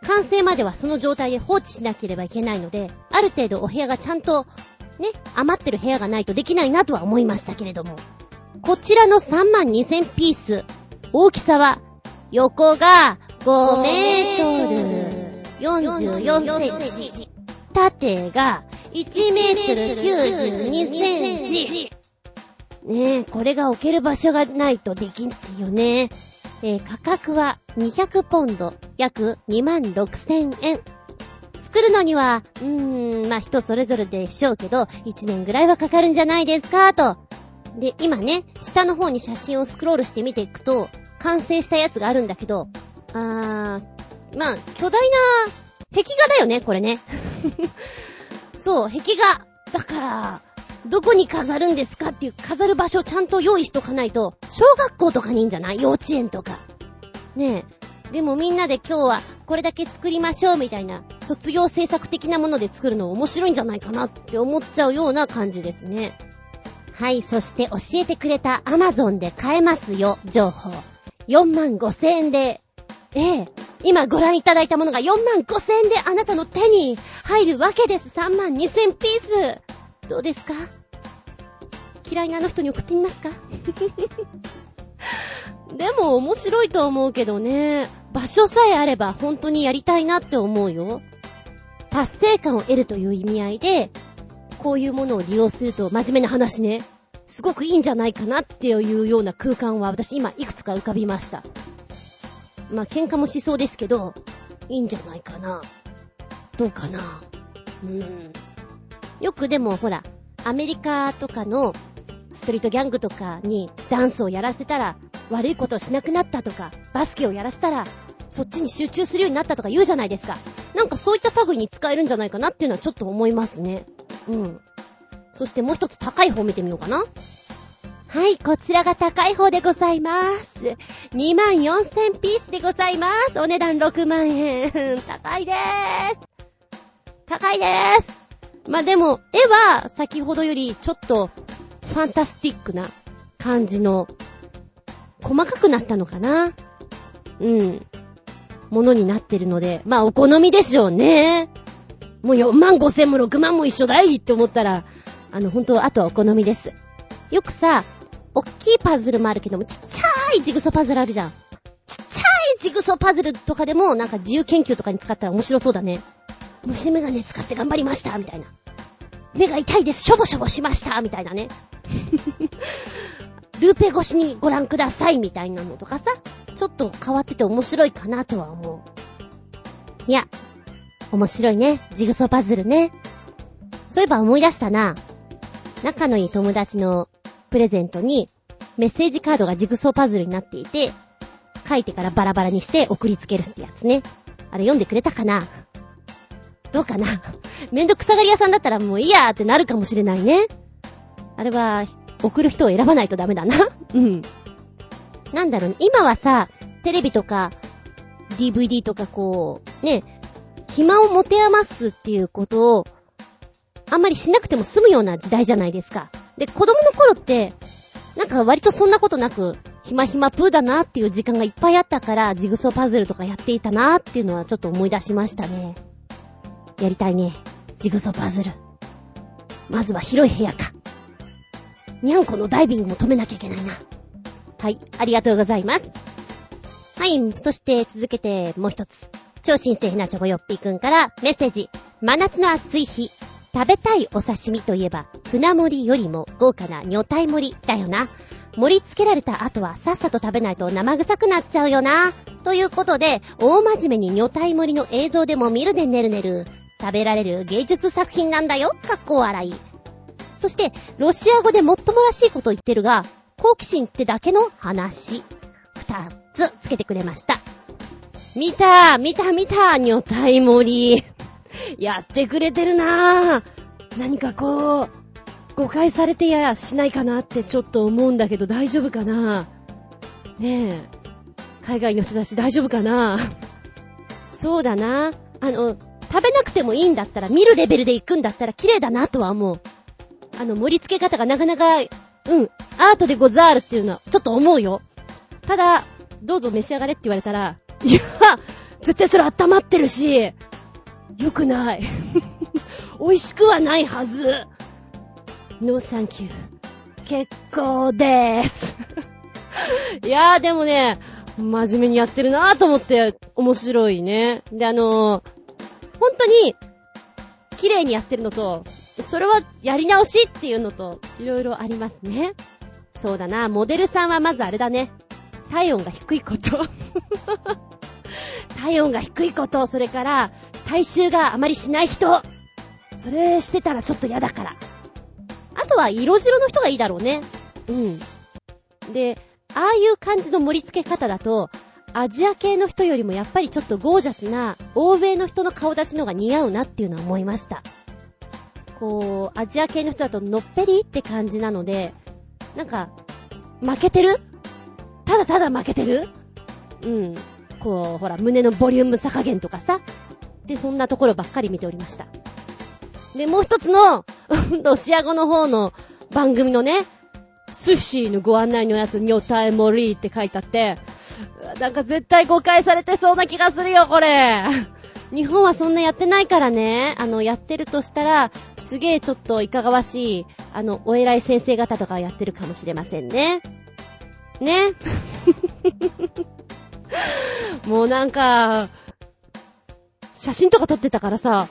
[0.06, 4.46] 完成まではその状態で放置しなければいけないので、ある程度お部屋がちゃんと、
[5.04, 7.98] ね、余ってる部屋がないとできないなとは思いましたけれども。
[8.62, 10.64] こちらの3万2000ピース、
[11.12, 11.82] 大きさは、
[12.32, 15.04] 横が5メート
[15.60, 17.30] ル44センチ。
[17.74, 18.64] 縦が
[18.94, 21.92] 1メートル92センチ。
[22.86, 26.10] ねえ、これが置ける場所がないとできないよね。
[26.62, 30.80] えー、価格は200ポンド、約2万6千円。
[31.74, 37.18] 作るのには、うーん、まあ、人それぞれでしょうけど、1年ぐらいはかかるんじゃないですか、と。
[37.80, 40.88] で、今ね、下の方に写真をスクロールして見ていくと、
[41.18, 42.68] 完成したやつがあるんだけど、
[43.14, 45.18] あー、まあ、巨大な
[45.92, 47.00] 壁画だよね、これね。
[48.60, 49.46] そう、壁画。
[49.72, 50.42] だから、
[50.86, 55.82] どこに飾るんですかっていう飾る場所をちゃんと用意しとかないと、小学校とかにいいんじゃない？
[55.82, 56.60] 幼稚園とか。
[57.36, 57.84] ねえ。
[58.14, 66.16] でもみんなで今日はこれだけ作りましょうみたいな卒業制作的なもので作るの面白いんじゃないかなって思っちゃうような感じですね。
[66.94, 70.70] はい、そして教えてくれた Amazon で買えますよ、情報。
[71.28, 72.62] 4万5千円で、
[73.16, 73.48] ええ、
[73.84, 78.10] 今ご覧いただいたものが4万5千円であなたの手に入るわけです。
[78.16, 80.08] 3万2千ピース。
[80.08, 80.54] どうですか？
[82.12, 83.30] 嫌いなあの人に送ってみますか？
[85.78, 87.88] でも面白いと思うけどね。
[88.12, 91.02] 場所さえあれば本当にやりたいなって思うよ。
[91.90, 93.92] 達成感を得るという意味合いで、
[94.60, 96.84] こういうものを利用すると真面目な話ね。
[97.26, 101.44] すごくいいんじゃないかなっていうような空間は私今いくつか浮かびました。
[102.72, 104.14] まあ、喧嘩もしそうですけど、
[104.70, 105.62] いいんじゃないかな。
[106.58, 107.00] どうかな。
[107.84, 108.34] うん。
[109.20, 110.04] よくでもほら、
[110.44, 111.74] アメリカとかの
[112.44, 114.98] ストリートギャングとかにダンスをやらせたら
[115.30, 117.86] 悪いことをしなくなったとか、バスケをやらせたら
[118.28, 120.36] そっちに集中するようになったとか言うじゃないですか。
[120.76, 123.86] なんかそういった類に使えるんじゃないかなっていうのはちょっと思いますね。
[124.28, 124.60] うん。
[125.32, 127.06] そしてもう一つ高い方見てみようかな。
[128.10, 130.66] はい、こちらが高い方でございます。
[131.14, 133.40] 24,000ピースでございます。
[133.40, 134.70] お値段6万円。
[135.08, 135.56] 高いでー
[136.14, 136.20] す。
[137.26, 138.24] 高いでーす。
[138.68, 141.30] まあ、でも、絵は先ほどよりちょっと
[141.94, 142.86] ファンタスティックな
[143.38, 144.08] 感じの、
[145.22, 146.54] 細かくなったのかな？
[147.40, 147.86] うん。
[148.70, 151.50] ものになってるので、まあお好みでしょうね。
[152.24, 154.86] もう4万5千も6万も一緒だいって思ったら、
[155.32, 156.74] あの、本当あとはお好みです。
[157.32, 157.84] よくさ、
[158.34, 161.30] おっきいパズルもあるけども、ちっちゃいジグソパズルあるじゃん。
[161.30, 161.36] ちっ
[162.10, 162.22] ちゃ
[162.56, 166.02] いジグソパズルとかでも、なんか自由研究とかに使ったら面白そうだね。
[166.66, 168.46] 虫眼鏡使って頑張りましたみたいな。
[169.36, 171.48] 目が痛いです、しょぼしょぼしましたみたいなね。
[173.60, 176.06] ルーペ越しにご覧くださいみたいなのとかさ、
[176.56, 178.92] ちょっと変わってて面白いかなとは思う。
[180.08, 180.28] いや、
[181.12, 181.80] 面白いね。
[181.96, 182.92] ジグソーパズルね。
[183.90, 184.96] そういえば思い出したな。
[185.84, 187.08] 仲のいい友達の
[187.50, 188.30] プレゼントに
[188.78, 190.92] メッセージカードがジグソーパズルになっていて、
[191.68, 194.04] 書いてからバラバラにして送りつけるってやつね。
[194.52, 195.44] あれ読んでくれたかな？
[196.74, 197.06] どうかな
[197.72, 200.48] めんどくさがり屋さんだったらもういいやーってなるかもしれないね。
[201.38, 201.86] あれは、
[202.22, 203.56] 送る人を選ばないとダメだな。
[203.94, 204.22] うん。
[205.32, 205.76] なんだろうね。
[205.80, 206.50] 今はさ、
[206.84, 207.52] テレビとか、
[208.38, 210.04] DVD とかこう、ね、
[210.72, 212.86] 暇を持て余すっていうことを、
[213.90, 216.10] あんまりしなくても済むような時代じゃないですか。
[216.38, 217.54] で、子供の頃って、
[218.18, 225.76] なんか割とそんなことなく、暇暇プーだなっていう時間がいっぱいあったから、ジグソーパズルとかやっていたなっていうのはちょっと思い出しましたね。
[226.80, 227.34] やりたいね。
[227.80, 228.52] ジグソーパズル。
[229.70, 230.72] まずは広い部屋か。
[232.02, 233.74] にゃんこのダイビングも止めなきゃいけないな。
[234.60, 235.90] はい、ありがとうございます。
[236.98, 239.10] はい、そして続けてもう一つ。
[239.42, 241.70] 超新星ひなちょこよっぴーくんからメッセージ。
[242.02, 243.10] 真夏の暑い日。
[243.54, 248.08] 食べたいお刺身といえば、船盛りよりも豪華な女体盛りだよな。
[248.56, 252.14] 盛り付けられた後はさっさと食べないと生臭くなっちゃうよな。
[252.44, 256.46] ということで、大真面目に女体盛りの映像でも見るでねるねる。
[256.84, 258.76] 食べられる芸術作品なんだよ。
[258.86, 259.54] かっこ笑い。
[260.36, 263.06] そして、ロシア語でもっともらしいこと言ってるが、
[263.42, 265.24] 好奇心ってだけの話。
[265.78, 267.40] 二つつけてくれました。
[268.36, 271.04] 見た見た見た女体盛り。
[271.80, 273.44] やってくれてるなぁ。
[273.98, 274.90] 何かこう、
[275.56, 279.48] 誤解されてやしないかなってちょっと思うんだけど大丈夫かな
[280.38, 280.82] ねえ。
[281.62, 283.20] 海外の人たち大丈夫かな
[284.28, 285.12] そうだな。
[285.40, 285.78] あの、
[286.14, 289.60] 食べなくてもいいんだったら、見るレベルで行くんだったら綺麗だなとは思う。
[290.40, 291.88] あの、盛り付け方がなかなか、うん、
[292.78, 294.82] アートでござるっていうのは、ちょっと思うよ。
[295.48, 295.84] ただ、
[296.22, 298.00] どうぞ召し上がれって言われたら、いや、
[298.82, 300.22] 絶対それ温まってるし、
[301.18, 301.82] よくない。
[303.02, 304.46] 美味しくはないはず。
[305.64, 306.32] No thank you。
[307.06, 308.78] 結構でーす。
[310.06, 311.00] いやーでもね、
[311.40, 314.44] 真面目にやってるなーと思って面白いね。
[314.52, 315.43] で、あのー、
[316.04, 316.54] 本当に、
[317.58, 318.66] 綺麗にやってるのと、
[319.02, 322.34] それはやり直しっていうのと、いろいろありますね。
[323.02, 324.92] そうだな、モデルさんはまずあれだね。
[325.50, 326.68] 体温が低いこと。
[328.60, 330.32] 体温が低いこと、それから、
[330.68, 332.22] 体臭があまりしない人。
[332.98, 334.58] それしてたらちょっと嫌だから。
[335.56, 337.22] あとは色白の人がいいだろうね。
[337.70, 338.00] うん。
[338.92, 339.18] で、
[339.56, 341.50] ああいう感じの盛り付け方だと、
[341.94, 347.62] アジア系の人よりもやっぱりちょっとゴージャスな欧米の人の顔立ちのが似合うなっていうのは思いました。
[348.80, 351.94] こう、アジア系の人だとのっぺりって感じなので、
[352.56, 352.90] なんか、
[353.62, 354.20] 負けてる？
[355.06, 356.10] ただただ負けてる？
[356.84, 357.16] うん。
[357.60, 359.80] こう、ほら、胸のボリューム差加減とかさ。
[360.46, 362.08] で、そんなところばっかり見ておりました。
[363.16, 364.04] で、もう一つの、
[364.64, 365.74] ロシア語の方の
[366.12, 366.82] 番組のね、
[367.50, 370.76] スシーのご案内のやつ、ニョタエモリーって書いてあって、
[371.60, 374.44] なんか絶対誤解されてそうな気がするよ、これ。
[375.14, 376.96] 日本はそんなやってないからね。
[376.98, 383.42] あの、やってるとしたら、すげえちょっといかがわしい、あの、お偉い先生方とかやってるかもしれませんね。
[384.40, 384.74] ね。
[387.68, 388.70] もうなんか、
[390.16, 391.48] 写真とか撮ってたからさ、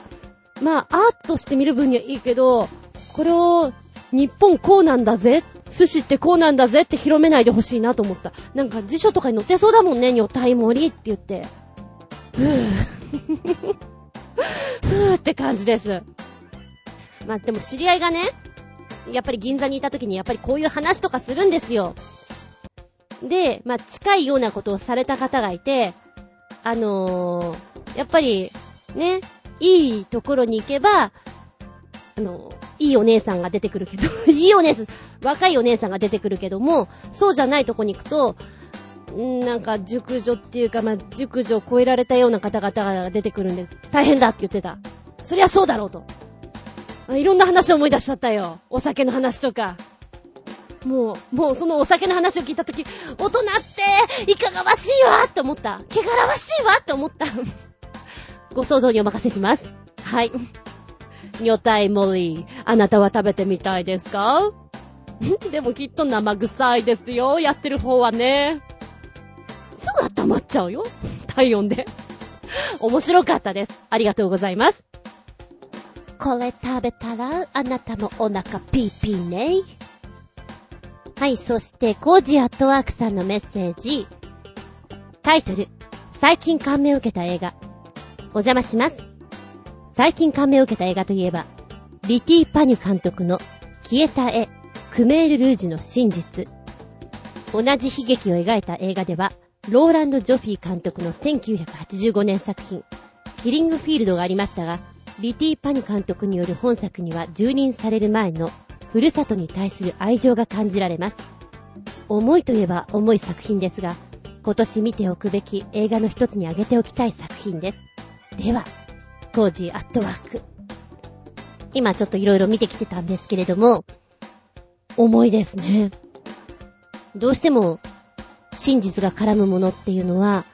[0.61, 2.67] まあ、アートして見る分にはいいけど、
[3.15, 3.71] これを、
[4.11, 8.33] 日本こうなんだぜ寿司ってこうなんだぜって広めないでほしいなと思った。
[8.53, 11.45] なんか辞書とかに載ってそうだもんね、女体盛りって言って。
[12.35, 12.73] ふぅ。
[14.83, 16.03] ふぅって感じです。
[17.27, 18.31] まあでも知り合いがね、
[19.11, 21.95] やっぱり銀座にいた時にやっぱりこういう話とかするんですよ。
[23.21, 25.93] で、まあ近いようなことをされた方がいて、
[26.63, 28.51] あのー、やっぱり、
[28.95, 29.21] ね、
[29.59, 31.11] いいところに行けば、
[32.17, 34.87] あのー、いいお姉さんが出てくるけど、 いいお姉さん、
[35.23, 38.35] 若いお姉さんが出てくるけども、そうじゃないとこに行くと、
[39.15, 42.71] なんか熟女っていうか、まあ、熟女を超えられたような方々
[43.03, 44.77] が出てくるんで、大変だって言ってた。
[45.21, 46.03] そりゃそうだろうと。
[47.11, 48.59] いろんな話を思い出しちゃったよ。
[48.69, 49.77] お酒の話とか。
[50.85, 52.83] もう、もうそのお酒の話を聞いたとき、
[53.17, 53.43] 大人っ
[54.25, 55.81] て、いかがわしいわって思った。
[55.89, 57.25] 汚らわしいわって思った。
[58.53, 59.69] ご想像にお任せします。
[60.03, 60.31] はい。
[61.41, 64.51] 女体モリー、あなたは食べてみたいですか？
[65.51, 67.39] でもきっと生臭いですよ。
[67.39, 68.61] やってる方はね。
[69.75, 70.83] すぐ温まっちゃうよ。
[71.27, 71.85] 体温で。
[72.79, 73.85] 面白かったです。
[73.89, 74.83] ありがとうございます。
[76.19, 79.61] これ食べたら、あなたもお腹ピーピーね。
[81.19, 84.07] はい、そして、コージアットワークさんのメッセージ。
[85.21, 85.67] タイトル、
[86.11, 87.53] 最近感銘を受けた映画。
[88.33, 88.97] お邪魔します。
[89.93, 91.45] 最近感銘を受けた映画といえば、
[92.07, 93.37] リティ・パニュ監督の
[93.83, 94.49] 消えた絵、
[94.89, 96.47] クメール・ルージュの真実。
[97.51, 99.31] 同じ悲劇を描いた映画では、
[99.69, 102.83] ローランド・ジョフィー監督の1985年作品、
[103.43, 104.79] キリングフィールドがありましたが、
[105.19, 108.49] リティ・パニュ監督による本作には蹂躙される前の
[108.91, 111.15] ふるさとに対する愛情が感じられます。
[112.09, 113.93] 重いといえば重い作品ですが、
[114.41, 117.77] 今年見ておくべき映画の一つに挙げておきたい作品です。
[118.37, 118.65] では、
[119.33, 120.41] コージー at work。
[121.73, 123.83] 今ちょっといろいろ見てきてたんですけれども、
[124.95, 125.89] 重いですね。
[127.15, 127.79] どうしても、
[128.53, 130.45] 真実が絡むものっていうのは、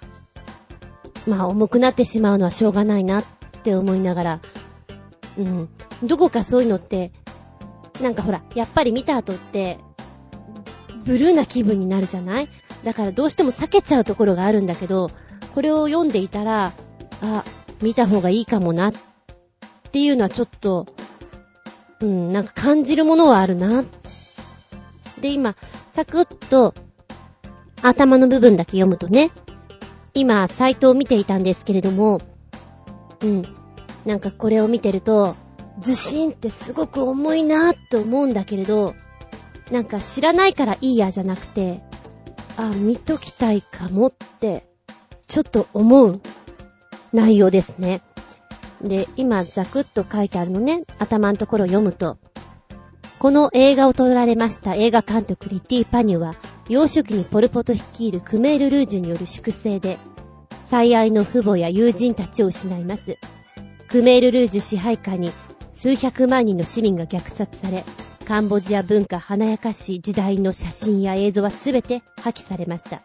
[1.27, 3.23] まあ重くなってしまうのはしょうがないなっ
[3.64, 4.41] て思いながら、
[5.38, 5.69] うん。
[6.03, 7.11] どこかそういうのって
[8.01, 9.77] なんかほら、やっぱり見た後って、
[11.03, 12.49] ブルーな気分になるじゃない？
[12.85, 15.11] だからどうしても避けちゃうところがあるんだけど、
[15.53, 16.72] これを読んでいたら、
[17.22, 17.43] あ、
[17.81, 18.91] 見た方がいいかもな、っ
[19.91, 20.88] ていうのはちょっと、
[22.01, 23.84] うん、なんか感じるものはあるな。
[25.22, 25.56] で、今、
[25.93, 26.73] サクッと、
[27.81, 29.31] 頭の部分だけ読むとね、
[30.14, 32.22] 今、サイトを見ていたんですけれども、
[33.22, 33.43] うん、
[34.06, 35.35] なんかこれを見てると、
[35.81, 38.95] ずしんってすごく重いなって思うんだけれど、
[39.72, 41.81] なんか知らないからいいやじゃなくて、
[42.57, 44.68] あ、見ときたいかもって、
[45.27, 46.22] ちょっと思う
[47.14, 48.02] 内容ですね。
[48.81, 52.18] で、今ザクッと書いてあるのね、頭のところを読むと、
[53.19, 56.36] この映画を撮られました映画監督リティ・パニュは、
[56.69, 59.98] 幼少期にポルポト率いるクメール・ルージュによる粛清で、
[60.69, 63.18] 最愛の父母や友人たちを失います。
[63.90, 65.31] クメール・ルージュ支配下に
[65.73, 67.84] 数百万人の市民が虐殺され、
[68.26, 73.02] カンボジア文化華やかし時代の写真や映像はすべて破棄されました。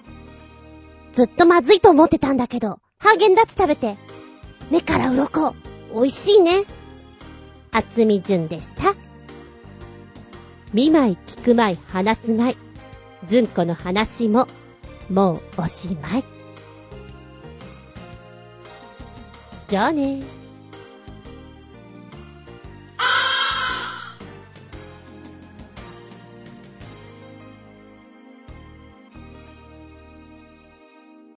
[1.13, 3.97] ずっとまずいと思ってたんだけど、ハーゲンダッツ食べて、
[4.71, 5.55] 目から鱗。
[5.93, 6.65] 美味しいね。
[7.71, 8.95] あつみじゅんでした。
[10.73, 12.57] 見舞い聞く舞い話す舞い。
[13.25, 14.47] じゅんこの話も、
[15.11, 16.25] もうおしまい。
[19.67, 20.38] じゃあね。